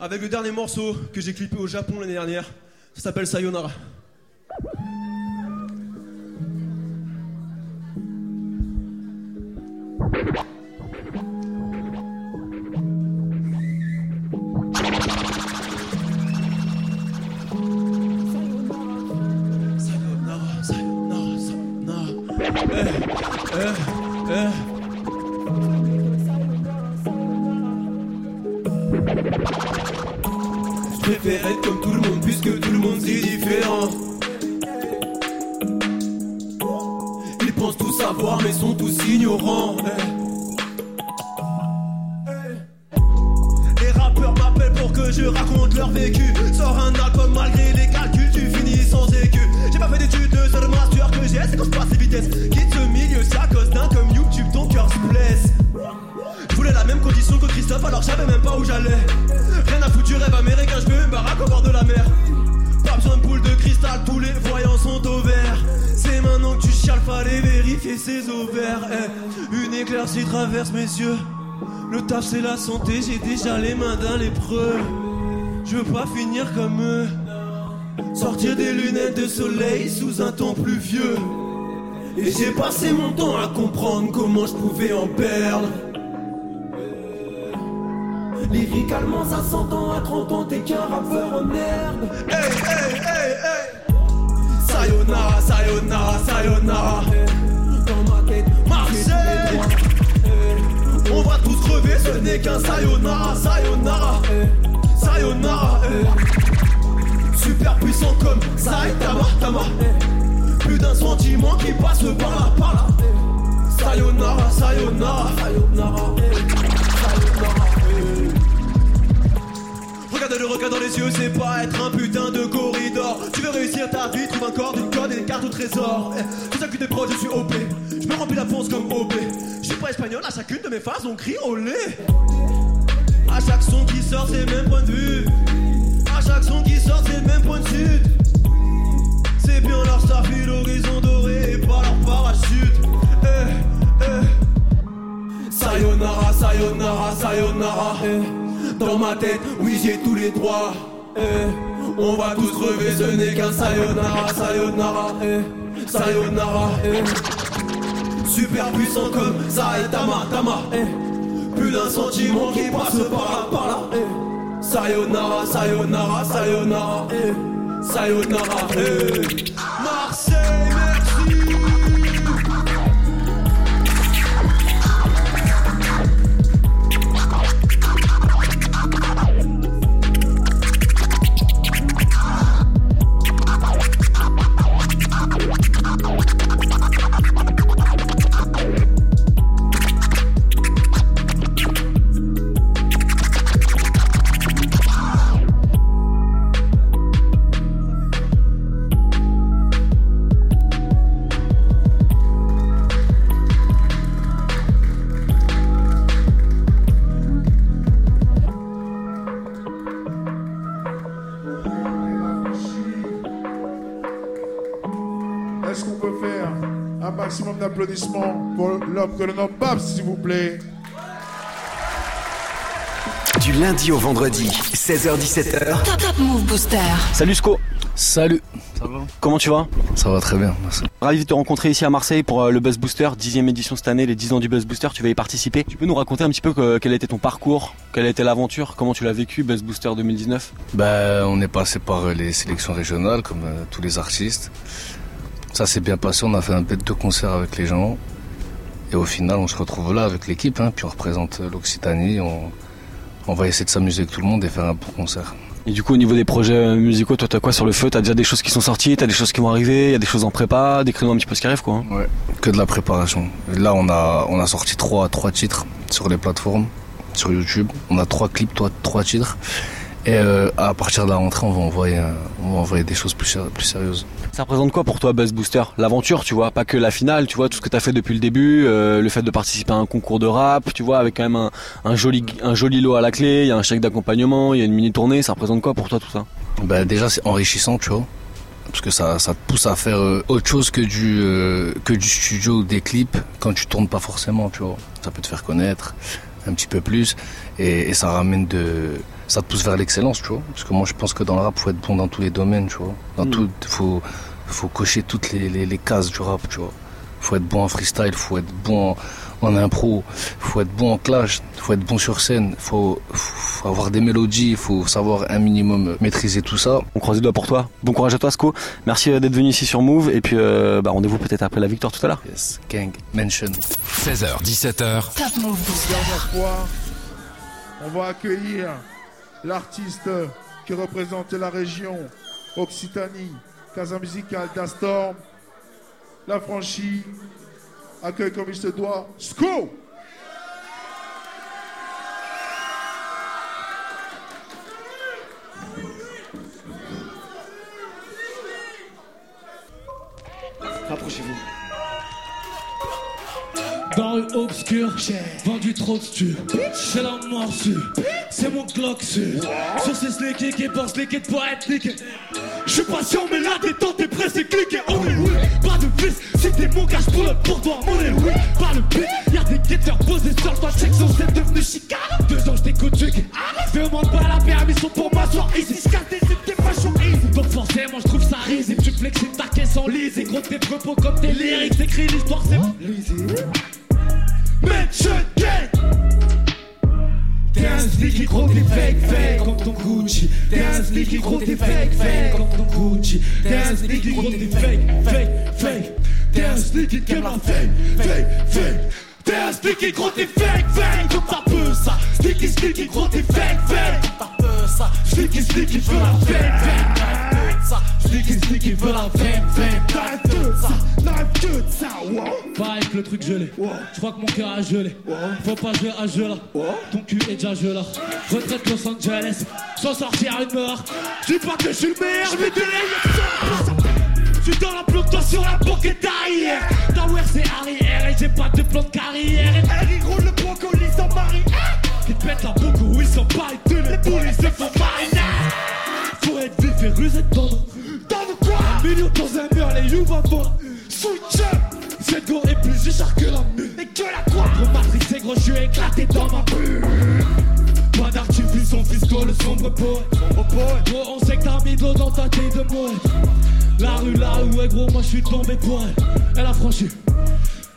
avec 0.00 0.22
le 0.22 0.28
dernier 0.28 0.52
morceau 0.52 0.96
que 1.12 1.20
j'ai 1.20 1.34
clippé 1.34 1.56
au 1.56 1.66
Japon 1.66 2.00
l'année 2.00 2.14
dernière. 2.14 2.44
Ça 2.94 3.02
s'appelle 3.02 3.26
Sayonara. 3.26 3.72
you 10.18 10.32
Et 82.20 82.32
j'ai 82.32 82.50
passé 82.50 82.92
mon 82.92 83.12
temps 83.12 83.36
à 83.36 83.46
comprendre 83.46 84.10
comment 84.12 84.44
je 84.44 84.52
pouvais 84.52 84.92
en 84.92 85.06
perdre. 85.06 85.68
Lyricalement, 88.50 89.24
ça 89.24 89.40
s'entend 89.48 89.92
à 89.92 90.00
30 90.00 90.32
ans, 90.32 90.44
t'es 90.44 90.58
qu'un 90.58 90.80
rappeur 90.80 91.28
en 91.32 91.54
herbe. 91.54 92.08
Hey, 92.28 92.50
hey, 92.66 92.94
hey, 93.06 93.36
hey. 93.44 93.68
Sayonara, 94.66 95.40
sayonara, 95.40 96.18
sayonara. 96.26 97.04
Dans 97.86 98.14
ma 98.14 98.28
tête, 98.28 98.46
Marseille. 98.68 99.60
On 101.12 101.22
va 101.22 101.38
tous 101.44 101.56
crever, 101.68 101.98
ce 101.98 102.18
n'est 102.18 102.40
qu'un 102.40 102.58
sayonara, 102.58 103.36
sayonara. 103.36 104.22
Sayonara. 104.96 105.80
Super 107.36 107.76
puissant 107.76 108.14
comme 108.20 108.40
Saitama, 108.56 109.26
Tama. 109.40 109.62
Plus 110.68 110.78
d'un 110.78 110.94
sentiment 110.94 111.56
qui 111.56 111.72
passe 111.72 112.02
par 112.18 112.30
là, 112.30 112.52
par 112.58 112.74
là. 112.74 112.86
Sayonara, 113.78 114.50
sayonara, 114.50 115.30
sayonara. 115.38 116.14
Sayonara. 116.14 117.64
Le 120.38 120.46
regard 120.46 120.70
dans 120.70 120.78
les 120.78 120.96
yeux, 120.96 121.10
c'est 121.10 121.36
pas 121.36 121.64
être 121.64 121.82
un 121.82 121.90
putain 121.90 122.30
de 122.30 122.44
corridor. 122.44 123.18
Tu 123.32 123.40
veux 123.40 123.50
réussir 123.50 123.90
ta 123.90 124.08
vie, 124.08 124.28
trouve 124.28 124.48
un 124.48 124.52
corps, 124.52 124.72
d'une 124.72 124.88
code 124.90 125.10
et 125.10 125.16
des 125.16 125.24
cartes 125.24 125.44
au 125.44 125.48
trésor. 125.48 126.14
Eh, 126.16 126.48
Tout 126.50 126.58
ça 126.58 126.68
que 126.68 126.76
des 126.76 126.86
proches, 126.86 127.10
je 127.12 127.18
suis 127.18 127.28
OP. 127.28 127.52
Je 127.90 128.06
me 128.06 128.14
remplis 128.14 128.36
la 128.36 128.44
fonce 128.46 128.68
comme 128.68 128.92
OP. 128.92 129.14
Je 129.62 129.66
suis 129.66 129.76
pas 129.76 129.90
espagnol, 129.90 130.20
à 130.24 130.30
chacune 130.30 130.60
de 130.62 130.68
mes 130.68 130.80
phases, 130.80 131.06
on 131.06 131.16
crie 131.16 131.36
olé. 131.44 131.72
À 133.34 133.40
chaque 133.40 133.62
son 133.62 133.84
qui 133.86 134.00
sort, 134.02 134.28
c'est 134.30 134.44
le 134.44 134.54
même 134.54 134.68
point 134.68 134.82
de 134.82 134.92
vue. 134.92 135.26
À 136.16 136.20
chaque 136.20 136.44
son 136.44 136.62
qui 136.62 136.78
sort, 136.78 137.02
c'est 137.06 137.20
le 137.20 137.26
même 137.26 137.42
point 137.42 137.58
de 137.58 137.68
sud. 137.68 138.27
C'est 139.48 139.60
bien 139.62 139.82
leur 139.84 140.00
starfile, 140.00 140.46
l'horizon 140.46 141.00
doré 141.02 141.52
et 141.54 141.58
pas 141.58 141.80
leur 141.82 141.94
parachute. 142.06 142.74
Eh, 143.22 143.52
eh. 144.02 145.50
Sayonara, 145.50 146.32
sayonara, 146.32 147.12
sayonara. 147.18 147.96
eh. 148.04 148.74
Dans 148.78 148.98
ma 148.98 149.16
tête, 149.16 149.40
oui, 149.60 149.78
j'ai 149.82 149.96
tous 150.04 150.14
les 150.14 150.30
droits. 150.30 150.72
eh. 151.16 151.20
On 151.98 152.12
va 152.14 152.34
tous 152.34 152.52
crever, 152.52 152.92
ce 152.96 153.04
n'est 153.16 153.34
qu'un 153.34 153.50
sayonara, 153.52 154.28
sayonara. 154.34 155.14
eh. 155.22 155.40
Sayonara. 155.88 156.70
eh. 156.84 158.28
Super 158.28 158.66
puissant 158.72 159.08
comme 159.12 159.34
Saitama, 159.48 160.26
Tama. 160.30 160.58
eh. 160.74 160.84
Plus 161.58 161.70
d'un 161.72 161.88
sentiment 161.88 162.52
qui 162.52 162.70
passe 162.70 162.96
par 163.10 163.30
là, 163.32 163.46
par 163.50 163.66
là. 163.66 163.78
Sayonara, 164.60 165.46
sayonara, 165.46 166.24
sayonara. 166.24 167.06
Eh. 167.78 167.82
Sayonara. 167.82 168.68
eh. 168.76 169.77
Maximum 217.78 217.86
d'applaudissements 217.86 218.54
pour 218.56 218.68
l'homme 218.86 219.16
que 219.16 219.22
l'on 219.24 219.34
nomme 219.34 219.50
Babs, 219.58 219.80
s'il 219.80 220.04
vous 220.04 220.16
plaît 220.16 220.58
Du 223.42 223.52
lundi 223.52 223.92
au 223.92 223.98
vendredi, 223.98 224.48
16h17h. 224.48 225.82
Top, 225.84 225.96
Top 225.96 226.18
Move 226.18 226.42
Booster. 226.44 226.78
Salut 227.12 227.34
Sco. 227.34 227.58
Salut. 227.94 228.40
Ça 228.78 228.84
va 228.86 229.00
Comment 229.20 229.38
tu 229.38 229.50
vas 229.50 229.66
Ça 229.96 230.08
va 230.10 230.20
très 230.20 230.36
bien, 230.36 230.54
merci. 230.62 230.84
Ravi 231.00 231.18
de 231.20 231.24
te 231.24 231.34
rencontrer 231.34 231.70
ici 231.70 231.84
à 231.84 231.90
Marseille 231.90 232.22
pour 232.22 232.42
euh, 232.42 232.50
le 232.52 232.60
Buzz 232.60 232.78
Booster, 232.78 233.08
dixième 233.18 233.48
édition 233.48 233.74
cette 233.74 233.88
année, 233.88 234.06
les 234.06 234.14
10 234.14 234.34
ans 234.34 234.40
du 234.40 234.48
Buzz 234.48 234.66
Booster, 234.66 234.88
tu 234.94 235.02
vas 235.02 235.08
y 235.08 235.14
participer. 235.16 235.64
Tu 235.64 235.76
peux 235.76 235.86
nous 235.86 235.94
raconter 235.96 236.22
un 236.22 236.28
petit 236.28 236.40
peu 236.40 236.52
que- 236.52 236.78
quel 236.78 236.92
a 236.92 236.94
été 236.94 237.08
ton 237.08 237.18
parcours, 237.18 237.74
quelle 237.92 238.06
a 238.06 238.08
été 238.08 238.22
l'aventure, 238.22 238.74
comment 238.76 238.94
tu 238.94 239.02
l'as 239.04 239.12
vécu, 239.12 239.42
Buzz 239.42 239.62
Booster 239.64 239.90
2019 239.96 240.52
Ben, 240.74 241.24
on 241.26 241.40
est 241.40 241.48
passé 241.48 241.80
par 241.80 242.06
les 242.08 242.32
sélections 242.32 242.72
régionales, 242.72 243.22
comme 243.22 243.42
euh, 243.44 243.64
tous 243.70 243.82
les 243.82 243.98
artistes. 243.98 244.52
Ça 245.58 245.66
s'est 245.66 245.80
bien 245.80 245.96
passé, 245.96 246.24
on 246.24 246.34
a 246.34 246.40
fait 246.40 246.54
un 246.54 246.62
bête 246.62 246.86
de 246.86 246.92
concert 246.92 247.32
avec 247.32 247.56
les 247.58 247.66
gens. 247.66 247.98
Et 248.92 248.94
au 248.94 249.04
final, 249.04 249.38
on 249.38 249.48
se 249.48 249.56
retrouve 249.56 249.92
là 249.92 250.04
avec 250.04 250.28
l'équipe, 250.28 250.60
hein, 250.60 250.70
puis 250.72 250.84
on 250.84 250.88
représente 250.88 251.40
l'Occitanie. 251.40 252.20
On, 252.20 252.42
on 253.26 253.34
va 253.34 253.48
essayer 253.48 253.64
de 253.64 253.70
s'amuser 253.70 254.02
avec 254.02 254.12
tout 254.14 254.20
le 254.20 254.28
monde 254.28 254.44
et 254.44 254.48
faire 254.48 254.66
un 254.66 254.74
bon 254.74 254.86
concert. 254.96 255.34
Et 255.66 255.72
du 255.72 255.82
coup, 255.82 255.94
au 255.94 255.96
niveau 255.96 256.14
des 256.14 256.24
projets 256.24 256.76
musicaux, 256.76 257.16
toi, 257.16 257.26
t'as 257.26 257.40
quoi 257.40 257.50
sur 257.52 257.66
le 257.66 257.72
feu? 257.72 257.90
T'as 257.90 258.02
déjà 258.02 258.14
des 258.14 258.22
choses 258.22 258.40
qui 258.40 258.52
sont 258.52 258.60
sorties, 258.60 258.96
t'as 258.96 259.08
des 259.08 259.12
choses 259.12 259.32
qui 259.32 259.40
vont 259.40 259.48
arriver, 259.48 259.86
il 259.88 259.90
y 259.90 259.96
a 259.96 259.98
des 259.98 260.06
choses 260.06 260.22
en 260.22 260.30
prépa, 260.30 260.84
décris-nous 260.84 261.10
un 261.10 261.16
petit 261.16 261.26
peu 261.26 261.34
ce 261.34 261.40
qui 261.40 261.48
arrive, 261.48 261.62
quoi. 261.62 261.74
hein. 261.74 261.84
Ouais, 261.92 262.08
que 262.40 262.50
de 262.50 262.56
la 262.56 262.64
préparation. 262.64 263.26
Et 263.52 263.58
là, 263.58 263.74
on 263.74 263.88
a, 263.88 264.26
on 264.28 264.38
a 264.38 264.46
sorti 264.46 264.76
trois, 264.76 265.08
trois 265.08 265.32
titres 265.32 265.66
sur 265.90 266.08
les 266.08 266.18
plateformes, 266.18 266.66
sur 267.14 267.32
YouTube. 267.32 267.66
On 267.90 267.98
a 267.98 268.06
trois 268.06 268.28
clips, 268.28 268.54
trois, 268.54 268.70
trois 268.84 269.02
titres. 269.02 269.36
Et 270.08 270.14
euh, 270.14 270.48
à 270.56 270.72
partir 270.72 271.04
de 271.04 271.10
la 271.10 271.16
rentrée, 271.16 271.46
on 271.46 271.52
va 271.52 271.60
envoyer, 271.60 272.00
on 272.42 272.52
va 272.54 272.58
envoyer 272.60 272.82
des 272.82 272.94
choses 272.94 273.12
plus, 273.12 273.26
sé- 273.26 273.40
plus 273.52 273.64
sérieuses. 273.64 274.06
Ça 274.32 274.44
représente 274.44 274.72
quoi 274.72 274.82
pour 274.82 274.98
toi, 275.00 275.12
Buzz 275.12 275.34
Booster? 275.34 275.62
L'aventure, 275.76 276.24
tu 276.24 276.32
vois, 276.32 276.50
pas 276.50 276.64
que 276.64 276.78
la 276.78 276.90
finale, 276.90 277.26
tu 277.26 277.36
vois, 277.36 277.50
tout 277.50 277.58
ce 277.58 277.60
que 277.60 277.68
t'as 277.68 277.80
fait 277.80 277.92
depuis 277.92 278.14
le 278.14 278.20
début, 278.20 278.64
euh, 278.66 279.02
le 279.02 279.08
fait 279.10 279.20
de 279.20 279.30
participer 279.30 279.72
à 279.74 279.76
un 279.76 279.84
concours 279.84 280.18
de 280.18 280.24
rap, 280.26 280.72
tu 280.72 280.82
vois, 280.82 280.98
avec 280.98 281.14
quand 281.18 281.24
même 281.24 281.36
un, 281.36 281.50
un 281.84 281.94
joli, 281.94 282.24
un 282.42 282.54
joli 282.54 282.80
lot 282.80 282.94
à 282.94 283.02
la 283.02 283.10
clé, 283.10 283.42
il 283.42 283.48
y 283.48 283.50
a 283.50 283.56
un 283.56 283.62
chèque 283.62 283.80
d'accompagnement, 283.80 284.54
il 284.54 284.60
y 284.60 284.62
a 284.62 284.64
une 284.64 284.72
mini 284.72 284.92
tournée, 284.92 285.20
ça 285.20 285.34
représente 285.34 285.60
quoi 285.60 285.74
pour 285.74 285.90
toi 285.90 286.00
tout 286.00 286.10
ça? 286.10 286.24
Ben, 286.62 286.86
déjà, 286.86 287.10
c'est 287.10 287.26
enrichissant, 287.26 287.76
tu 287.76 287.90
vois. 287.90 288.06
Parce 288.70 288.80
que 288.80 288.90
ça, 288.90 289.18
ça 289.18 289.34
te 289.34 289.38
pousse 289.46 289.66
à 289.66 289.76
faire 289.76 289.98
euh, 289.98 290.24
autre 290.28 290.48
chose 290.48 290.70
que 290.70 290.80
du, 290.80 291.18
euh, 291.20 291.74
que 291.84 291.92
du 291.92 292.08
studio 292.08 292.60
ou 292.60 292.62
des 292.64 292.80
clips 292.80 293.18
quand 293.40 293.52
tu 293.52 293.66
tournes 293.66 293.88
pas 293.88 293.98
forcément, 293.98 294.48
tu 294.48 294.62
vois. 294.62 294.76
Ça 295.02 295.10
peut 295.10 295.20
te 295.20 295.26
faire 295.26 295.44
connaître 295.44 295.94
un 296.46 296.54
petit 296.54 296.66
peu 296.66 296.80
plus 296.80 297.14
et, 297.58 297.90
et 297.90 297.94
ça 297.94 298.10
ramène 298.10 298.46
de. 298.46 298.92
Ça 299.28 299.42
te 299.42 299.46
pousse 299.46 299.62
vers 299.64 299.76
l'excellence, 299.76 300.20
tu 300.22 300.28
vois. 300.28 300.42
Parce 300.52 300.64
que 300.64 300.72
moi, 300.72 300.86
je 300.86 300.94
pense 300.94 301.12
que 301.12 301.22
dans 301.22 301.34
le 301.36 301.42
rap, 301.42 301.58
faut 301.58 301.70
être 301.70 301.80
bon 301.86 301.96
dans 301.96 302.08
tous 302.08 302.22
les 302.22 302.30
domaines, 302.30 302.66
tu 302.66 302.78
vois. 302.78 302.94
Dans 303.16 303.26
Mm. 303.26 303.30
tout, 303.30 303.50
faut, 303.66 304.02
faut 304.46 304.68
cocher 304.68 305.02
toutes 305.02 305.32
les, 305.32 305.48
les, 305.48 305.66
les 305.66 305.78
cases 305.78 306.10
du 306.10 306.20
rap, 306.22 306.40
tu 306.48 306.58
vois. 306.58 306.72
Faut 307.20 307.36
être 307.36 307.44
bon 307.46 307.62
en 307.64 307.68
freestyle, 307.68 308.14
faut 308.14 308.38
être 308.38 308.50
bon 308.64 308.92
en, 308.92 308.96
en 309.48 309.56
impro, 309.56 310.04
faut 310.38 310.60
être 310.60 310.70
bon 310.74 310.92
en 310.94 310.98
clash, 310.98 311.42
faut 311.56 311.72
être 311.72 311.84
bon 311.84 311.98
sur 311.98 312.20
scène, 312.20 312.54
faut, 312.58 313.02
faut 313.12 313.68
avoir 313.68 313.90
des 313.90 314.00
mélodies, 314.00 314.54
faut 314.54 314.86
savoir 314.86 315.26
un 315.28 315.40
minimum 315.40 315.96
maîtriser 316.00 316.42
tout 316.42 316.56
ça. 316.56 316.78
On 316.94 317.00
croise 317.00 317.16
les 317.18 317.20
doigts 317.22 317.32
pour 317.32 317.46
toi. 317.48 317.68
Bon 317.82 317.92
courage 317.92 318.14
à 318.14 318.18
toi, 318.18 318.30
Sco. 318.30 318.54
Merci 318.86 319.10
euh, 319.10 319.18
d'être 319.20 319.34
venu 319.34 319.48
ici 319.48 319.66
sur 319.66 319.82
Move, 319.82 320.10
et 320.10 320.20
puis 320.20 320.36
euh, 320.38 320.80
bah, 320.80 320.92
rendez-vous 320.92 321.18
peut-être 321.18 321.42
après 321.42 321.60
la 321.60 321.66
victoire 321.66 321.92
tout 321.92 322.04
à 322.06 322.08
l'heure. 322.08 322.22
Yes, 322.30 322.60
gang, 322.70 322.92
mention. 323.12 323.48
16h, 324.04 324.40
17h. 324.42 325.02
Top 325.16 325.42
Move 325.42 325.58
on 327.84 327.88
va 327.90 328.06
accueillir 328.08 328.70
l'artiste 329.44 330.10
qui 330.66 330.74
représente 330.74 331.32
la 331.32 331.50
région 331.50 331.98
Occitanie, 332.56 333.34
Casa 333.74 333.98
Musicale 333.98 334.48
d'Astorm, 334.54 335.16
la 336.26 336.40
franchise, 336.40 337.04
accueille 338.02 338.32
comme 338.32 338.48
il 338.48 338.56
se 338.56 338.68
doit, 338.68 339.08
Sco 339.18 339.70
Rapprochez-vous. 350.88 351.57
Dans 353.98 354.12
rue 354.12 354.26
obscure, 354.32 354.94
vendu 355.44 355.74
trop 355.74 355.98
de 355.98 356.02
stu. 356.04 356.36
C'est 356.72 357.02
la 357.02 357.18
morsure, 357.28 357.82
c'est 358.30 358.48
mon 358.48 358.64
Glock 358.64 359.02
sur. 359.02 359.42
Sur 359.82 359.96
ces 359.96 360.12
slickés 360.12 360.52
qui 360.52 360.68
pensent 360.68 360.96
liquide 360.96 361.26
pour 361.26 361.42
être 361.44 361.68
niqué. 361.68 361.96
Je 362.64 362.70
suis 362.70 362.82
patient, 362.84 363.22
mais 363.28 363.40
la 363.40 363.58
détente 363.60 363.98
est 363.98 364.06
pressée, 364.06 364.44
cliquez. 364.44 364.82
Oh 364.86 365.00
oui, 365.02 365.14
oui, 365.18 365.30
pas 365.68 365.78
de 365.78 366.00
fils. 366.00 366.20
Si 366.38 366.48
t'es 366.52 366.68
mon 366.68 366.86
cash 366.86 367.06
pour 367.06 367.24
le 367.24 367.34
pour 367.42 367.60
toi, 367.60 367.80
mon 367.84 368.00
est 368.00 368.10
oui. 368.10 368.30
Pas 368.60 368.72
le 368.72 368.82
beat, 368.82 369.34
y'a 369.34 369.42
des 369.42 369.58
guetteurs 369.68 369.98
posés 369.98 370.30
sur 370.40 370.52
le 370.52 370.58
toit. 370.58 370.70
Section, 370.70 371.08
c'est 371.18 371.34
devenu 371.34 371.60
chicane. 371.60 371.98
Deux 372.28 372.48
ans, 372.48 372.54
j't'écoute, 372.56 372.96
tu 372.96 373.10
Demande 373.76 374.12
pas 374.12 374.28
la 374.28 374.38
permission 374.44 374.90
pour 374.90 375.12
m'asseoir 375.12 375.50
ici. 375.58 375.74
Scatter, 375.74 376.20
c'est 376.20 376.44
tes 376.44 376.62
fachos 376.62 376.94
easy. 377.00 377.34
Donc 377.34 377.46
forcément, 377.46 377.98
je 377.98 378.04
trouve 378.06 378.22
ça 378.22 378.38
risible. 378.46 378.80
Tu 378.80 378.92
flexes 378.92 379.24
ta 379.36 379.48
caisse 379.48 379.76
en 379.76 379.88
lise. 379.88 380.18
Et 380.18 380.22
gros, 380.22 380.40
tes 380.40 380.60
propos 380.60 380.94
comme 380.94 381.20
tes 381.20 381.32
lyrics. 381.32 381.80
Écris 381.80 382.06
l'histoire, 382.06 382.44
c'est 382.48 382.86
lisible. 382.86 383.34
Gagne 384.68 385.68
T'es 387.52 387.66
un 387.66 387.78
sneaky 387.78 388.24
gros, 388.24 388.48
t'es 388.48 388.60
fake, 388.60 389.00
fake 389.00 389.44
comme 389.44 389.56
ton 389.56 389.72
Gucci. 389.72 390.30
T'es 390.50 390.64
un 390.64 390.82
sneaky 390.84 391.18
gros, 391.18 391.38
t'es 391.38 391.56
fake, 391.56 391.92
fake 391.92 392.36
comme 392.36 392.48
ton 392.56 392.94
Gucci. 392.94 393.20
T'es 393.42 393.56
un 393.56 393.76
sneaky 393.76 394.12
gros, 394.12 394.30
t'es 394.30 394.38
fake, 394.38 394.80
fake, 395.04 395.28
fake. 395.56 395.92
T'es 396.32 396.44
un 396.44 396.56
sneaky 396.56 397.00
qui 397.00 397.14
la 397.14 397.30
fake, 397.42 397.70
fake, 397.98 398.26
fake. 398.48 398.80
T'es 399.24 399.34
un 399.34 399.52
sneaky 399.52 399.92
gros, 399.92 400.10
t'es 400.10 400.26
fake, 400.26 400.66
fake. 400.74 401.08
Comme 401.10 401.24
ta 401.24 401.42
peu 401.50 401.74
ça. 401.74 401.98
Sneaky, 402.20 402.48
sneaky 402.48 402.86
gros, 402.86 403.08
t'es 403.08 403.22
fake, 403.22 403.58
fake. 403.66 404.00
Comme 404.02 404.18
ta 404.18 404.30
peu 404.38 404.66
ça. 404.66 404.90
Sneaky, 405.04 405.42
sneaky, 405.42 405.78
veux 405.78 405.98
la 405.98 406.12
fake, 406.26 406.52
fake 406.60 407.27
Sneaky, 408.00 408.32
sneaky, 408.46 408.72
veux 408.72 408.92
la 408.92 409.08
fake, 409.10 409.42
fake 409.54 409.94
N'arrête 409.94 410.22
que 410.22 410.60
ça, 410.60 411.02
n'arrête 411.02 411.32
que 411.40 411.46
de 411.46 411.64
ça, 411.70 411.88
wow. 412.10 412.24
Pas 412.56 412.72
avec 412.72 412.94
le 412.94 413.02
truc 413.02 413.22
gelé, 413.22 413.52
je 413.94 413.98
crois 413.98 414.12
que 414.12 414.20
mon 414.20 414.26
cœur 414.26 414.50
a 414.50 414.62
gelé. 414.62 414.96
Faut 415.44 415.54
pas 415.54 415.72
jouer 415.74 415.92
à 415.98 416.06
jeu 416.06 416.28
là, 416.28 416.36
ton 416.90 416.98
cul 417.00 417.18
est 417.28 417.34
déjà 417.34 417.54
gelé. 417.54 417.80
Retraite 418.30 418.70
Los 418.70 418.88
Angeles, 418.88 419.44
sans 419.76 419.94
sortir 419.94 420.38
une 420.40 420.58
mort 420.58 420.82
Je 421.26 421.34
dis 421.34 421.38
pas 421.38 421.56
que 421.56 421.68
je 421.68 421.72
suis 421.72 421.88
le 421.88 421.94
meilleur, 422.00 422.34
mais 422.40 422.50
de 422.50 422.62
je 424.48 424.54
suis 424.54 424.60
dans 424.62 424.72
la 424.72 424.82
plante, 424.82 425.10
toi 425.10 425.20
sur 425.20 425.42
la 425.42 425.58
banquette 425.58 426.06
arrière 426.06 426.62
Tower 426.94 427.20
c'est 427.30 427.44
arrière 427.60 428.08
et 428.08 428.16
j'ai 428.18 428.28
pas 428.28 428.48
de 428.48 428.62
plan 428.62 428.82
de 428.82 428.88
carrière. 428.88 429.52
Harry 429.70 430.00
roule 430.00 430.24
le 430.24 430.30
brocoli 430.30 430.86
sans 430.96 431.14
marie 431.14 431.42
Qui 432.06 432.14
te 432.14 432.26
pète 432.26 432.42
la 432.42 432.52
beaucoup, 432.52 432.98
ils 432.98 433.06
sont 433.06 433.26
pas 433.26 433.48
étonnés 433.52 433.90
Les 433.90 433.98
poules 433.98 434.32
se 434.32 434.50
font 434.50 434.70
mariner 434.78 435.20
Faut 436.28 436.38
être 436.38 436.60
vif 436.60 436.82
et 436.82 436.88
rusé 436.88 437.22
de 437.22 437.34
tendre 437.34 437.64
Dans 438.10 438.46
quoi? 438.46 438.58
Un 438.78 438.82
million 438.86 439.10
dans 439.14 439.38
un 439.38 439.56
mur, 439.56 439.68
les 439.74 439.90
you 439.90 440.04
vont 440.04 440.20
voir 440.28 440.46
up 440.46 441.56
Cette 442.00 442.28
go 442.28 442.42
est 442.46 442.60
plus 442.60 442.92
cher 442.92 443.14
que 443.14 443.24
la 443.24 443.42
mue 443.56 443.70
Et 443.78 443.86
que 443.86 444.02
la 444.02 444.30
quoi? 444.30 444.44
Gros 444.56 444.70
matrice 444.72 445.02
c'est 445.08 445.20
gros, 445.20 445.34
je 445.36 445.40
suis 445.40 445.56
éclaté 445.56 446.04
dans 446.06 446.26
ma 446.26 446.42
bulle. 446.42 446.82
Pas 447.98 448.10
d'artifice, 448.10 448.74
on 448.74 448.84
fisco 448.84 449.24
le 449.24 449.32
sombre 449.42 449.70
poète 449.70 450.04
Gros 450.86 451.16
on 451.16 451.24
sait 451.24 451.38
que 451.38 451.44
t'as 451.44 451.64
mis 451.64 451.76
de 451.76 451.82
l'eau 451.82 451.94
dans 451.94 452.10
ta 452.10 452.28
tête 452.28 452.54
de 452.54 452.74
mouette 452.74 453.02
La 453.78 453.96
rue 453.96 454.14
là 454.14 454.32
où 454.44 454.60
est 454.60 454.68
gros 454.68 454.86
moi 454.92 455.00
je 455.00 455.08
suis 455.08 455.22
tombé 455.22 455.56
pour 455.56 455.80
elle 455.82 456.04
Elle 456.36 456.46
a 456.46 456.52
franchi 456.52 456.88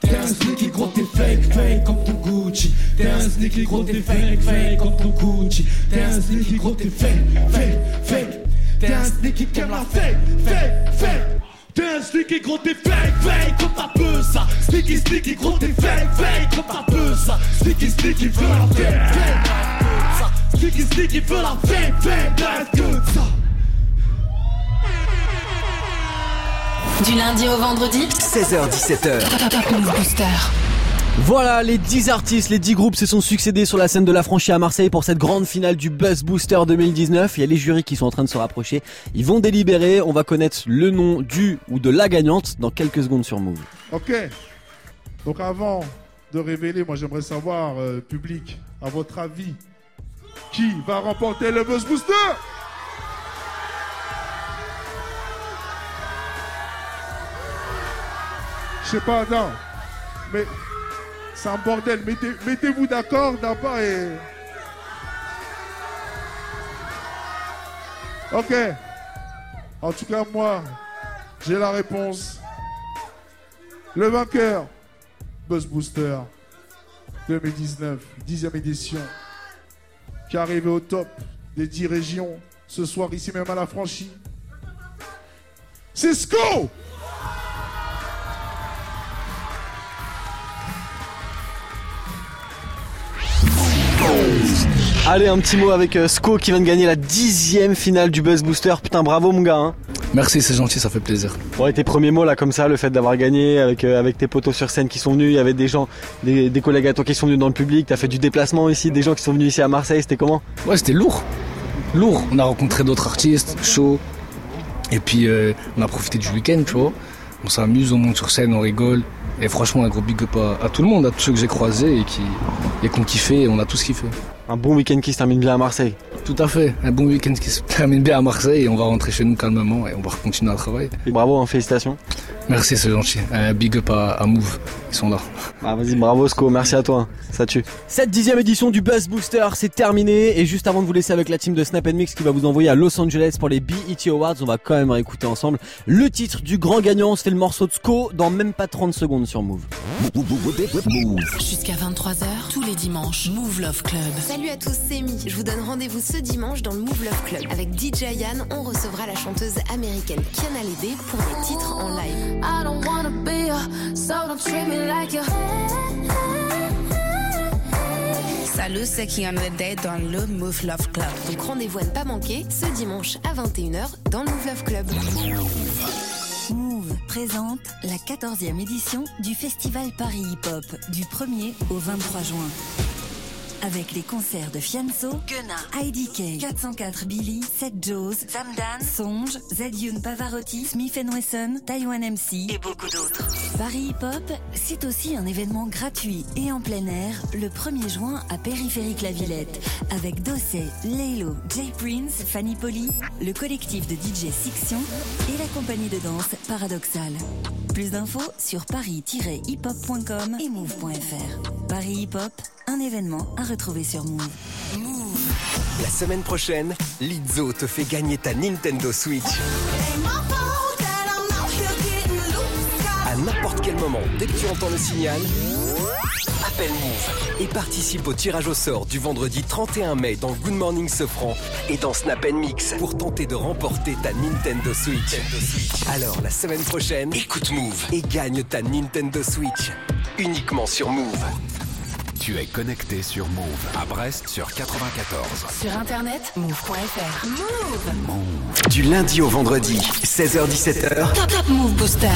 T'es 0.01 0.15
un 0.17 0.27
sneaky 0.27 0.67
gros 0.67 0.87
t'es 0.87 1.03
fake 1.15 1.53
fake 1.53 1.83
comme 1.85 2.03
ton 2.03 2.13
Gucci. 2.13 2.73
T'es 2.97 3.07
un 3.07 3.29
sneaky 3.29 3.63
gros 3.63 3.83
t'es 3.83 4.01
fake 4.01 4.41
fake 4.41 4.77
comme 4.77 4.97
ton 4.97 5.09
Gucci. 5.09 5.65
T'es 5.89 6.01
un 6.01 6.21
sneaky 6.21 6.55
gros 6.55 6.71
t'es 6.71 6.89
fake 6.89 7.25
fake 7.49 7.79
fake. 8.03 8.39
T'es 8.79 8.93
un 8.93 9.05
sneaky 9.05 9.45
qui 9.45 9.59
aime 9.59 9.69
la 9.69 9.85
fake 9.85 10.17
fake 10.45 10.93
fake. 10.93 11.41
T'es 11.73 11.83
un 11.83 12.01
sneaky 12.01 12.41
gros 12.41 12.57
t'es 12.57 12.73
fake 12.73 13.13
fake 13.21 13.57
comme 13.59 13.73
ta 13.75 14.23
ça 14.23 14.47
Sneaky 14.69 14.97
sneaky 14.97 15.35
gros 15.35 15.57
t'es 15.57 15.67
fake 15.67 16.09
fake 16.17 16.55
comme 16.55 16.65
ta 16.65 17.15
ça 17.15 17.39
Sneaky 17.61 17.89
sneaky 17.89 18.27
veut 18.27 18.47
la 18.47 18.67
fake 18.67 19.13
fake. 19.13 20.59
Sneaky 20.59 20.81
sneaky 20.93 21.19
veut 21.21 21.41
la 21.41 21.57
fake 21.65 21.93
fake. 22.01 22.35
That's 22.37 22.71
good 22.75 23.01
ça 23.13 23.21
Du 27.05 27.15
lundi 27.15 27.47
au 27.47 27.57
vendredi 27.57 28.05
16h17h. 28.05 29.49
Top 29.49 29.71
Move 29.71 29.95
Booster. 29.95 30.23
Voilà, 31.19 31.63
les 31.63 31.79
10 31.79 32.09
artistes, 32.09 32.49
les 32.49 32.59
10 32.59 32.75
groupes 32.75 32.95
se 32.95 33.07
sont 33.07 33.21
succédés 33.21 33.65
sur 33.65 33.77
la 33.79 33.87
scène 33.87 34.05
de 34.05 34.11
la 34.11 34.21
franchise 34.21 34.53
à 34.53 34.59
Marseille 34.59 34.91
pour 34.91 35.03
cette 35.03 35.17
grande 35.17 35.45
finale 35.45 35.77
du 35.77 35.89
Buzz 35.89 36.23
Booster 36.23 36.59
2019. 36.67 37.37
Il 37.37 37.41
y 37.41 37.43
a 37.43 37.47
les 37.47 37.55
jurys 37.55 37.83
qui 37.83 37.95
sont 37.95 38.05
en 38.05 38.11
train 38.11 38.23
de 38.23 38.29
se 38.29 38.37
rapprocher. 38.37 38.83
Ils 39.15 39.25
vont 39.25 39.39
délibérer. 39.39 39.99
On 40.01 40.11
va 40.11 40.23
connaître 40.23 40.63
le 40.67 40.91
nom 40.91 41.21
du 41.21 41.57
ou 41.69 41.79
de 41.79 41.89
la 41.89 42.07
gagnante 42.07 42.59
dans 42.59 42.69
quelques 42.69 43.03
secondes 43.03 43.25
sur 43.25 43.39
Move. 43.39 43.59
Ok. 43.91 44.13
Donc 45.25 45.39
avant 45.39 45.83
de 46.33 46.39
révéler, 46.39 46.83
moi 46.83 46.95
j'aimerais 46.95 47.21
savoir, 47.21 47.79
euh, 47.79 47.99
public, 47.99 48.59
à 48.81 48.89
votre 48.89 49.17
avis, 49.17 49.55
qui 50.51 50.69
va 50.85 50.99
remporter 50.99 51.51
le 51.51 51.63
Buzz 51.63 51.83
Booster? 51.85 52.13
Sais 58.91 59.01
pas, 59.05 59.25
non. 59.29 59.49
Mais 60.33 60.45
c'est 61.33 61.49
un 61.49 61.57
bordel. 61.57 62.01
Mettez- 62.05 62.35
Mettez-vous 62.45 62.87
d'accord 62.87 63.33
d'abord 63.37 63.77
et. 63.79 64.09
Ok. 68.31 68.53
En 69.81 69.91
tout 69.91 70.05
cas, 70.05 70.23
moi, 70.31 70.63
j'ai 71.45 71.57
la 71.57 71.71
réponse. 71.71 72.39
Le 73.95 74.07
vainqueur, 74.07 74.67
Buzz 75.49 75.65
Booster 75.65 76.17
2019, 77.27 77.99
10e 78.25 78.55
édition, 78.55 79.01
qui 80.29 80.37
est 80.37 80.39
arrivé 80.39 80.69
au 80.69 80.79
top 80.79 81.07
des 81.57 81.67
10 81.67 81.87
régions 81.87 82.39
ce 82.67 82.85
soir, 82.85 83.13
ici 83.13 83.31
même 83.33 83.49
à 83.49 83.55
la 83.55 83.67
franchise. 83.67 84.11
C'est 85.93 86.13
Sco 86.13 86.69
Allez, 95.13 95.27
un 95.27 95.39
petit 95.39 95.57
mot 95.57 95.71
avec 95.71 95.97
euh, 95.97 96.07
Sko 96.07 96.37
qui 96.37 96.51
vient 96.51 96.61
de 96.61 96.65
gagner 96.65 96.85
la 96.85 96.95
dixième 96.95 97.75
finale 97.75 98.11
du 98.11 98.21
Buzz 98.21 98.43
Booster. 98.43 98.73
Putain, 98.81 99.03
bravo 99.03 99.33
mon 99.33 99.41
gars. 99.41 99.57
hein. 99.57 99.75
Merci, 100.13 100.41
c'est 100.41 100.53
gentil, 100.53 100.79
ça 100.79 100.89
fait 100.89 101.01
plaisir. 101.01 101.35
Ouais, 101.59 101.73
tes 101.73 101.83
premiers 101.83 102.11
mots 102.11 102.23
là 102.23 102.37
comme 102.37 102.53
ça, 102.53 102.69
le 102.69 102.77
fait 102.77 102.89
d'avoir 102.91 103.17
gagné 103.17 103.59
avec, 103.59 103.83
euh, 103.83 103.99
avec 103.99 104.17
tes 104.17 104.29
potos 104.29 104.55
sur 104.55 104.69
scène 104.69 104.87
qui 104.87 104.99
sont 104.99 105.11
venus, 105.11 105.27
il 105.27 105.33
y 105.33 105.37
avait 105.37 105.53
des 105.53 105.67
gens, 105.67 105.89
des, 106.23 106.49
des 106.49 106.61
collègues 106.61 106.87
à 106.87 106.93
toi 106.93 107.03
qui 107.03 107.13
sont 107.13 107.25
venus 107.25 107.39
dans 107.39 107.47
le 107.49 107.53
public, 107.53 107.87
t'as 107.87 107.97
fait 107.97 108.07
du 108.07 108.19
déplacement 108.19 108.69
ici, 108.69 108.89
des 108.89 109.01
gens 109.01 109.13
qui 109.13 109.21
sont 109.21 109.33
venus 109.33 109.49
ici 109.49 109.61
à 109.61 109.67
Marseille, 109.67 110.01
c'était 110.01 110.15
comment? 110.15 110.41
Ouais, 110.65 110.77
c'était 110.77 110.93
lourd. 110.93 111.23
Lourd. 111.93 112.23
On 112.31 112.39
a 112.39 112.45
rencontré 112.45 112.85
d'autres 112.85 113.07
artistes, 113.07 113.57
chaud. 113.61 113.99
Et 114.93 115.01
puis, 115.01 115.27
euh, 115.27 115.51
on 115.77 115.81
a 115.81 115.89
profité 115.89 116.19
du 116.19 116.29
week-end, 116.29 116.63
tu 116.65 116.75
vois. 116.75 116.93
On 117.43 117.49
s'amuse, 117.49 117.91
on 117.91 117.97
monte 117.97 118.15
sur 118.15 118.31
scène, 118.31 118.53
on 118.53 118.61
rigole. 118.61 119.01
Et 119.41 119.49
franchement, 119.49 119.83
un 119.83 119.89
gros 119.89 119.99
big 119.99 120.23
up 120.23 120.37
à, 120.37 120.65
à 120.67 120.69
tout 120.69 120.83
le 120.83 120.87
monde, 120.87 121.05
à 121.05 121.11
tous 121.11 121.19
ceux 121.19 121.33
que 121.33 121.39
j'ai 121.39 121.47
croisés 121.47 121.97
et 121.97 122.03
qui, 122.05 122.21
et 122.81 122.87
qui 122.87 122.97
ont 122.97 123.03
kiffé. 123.03 123.41
Et 123.41 123.47
on 123.49 123.59
a 123.59 123.65
tous 123.65 123.83
kiffé. 123.83 124.05
Un 124.51 124.57
bon 124.57 124.75
week-end 124.75 124.99
qui 124.99 125.13
se 125.13 125.17
termine 125.17 125.39
bien 125.39 125.53
à 125.53 125.57
Marseille. 125.57 125.93
Tout 126.25 126.35
à 126.37 126.45
fait. 126.45 126.75
Un 126.83 126.91
bon 126.91 127.05
week-end 127.05 127.31
qui 127.31 127.49
se 127.49 127.61
termine 127.61 128.03
bien 128.03 128.17
à 128.17 128.21
Marseille 128.21 128.63
et 128.63 128.67
on 128.67 128.75
va 128.75 128.83
rentrer 128.83 129.09
chez 129.09 129.23
nous 129.23 129.37
calmement 129.37 129.87
et 129.87 129.93
on 129.95 130.01
va 130.01 130.11
continuer 130.21 130.51
à 130.51 130.55
travailler. 130.55 130.89
Et 131.05 131.11
bravo, 131.11 131.37
hein, 131.37 131.45
félicitations. 131.45 131.95
Merci, 132.49 132.75
c'est 132.75 132.89
gentil. 132.89 133.19
Un 133.31 133.53
big 133.53 133.77
up 133.77 133.89
à, 133.89 134.09
à 134.11 134.25
Move. 134.25 134.59
Ils 134.91 134.95
sont 134.95 135.09
là. 135.09 135.19
Ah, 135.63 135.75
vas-y, 135.75 135.95
bravo 135.95 136.27
Sko, 136.27 136.49
merci 136.49 136.75
à 136.75 136.83
toi, 136.83 137.07
ça 137.31 137.45
tue. 137.45 137.63
Cette 137.87 138.09
dixième 138.09 138.39
édition 138.39 138.71
du 138.71 138.81
Buzz 138.81 139.07
Booster, 139.07 139.47
c'est 139.53 139.73
terminé. 139.73 140.37
Et 140.37 140.45
juste 140.45 140.67
avant 140.67 140.81
de 140.81 140.87
vous 140.87 140.91
laisser 140.91 141.13
avec 141.13 141.29
la 141.29 141.37
team 141.37 141.53
de 141.53 141.63
Snap 141.63 141.87
Mix 141.87 142.13
qui 142.13 142.23
va 142.23 142.31
vous 142.31 142.45
envoyer 142.45 142.67
à 142.67 142.75
Los 142.75 142.99
Angeles 142.99 143.37
pour 143.39 143.47
les 143.47 143.61
BET 143.61 144.07
Awards, 144.07 144.35
on 144.41 144.45
va 144.45 144.57
quand 144.57 144.73
même 144.73 144.91
réécouter 144.91 145.27
ensemble 145.27 145.59
le 145.85 146.09
titre 146.09 146.41
du 146.41 146.57
grand 146.57 146.81
gagnant. 146.81 147.15
C'était 147.15 147.29
le 147.29 147.37
morceau 147.37 147.67
de 147.67 147.71
Sko 147.71 148.11
dans 148.13 148.29
même 148.29 148.51
pas 148.51 148.67
30 148.67 148.93
secondes 148.93 149.27
sur 149.27 149.43
Move. 149.43 149.61
Jusqu'à 151.39 151.73
23h, 151.73 152.25
tous 152.51 152.63
les 152.63 152.75
dimanches, 152.75 153.29
Move 153.33 153.61
Love 153.61 153.83
Club. 153.83 154.01
Salut 154.41 154.53
à 154.53 154.57
tous, 154.57 154.75
c'est 154.89 155.01
Mi. 155.01 155.19
Je 155.27 155.35
vous 155.35 155.43
donne 155.43 155.59
rendez-vous 155.59 155.99
ce 155.99 156.17
dimanche 156.17 156.63
dans 156.63 156.73
le 156.73 156.79
Move 156.79 157.03
Love 157.03 157.23
Club. 157.25 157.43
Avec 157.51 157.79
DJ 157.79 158.15
Yann, 158.15 158.43
on 158.49 158.63
recevra 158.63 159.05
la 159.05 159.13
chanteuse 159.13 159.53
américaine 159.71 160.19
Kiana 160.33 160.63
Lede 160.63 160.97
pour 160.97 161.19
des 161.19 161.45
titres 161.45 161.75
en 161.75 161.89
live. 161.89 162.41
I 162.41 162.63
don't 162.63 162.83
wanna 162.83 163.11
be 163.11 163.51
a, 163.51 163.95
so 163.95 164.15
don't 164.27 164.39
treat 164.39 164.67
me 164.67 164.87
like 164.87 165.13
a. 165.13 165.23
Salut, 168.45 168.85
c'est 168.85 169.05
Kiana 169.05 169.41
Lede 169.41 169.79
dans 169.83 169.99
le 169.99 170.25
Move 170.25 170.65
Love 170.65 170.89
Club. 170.91 171.05
Donc 171.29 171.41
rendez-vous 171.41 171.77
à 171.77 171.83
ne 171.83 171.91
pas 171.91 172.05
manquer 172.05 172.43
ce 172.49 172.65
dimanche 172.73 173.17
à 173.17 173.35
21h 173.35 173.89
dans 174.09 174.23
le 174.23 174.31
Move 174.31 174.47
Love 174.47 174.63
Club. 174.63 174.87
Move 176.49 176.95
présente 177.07 177.59
la 177.83 177.97
14e 178.15 178.59
édition 178.59 179.03
du 179.19 179.35
Festival 179.35 179.91
Paris 179.99 180.23
Hip 180.31 180.49
Hop 180.49 180.65
du 180.89 181.03
1er 181.03 181.53
au 181.69 181.77
23 181.77 182.23
juin. 182.23 183.00
Avec 183.63 183.91
les 183.93 184.01
concerts 184.01 184.51
de 184.51 184.59
Fianso, 184.59 185.11
Gunna, 185.27 185.83
IDK, 185.83 186.39
404 186.39 187.05
Billy, 187.05 187.41
Seth 187.41 187.83
Joes, 187.83 188.15
Zamdan, 188.29 188.81
Songe, 188.81 189.37
Zedune 189.53 190.01
Pavarotti, 190.01 190.65
Smith 190.65 190.99
Wesson, 191.13 191.59
Taiwan 191.65 192.01
MC 192.01 192.49
et 192.49 192.57
beaucoup 192.57 192.89
d'autres. 192.89 193.27
Paris 193.57 193.89
Hip 193.89 194.03
Hop, 194.03 194.31
c'est 194.53 194.85
aussi 194.85 195.15
un 195.15 195.25
événement 195.25 195.67
gratuit 195.67 196.25
et 196.35 196.51
en 196.51 196.61
plein 196.61 196.85
air 196.87 197.21
le 197.33 197.47
1er 197.47 197.89
juin 197.89 198.23
à 198.29 198.37
Périphérique 198.37 199.01
La 199.01 199.11
Villette 199.11 199.59
avec 199.91 200.23
Dossé, 200.23 200.63
Lélo, 200.83 201.35
Jay 201.49 201.71
Prince, 201.77 202.23
Fanny 202.25 202.55
Poli, 202.55 202.89
le 203.21 203.33
collectif 203.33 203.87
de 203.87 203.95
DJ 203.95 204.31
Sixion 204.31 204.81
et 205.33 205.37
la 205.37 205.47
compagnie 205.53 205.89
de 205.89 205.99
danse 205.99 206.35
Paradoxal. 206.47 207.13
Plus 207.73 207.91
d'infos 207.91 208.31
sur 208.37 208.65
paris-hiphop.com 208.65 210.37
et 210.39 210.49
move.fr. 210.49 211.67
Paris 211.67 212.01
Hip 212.03 212.15
Hop, 212.15 212.33
un 212.67 212.79
événement 212.79 213.27
à 213.37 213.43
retrouver 213.43 213.83
sur 213.83 214.03
Move. 214.03 214.27
La 215.81 215.89
semaine 215.89 216.21
prochaine, 216.21 216.75
Lizzo 216.99 217.53
te 217.53 217.67
fait 217.67 217.85
gagner 217.85 218.17
ta 218.17 218.33
Nintendo 218.33 218.91
Switch. 218.91 219.23
À 223.05 223.15
n'importe 223.15 223.61
quel 223.61 223.75
moment, 223.75 224.01
dès 224.19 224.25
que 224.27 224.37
tu 224.37 224.47
entends 224.47 224.69
le 224.69 224.77
signal, 224.77 225.19
appelle 226.45 226.69
Move 226.69 227.41
et 227.41 227.47
participe 227.47 228.07
au 228.07 228.13
tirage 228.13 228.47
au 228.47 228.53
sort 228.53 228.85
du 228.85 228.99
vendredi 228.99 229.43
31 229.43 229.95
mai 229.95 230.15
dans 230.15 230.31
Good 230.31 230.53
Morning 230.53 230.87
Sofran 230.87 231.35
et 231.69 231.77
dans 231.77 231.93
Snap 231.93 232.25
Mix 232.31 232.75
pour 232.77 232.97
tenter 232.97 233.25
de 233.25 233.35
remporter 233.35 233.95
ta 234.03 234.13
Nintendo 234.13 234.73
Switch. 234.73 235.19
Alors 235.91 236.21
la 236.21 236.29
semaine 236.29 236.61
prochaine, 236.61 237.13
écoute 237.13 237.51
Move 237.51 237.85
et 237.91 238.01
gagne 238.01 238.43
ta 238.43 238.61
Nintendo 238.61 239.23
Switch 239.23 239.71
uniquement 240.19 240.67
sur 240.67 240.89
Move. 240.89 241.25
Tu 242.21 242.37
es 242.37 242.45
connecté 242.45 243.01
sur 243.01 243.27
Move 243.29 243.45
à 243.75 243.83
Brest 243.83 244.27
sur 244.27 244.53
94. 244.53 245.25
Sur 245.59 245.75
internet, 245.75 246.21
move.fr. 246.35 247.25
Move. 247.25 248.69
Du 248.69 248.83
lundi 248.83 249.21
au 249.21 249.27
vendredi, 249.27 249.79
16h17h. 250.03 251.13
Top 251.13 251.27
Top 251.27 251.49
Move 251.49 251.73
Booster. 251.73 252.07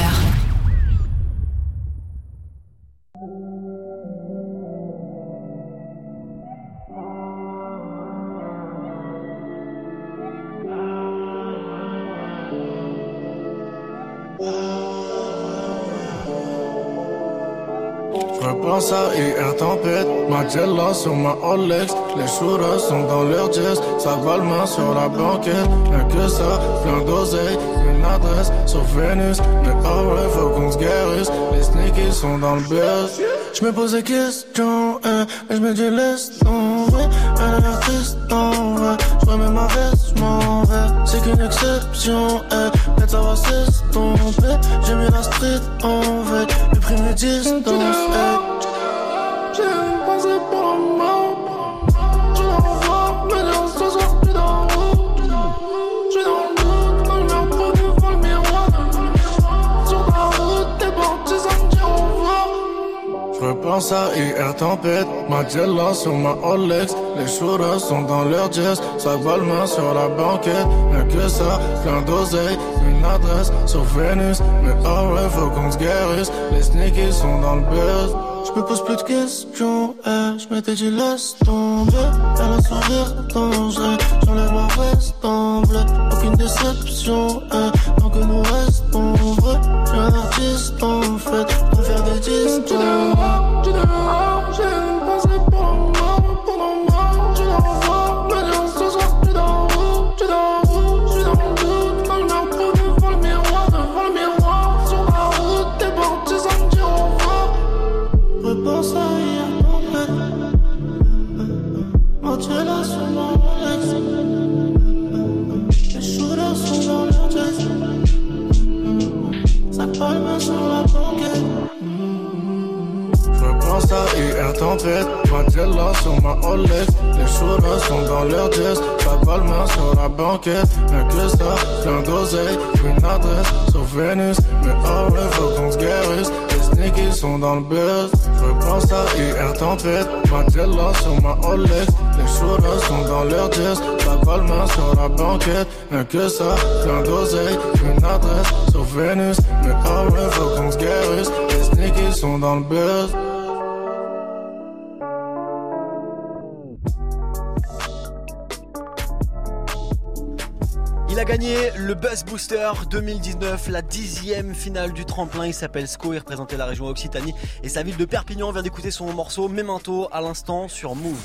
Repense 18.75 18.91
à 18.91 19.15
hier 19.15 19.55
tempête, 19.55 20.07
ma 20.29 20.93
sur 20.93 21.15
ma 21.15 21.31
Rolex 21.31 21.93
Les 22.17 22.27
shooters 22.27 22.79
sont 22.81 23.03
dans 23.07 23.23
leur 23.23 23.51
jazz, 23.53 23.81
ça 23.97 24.17
va 24.17 24.37
main 24.37 24.65
sur 24.65 24.93
la 24.93 25.07
banquette. 25.07 25.69
Rien 25.89 26.03
que 26.03 26.27
ça, 26.27 26.59
plein 26.83 27.05
d'oseille, 27.05 27.57
une 27.87 28.03
adresse 28.03 28.51
sur 28.65 28.81
Vénus. 28.83 29.37
Mais 29.63 29.71
ah 29.85 30.03
ouais, 30.03 30.29
faut 30.29 30.49
qu'on 30.49 30.71
se 30.73 30.77
guérisse, 30.77 31.31
les 31.53 31.63
sneakies 31.63 32.11
sont 32.11 32.37
dans 32.37 32.55
le 32.55 32.61
buzz. 32.63 33.21
Je 33.53 33.63
me 33.63 33.71
pose 33.71 33.93
des 33.93 34.03
questions, 34.03 34.99
hein, 35.05 35.25
mais 35.49 35.55
je 35.55 35.61
me 35.61 35.73
dis 35.73 35.89
laisse 35.89 36.39
tomber. 36.39 37.05
Elle 37.39 37.63
est 37.63 37.67
artiste 37.67 38.17
en 38.29 38.75
vrai, 38.75 38.97
je 39.23 39.29
remets 39.29 39.51
ma 39.51 39.67
veste, 39.67 40.15
je 40.15 40.21
m'en 40.21 40.63
vais. 40.63 41.05
C'est 41.05 41.21
qu'une 41.23 41.41
exception, 41.41 42.41
hein, 42.51 42.71
peut-être 42.97 43.11
ça 43.11 43.21
va 43.21 43.35
s'estomper. 43.37 44.59
J'ai 44.85 44.95
mis 44.95 45.09
la 45.09 45.23
street 45.23 45.61
en 45.81 46.01
veille, 46.23 46.47
j'ai 46.73 46.79
pris 46.81 47.01
mes 47.01 47.13
distances, 47.13 47.63
hein. 48.13 48.44
J'ai 49.55 49.63
passé 50.05 50.27
pour 50.51 50.61
la 50.61 50.75
mort. 50.97 51.85
Je 52.35 52.43
l'envoie, 52.43 53.25
mais 53.27 53.43
dans 53.43 53.67
ce 53.67 53.89
soir, 53.89 54.19
plus. 54.19 54.33
Je 56.07 56.11
suis 56.11 56.23
dans 56.25 56.43
le 56.43 56.55
doute, 56.59 57.07
dans 57.07 57.15
le 57.15 57.23
mur, 57.23 57.73
devant 57.73 58.09
le 58.09 58.17
miroir. 58.17 58.67
Sur 59.87 60.05
ta 60.07 60.43
route, 60.43 60.67
t'es 60.77 61.37
sans 61.37 61.63
me 61.63 61.69
dire 61.69 61.87
au 61.87 62.01
revoir. 62.03 62.47
Je 63.33 63.45
repense 63.45 63.91
à 63.93 64.13
hier 64.17 64.55
tempête, 64.57 65.07
ma 65.29 65.47
Jella 65.47 65.93
sur 65.93 66.15
ma 66.15 66.33
Rolex 66.33 66.93
Les 67.17 67.27
shooters 67.27 67.79
sont 67.79 68.01
dans 68.01 68.25
leur 68.25 68.51
jazz, 68.51 68.81
ça 68.97 69.15
main 69.15 69.65
sur 69.65 69.93
la 69.93 70.09
banquette 70.09 70.67
Rien 70.91 71.05
que 71.05 71.29
ça, 71.29 71.59
plein 71.83 72.01
d'oseille, 72.01 72.57
une 72.89 73.05
adresse 73.05 73.51
sur 73.65 73.83
Vénus 73.83 74.41
Mais 74.63 74.73
ah 74.85 75.05
ouais, 75.05 75.29
faut 75.29 75.49
qu'on 75.49 75.71
se 75.71 75.77
les 76.51 76.61
sneakies 76.61 77.13
sont 77.13 77.39
dans 77.39 77.55
le 77.55 77.61
buzz 77.61 78.34
Je 78.55 78.61
me 78.61 78.65
pose 78.65 78.83
plus 78.85 78.95
de 78.95 79.01
questions, 79.01 79.95
eh, 80.05 80.39
je 80.39 80.47
m'étais 80.53 80.75
dit 80.75 80.89
laisse 80.89 81.35
tomber. 81.43 81.91
Elle 82.39 82.53
a 82.53 82.61
sourire 82.61 83.13
dangereux, 83.33 83.97
j'enlève 84.25 84.53
ma 84.53 84.67
veste 84.81 85.13
en 85.23 85.61
bleu. 85.61 85.79
Aucune 86.13 86.35
déception, 86.35 87.43
eh, 87.51 87.71
tant 87.99 88.09
que 88.09 88.19
nous 88.19 88.41
restons 88.41 89.13
vrais 89.13 89.59
Je 89.83 89.89
suis 89.89 89.99
un 89.99 90.13
artiste 90.13 90.83
en 90.83 91.17
fait, 91.17 91.47
pour 91.69 91.83
faire 91.83 92.03
des 92.03 92.19
distances 92.19 93.15
tempête, 124.57 125.07
ma 125.31 125.49
Jella 125.49 125.91
sur 126.01 126.21
ma 126.21 126.33
Rolex 126.33 126.87
Les 127.17 127.27
shooters 127.27 127.79
sont 127.87 128.01
dans 128.03 128.23
leur 128.23 128.51
jazz, 128.51 128.81
ça 128.99 129.17
va 129.23 129.37
le 129.37 129.71
sur 129.71 129.95
la 130.01 130.07
banquette. 130.07 130.67
Rien 130.89 131.05
que 131.05 131.27
ça, 131.29 131.55
plein 131.83 132.01
d'oseille, 132.01 132.57
une 132.83 133.05
adresse 133.05 133.47
sur 133.71 133.83
Vénus. 133.83 134.37
Mais 134.63 134.71
oh 134.85 135.11
ouais, 135.11 135.19
faut 135.31 135.49
qu'on 135.49 135.71
se 135.71 135.77
guérisse, 135.77 136.31
les 136.51 136.63
sneakies 136.63 137.17
sont 137.17 137.39
dans 137.39 137.55
le 137.55 137.61
buzz. 137.61 138.11
Repense 138.41 138.91
à 138.91 139.05
hier 139.17 139.53
tempête, 139.53 140.07
ma 140.31 140.47
Jella 140.49 140.93
sur 141.01 141.21
ma 141.21 141.33
Rolex 141.33 141.87
Les 142.17 142.27
shooters 142.27 142.83
sont 142.83 143.07
dans 143.07 143.23
leur 143.23 143.51
jazz, 143.51 143.81
ça 143.99 144.17
va 144.23 144.37
le 144.37 144.71
sur 144.71 144.95
la 145.01 145.07
banquette. 145.09 145.67
Rien 145.91 146.03
que 146.05 146.27
ça, 146.27 146.55
plein 146.83 147.01
d'oseille, 147.01 147.57
une 147.83 148.03
adresse 148.03 148.47
sur 148.71 148.83
Vénus. 148.83 149.37
Mais 149.63 149.73
oh 149.85 150.11
ouais, 150.11 150.31
faut 150.31 150.49
qu'on 150.55 150.71
se 150.71 150.77
guérisse, 150.77 151.31
les 151.49 151.63
sneakies 151.63 152.19
sont 152.19 152.39
dans 152.39 152.55
le 152.55 152.63
buzz 152.63 153.15
Il 161.15 161.19
a 161.19 161.23
gagné 161.23 161.71
le 161.77 161.93
Buzz 161.93 162.25
Booster 162.25 162.71
2019, 162.89 163.69
la 163.69 163.81
dixième 163.81 164.53
finale 164.53 164.91
du 164.91 165.05
tremplin. 165.05 165.45
Il 165.45 165.53
s'appelle 165.53 165.87
Sco, 165.87 166.11
il 166.11 166.17
représentait 166.17 166.57
la 166.57 166.65
région 166.65 166.87
Occitanie 166.87 167.33
et 167.63 167.69
sa 167.69 167.83
ville 167.83 167.95
de 167.95 168.03
Perpignan. 168.03 168.51
Vient 168.51 168.61
d'écouter 168.61 168.91
son 168.91 169.13
morceau 169.13 169.47
Memento 169.47 170.09
à 170.11 170.19
l'instant 170.19 170.67
sur. 170.67 170.93
Move. 170.93 171.15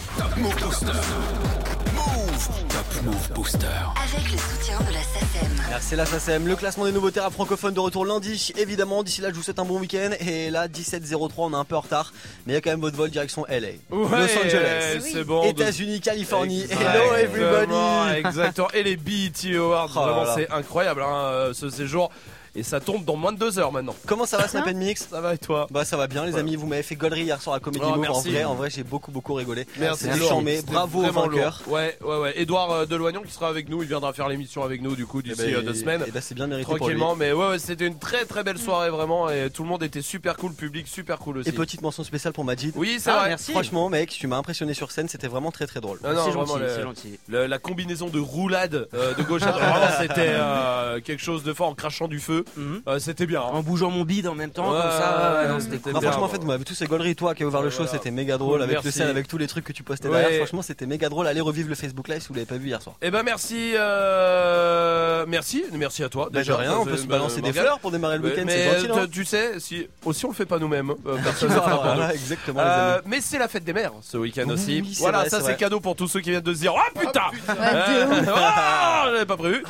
Move 3.03 3.33
Booster. 3.35 3.67
Avec 3.97 4.31
le 4.31 4.37
soutien 4.37 4.79
de 4.81 4.93
la 4.93 5.01
SACEM. 5.01 5.51
Merci 5.71 5.97
la 5.97 6.05
SACEM, 6.05 6.47
le 6.47 6.55
classement 6.57 6.85
des 6.85 6.93
nouveautés 6.93 7.21
rap 7.21 7.33
francophones 7.33 7.73
de 7.73 7.81
retour 7.81 8.05
lundi. 8.05 8.53
Évidemment, 8.59 9.03
d'ici 9.03 9.23
là, 9.23 9.31
je 9.31 9.35
vous 9.35 9.43
souhaite 9.43 9.59
un 9.59 9.65
bon 9.65 9.79
week-end. 9.79 10.11
Et 10.21 10.51
là, 10.51 10.69
17.03, 10.69 11.31
on 11.39 11.53
est 11.53 11.57
un 11.57 11.65
peu 11.65 11.77
en 11.77 11.81
retard. 11.81 12.13
Mais 12.47 12.53
il 12.53 12.57
y 12.57 12.59
a 12.59 12.61
quand 12.61 12.71
même 12.71 12.81
votre 12.81 12.97
vol 12.97 13.09
direction 13.11 13.47
LA, 13.49 13.69
Los 13.91 14.07
Angeles, 14.07 15.01
c'est 15.01 15.25
bon. 15.25 15.45
États-Unis, 15.45 16.01
Californie. 16.01 16.63
Exactement, 16.65 16.91
Hello 16.91 17.15
everybody. 17.15 18.19
Exactement. 18.19 18.69
Et 18.75 18.83
les 18.83 18.97
BET 18.97 19.57
Awards, 19.57 19.93
Oh 19.97 20.01
vraiment, 20.01 20.35
c'est 20.35 20.51
incroyable 20.51 21.03
hein, 21.03 21.25
euh, 21.25 21.53
ce 21.55 21.71
séjour. 21.71 22.11
Et 22.57 22.63
ça 22.63 22.81
tombe 22.81 23.05
dans 23.05 23.17
moins 23.17 23.33
de 23.33 23.39
deux 23.39 23.59
heures 23.59 23.71
maintenant. 23.73 23.95
Comment 24.07 24.27
ça 24.27 24.37
va 24.39 24.49
Snap 24.49 24.67
Mix? 24.75 25.07
Ça 25.11 25.21
va 25.21 25.35
et 25.35 25.39
toi? 25.39 25.67
Bah 25.71 25.85
ça 25.85 25.97
va 25.97 26.07
bien 26.09 26.25
les 26.25 26.37
amis, 26.37 26.57
vous 26.57 26.67
m'avez 26.67 26.83
fait 26.83 26.97
gollerie 26.97 27.23
hier 27.23 27.41
sur 27.41 27.53
la 27.53 27.61
comédie 27.61 27.85
Oh, 27.87 27.91
Move. 27.91 27.99
en 27.99 28.01
merci. 28.01 28.31
vrai, 28.33 28.45
en 28.45 28.55
vrai 28.55 28.71
j'ai 28.71 28.83
beaucoup 28.83 29.11
beaucoup 29.13 29.35
rigolé. 29.35 29.67
Merci. 29.79 30.05
C'était 30.13 30.63
bravo 30.63 31.03
vainqueurs. 31.03 31.63
lourd. 31.67 31.73
Ouais, 31.75 31.97
ouais, 32.05 32.19
ouais. 32.19 32.41
Edouard 32.41 32.71
euh, 32.73 32.87
Deloignon 32.87 33.23
qui 33.23 33.33
sera 33.33 33.49
avec 33.49 33.69
nous, 33.69 33.83
il 33.83 33.89
viendra 33.89 34.13
faire 34.13 34.29
l'émission 34.29 34.63
avec 34.65 34.83
nous 34.83 34.97
du 34.97 35.07
coup 35.07 35.23
d'ici 35.23 35.55
euh, 35.55 35.63
deux 35.63 35.75
semaines. 35.75 36.05
eh 36.07 36.11
ben, 36.11 36.21
c'est 36.21 36.35
bien 36.35 36.47
mérité 36.47 36.67
pour 36.67 36.77
Tranquillement, 36.79 37.13
lui. 37.13 37.21
mais 37.21 37.33
ouais, 37.33 37.49
ouais, 37.51 37.59
c'était 37.59 37.87
une 37.87 37.99
très 37.99 38.25
très 38.25 38.43
belle 38.43 38.59
soirée 38.59 38.91
vraiment 38.91 39.31
et 39.31 39.49
tout 39.51 39.63
le 39.63 39.69
monde 39.69 39.83
était 39.83 40.03
super 40.03 40.37
cool, 40.37 40.51
le 40.51 40.57
public 40.57 40.89
super 40.89 41.19
cool 41.19 41.39
aussi. 41.39 41.49
Et 41.49 41.53
petite 41.53 41.83
mention 41.83 42.03
spéciale 42.05 42.33
pour 42.33 42.45
Majid. 42.45 42.73
Oui, 42.75 42.97
c'est 42.99 43.11
Ah, 43.11 43.29
vrai. 43.29 43.37
Franchement 43.39 43.89
mec, 43.89 44.11
tu 44.11 44.27
m'as 44.27 44.37
impressionné 44.37 44.75
sur 44.75 44.91
scène, 44.91 45.09
c'était 45.09 45.29
vraiment 45.29 45.51
très 45.53 45.67
très 45.67 45.81
drôle. 45.81 45.99
Ah 46.05 46.13
non, 46.15 46.31
vraiment, 46.31 46.57
le- 46.57 46.85
le- 47.29 47.47
la 47.47 47.59
combinaison 47.59 48.09
de 48.09 48.19
roulade 48.19 48.89
euh, 48.95 49.15
de 49.15 49.23
gauche 49.23 49.43
à 49.43 49.53
droite, 49.53 49.95
c'était 50.01 50.29
euh, 50.29 51.01
quelque 51.01 51.23
chose 51.23 51.43
de 51.45 51.53
fort 51.53 51.69
en 51.69 51.75
crachant 51.75 52.09
du 52.09 52.19
feu. 52.21 52.40
Deux. 52.57 52.83
Euh, 52.89 52.99
C'était 52.99 53.27
bien. 53.27 53.41
En 53.41 53.63
bougeant 53.63 53.91
mon 53.91 54.05
bide 54.05 54.27
en 54.29 54.35
même 54.35 54.51
temps, 54.51 54.73
Ouais, 54.73 54.81
comme 54.81 54.91
ça. 54.91 55.45
non, 55.49 55.59
cool. 55.59 55.93
Non, 55.93 55.99
bien, 56.01 56.11
franchement, 56.11 56.27
en 56.27 56.29
fait, 56.29 56.39
vous 56.39 56.47
m'avez 56.47 56.65
tous 56.65 56.75
ces 56.75 56.87
gauleries. 56.87 57.17
Toi 57.17 57.35
qui 57.35 57.43
as 57.43 57.47
ouvert 57.47 57.63
le 57.63 57.71
show, 57.71 57.79
Voilà. 57.85 57.93
c'était 57.93 58.11
méga 58.11 58.39
drôle. 58.39 58.63
Avec 58.63 58.83
le 58.85 59.03
avec 59.03 59.29
tous 59.29 59.39
les 59.39 59.47
trucs 59.47 59.65
que 59.65 59.73
tu 59.73 59.83
postais 59.83 60.09
Ouais. 60.09 60.21
derrière. 60.21 60.39
Franchement, 60.41 60.63
c'était 60.63 60.87
méga 60.87 61.09
drôle. 61.09 61.27
Allez 61.27 61.41
revivre 61.41 61.69
le 61.69 61.75
Facebook 61.75 62.09
Live 62.09 62.21
si 62.23 62.29
vous 62.29 62.35
l'avez 62.35 62.47
pas 62.47 62.57
vu 62.57 62.67
hier 62.69 62.81
soir. 62.83 62.97
Eh 63.03 63.11
ben 63.11 63.23
merci, 63.23 63.73
euh, 63.75 65.25
merci, 65.29 65.65
merci 65.73 66.03
à 66.05 66.09
toi. 66.09 66.29
Bah, 66.33 66.41
déjà. 66.41 66.57
rien, 66.57 66.77
on 66.79 66.85
peut 66.85 66.93
ça 66.93 66.97
se 66.99 67.03
me- 67.03 67.09
balancer 67.09 67.41
des 67.41 67.53
fleurs 67.53 67.79
pour 67.81 67.91
démarrer 67.91 68.19
le 68.19 68.25
week-end, 68.25 68.43
mais 68.47 68.69
euh, 68.91 69.07
tu 69.11 69.25
sais, 69.25 69.59
si 69.61 69.87
aussi 70.05 70.25
on 70.27 70.29
le 70.31 70.35
fait 70.35 70.47
pas 70.47 70.59
nous-mêmes, 70.59 70.91
euh, 71.07 71.17
exactement, 72.13 72.61
les 72.61 72.67
Euh, 72.67 72.95
amis. 72.99 73.03
mais 73.07 73.21
c'est 73.21 73.39
la 73.39 73.49
fête 73.49 73.65
des 73.65 73.73
mères 73.73 73.93
ce 74.03 74.17
week-end 74.17 74.49
aussi. 74.49 74.83
voilà, 75.01 75.29
ça 75.29 75.41
c'est 75.41 75.57
cadeau 75.57 75.81
pour 75.81 75.97
tous 75.97 76.09
ceux 76.09 76.21
qui 76.21 76.31
viennent 76.31 76.43
de 76.43 76.55
se 76.55 76.61
dire 76.61 76.75
oh 76.75 76.99
putain, 76.99 77.21
ouf. 77.33 77.57
Ah, 78.35 79.05
j'avais 79.13 79.27
pas 79.27 79.37
prévu. 79.37 79.63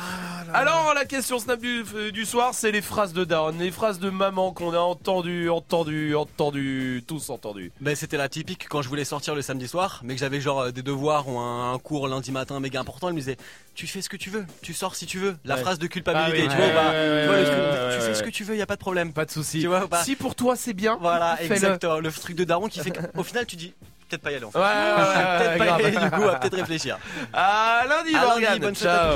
Alors 0.53 0.91
la 0.93 1.05
question 1.05 1.39
snap 1.39 1.59
du, 1.61 1.83
euh, 1.95 2.11
du 2.11 2.25
soir, 2.25 2.53
c'est 2.61 2.71
les 2.71 2.83
phrases 2.83 3.11
de 3.13 3.23
Darren, 3.23 3.53
les 3.57 3.71
phrases 3.71 3.97
de 3.97 4.11
maman 4.11 4.53
qu'on 4.53 4.71
a 4.75 4.77
entendu, 4.77 5.49
entendu, 5.49 6.15
entendu, 6.15 7.03
tous 7.07 7.31
entendu. 7.31 7.71
Ben, 7.81 7.95
c'était 7.95 8.17
la 8.17 8.29
typique 8.29 8.67
quand 8.69 8.83
je 8.83 8.87
voulais 8.87 9.03
sortir 9.03 9.33
le 9.33 9.41
samedi 9.41 9.67
soir, 9.67 10.01
mais 10.03 10.13
que 10.13 10.19
j'avais 10.19 10.39
genre 10.39 10.59
euh, 10.61 10.71
des 10.71 10.83
devoirs 10.83 11.27
ou 11.27 11.39
un, 11.39 11.73
un 11.73 11.79
cours 11.79 12.07
lundi 12.07 12.31
matin 12.31 12.59
méga 12.59 12.79
important. 12.79 13.07
Elle 13.07 13.15
me 13.15 13.19
disait 13.19 13.37
Tu 13.73 13.87
fais 13.87 14.03
ce 14.03 14.09
que 14.09 14.17
tu 14.17 14.29
veux, 14.29 14.45
tu 14.61 14.75
sors 14.75 14.93
si 14.93 15.07
tu 15.07 15.17
veux. 15.17 15.35
La 15.43 15.55
Ouais. 15.55 15.61
phrase 15.61 15.79
de 15.79 15.87
culpabilité, 15.87 16.43
Ah 16.43 16.43
oui, 16.43 16.49
tu 16.49 16.55
vois, 16.55 16.65
ouais, 16.67 17.09
ouais, 17.09 17.21
Tu 17.21 17.27
vois, 17.27 17.95
le 17.95 18.01
fais 18.01 18.13
ce 18.13 18.21
que 18.21 18.29
tu 18.29 18.43
veux, 18.43 18.55
y 18.55 18.61
a 18.61 18.67
pas 18.67 18.75
de 18.75 18.79
problème. 18.79 19.11
Pas 19.11 19.25
de 19.25 19.31
souci. 19.31 19.65
Si 20.03 20.15
pour 20.15 20.35
toi 20.35 20.55
c'est 20.55 20.73
bien, 20.73 20.99
Voilà, 21.01 21.41
exactement. 21.41 21.97
Le 21.97 22.11
truc 22.11 22.35
de 22.35 22.43
daron 22.43 22.67
qui 22.67 22.79
fait 22.79 22.91
qu'au 22.91 23.23
final 23.23 23.47
tu 23.47 23.55
dis 23.55 23.73
peut-être 24.07 24.23
pas 24.23 24.31
y 24.31 24.35
aller 24.35 24.43
en 24.43 24.51
fait. 24.51 24.59
Ouais, 24.59 24.65
ouais, 24.65 24.71
ouais, 25.07 25.37
peut-être 25.39 25.57
pas 25.57 25.65
y 25.65 25.69
aller, 25.85 25.91
du 25.97 26.11
coup, 26.11 26.27
à 26.27 26.35
peut-être 26.35 26.55
réfléchir. 26.57 26.99
À 27.31 27.83
lundi, 27.87 28.13
À 28.13 28.25
lundi, 28.39 28.59
bonne 28.59 28.75
Ciao. 28.75 29.15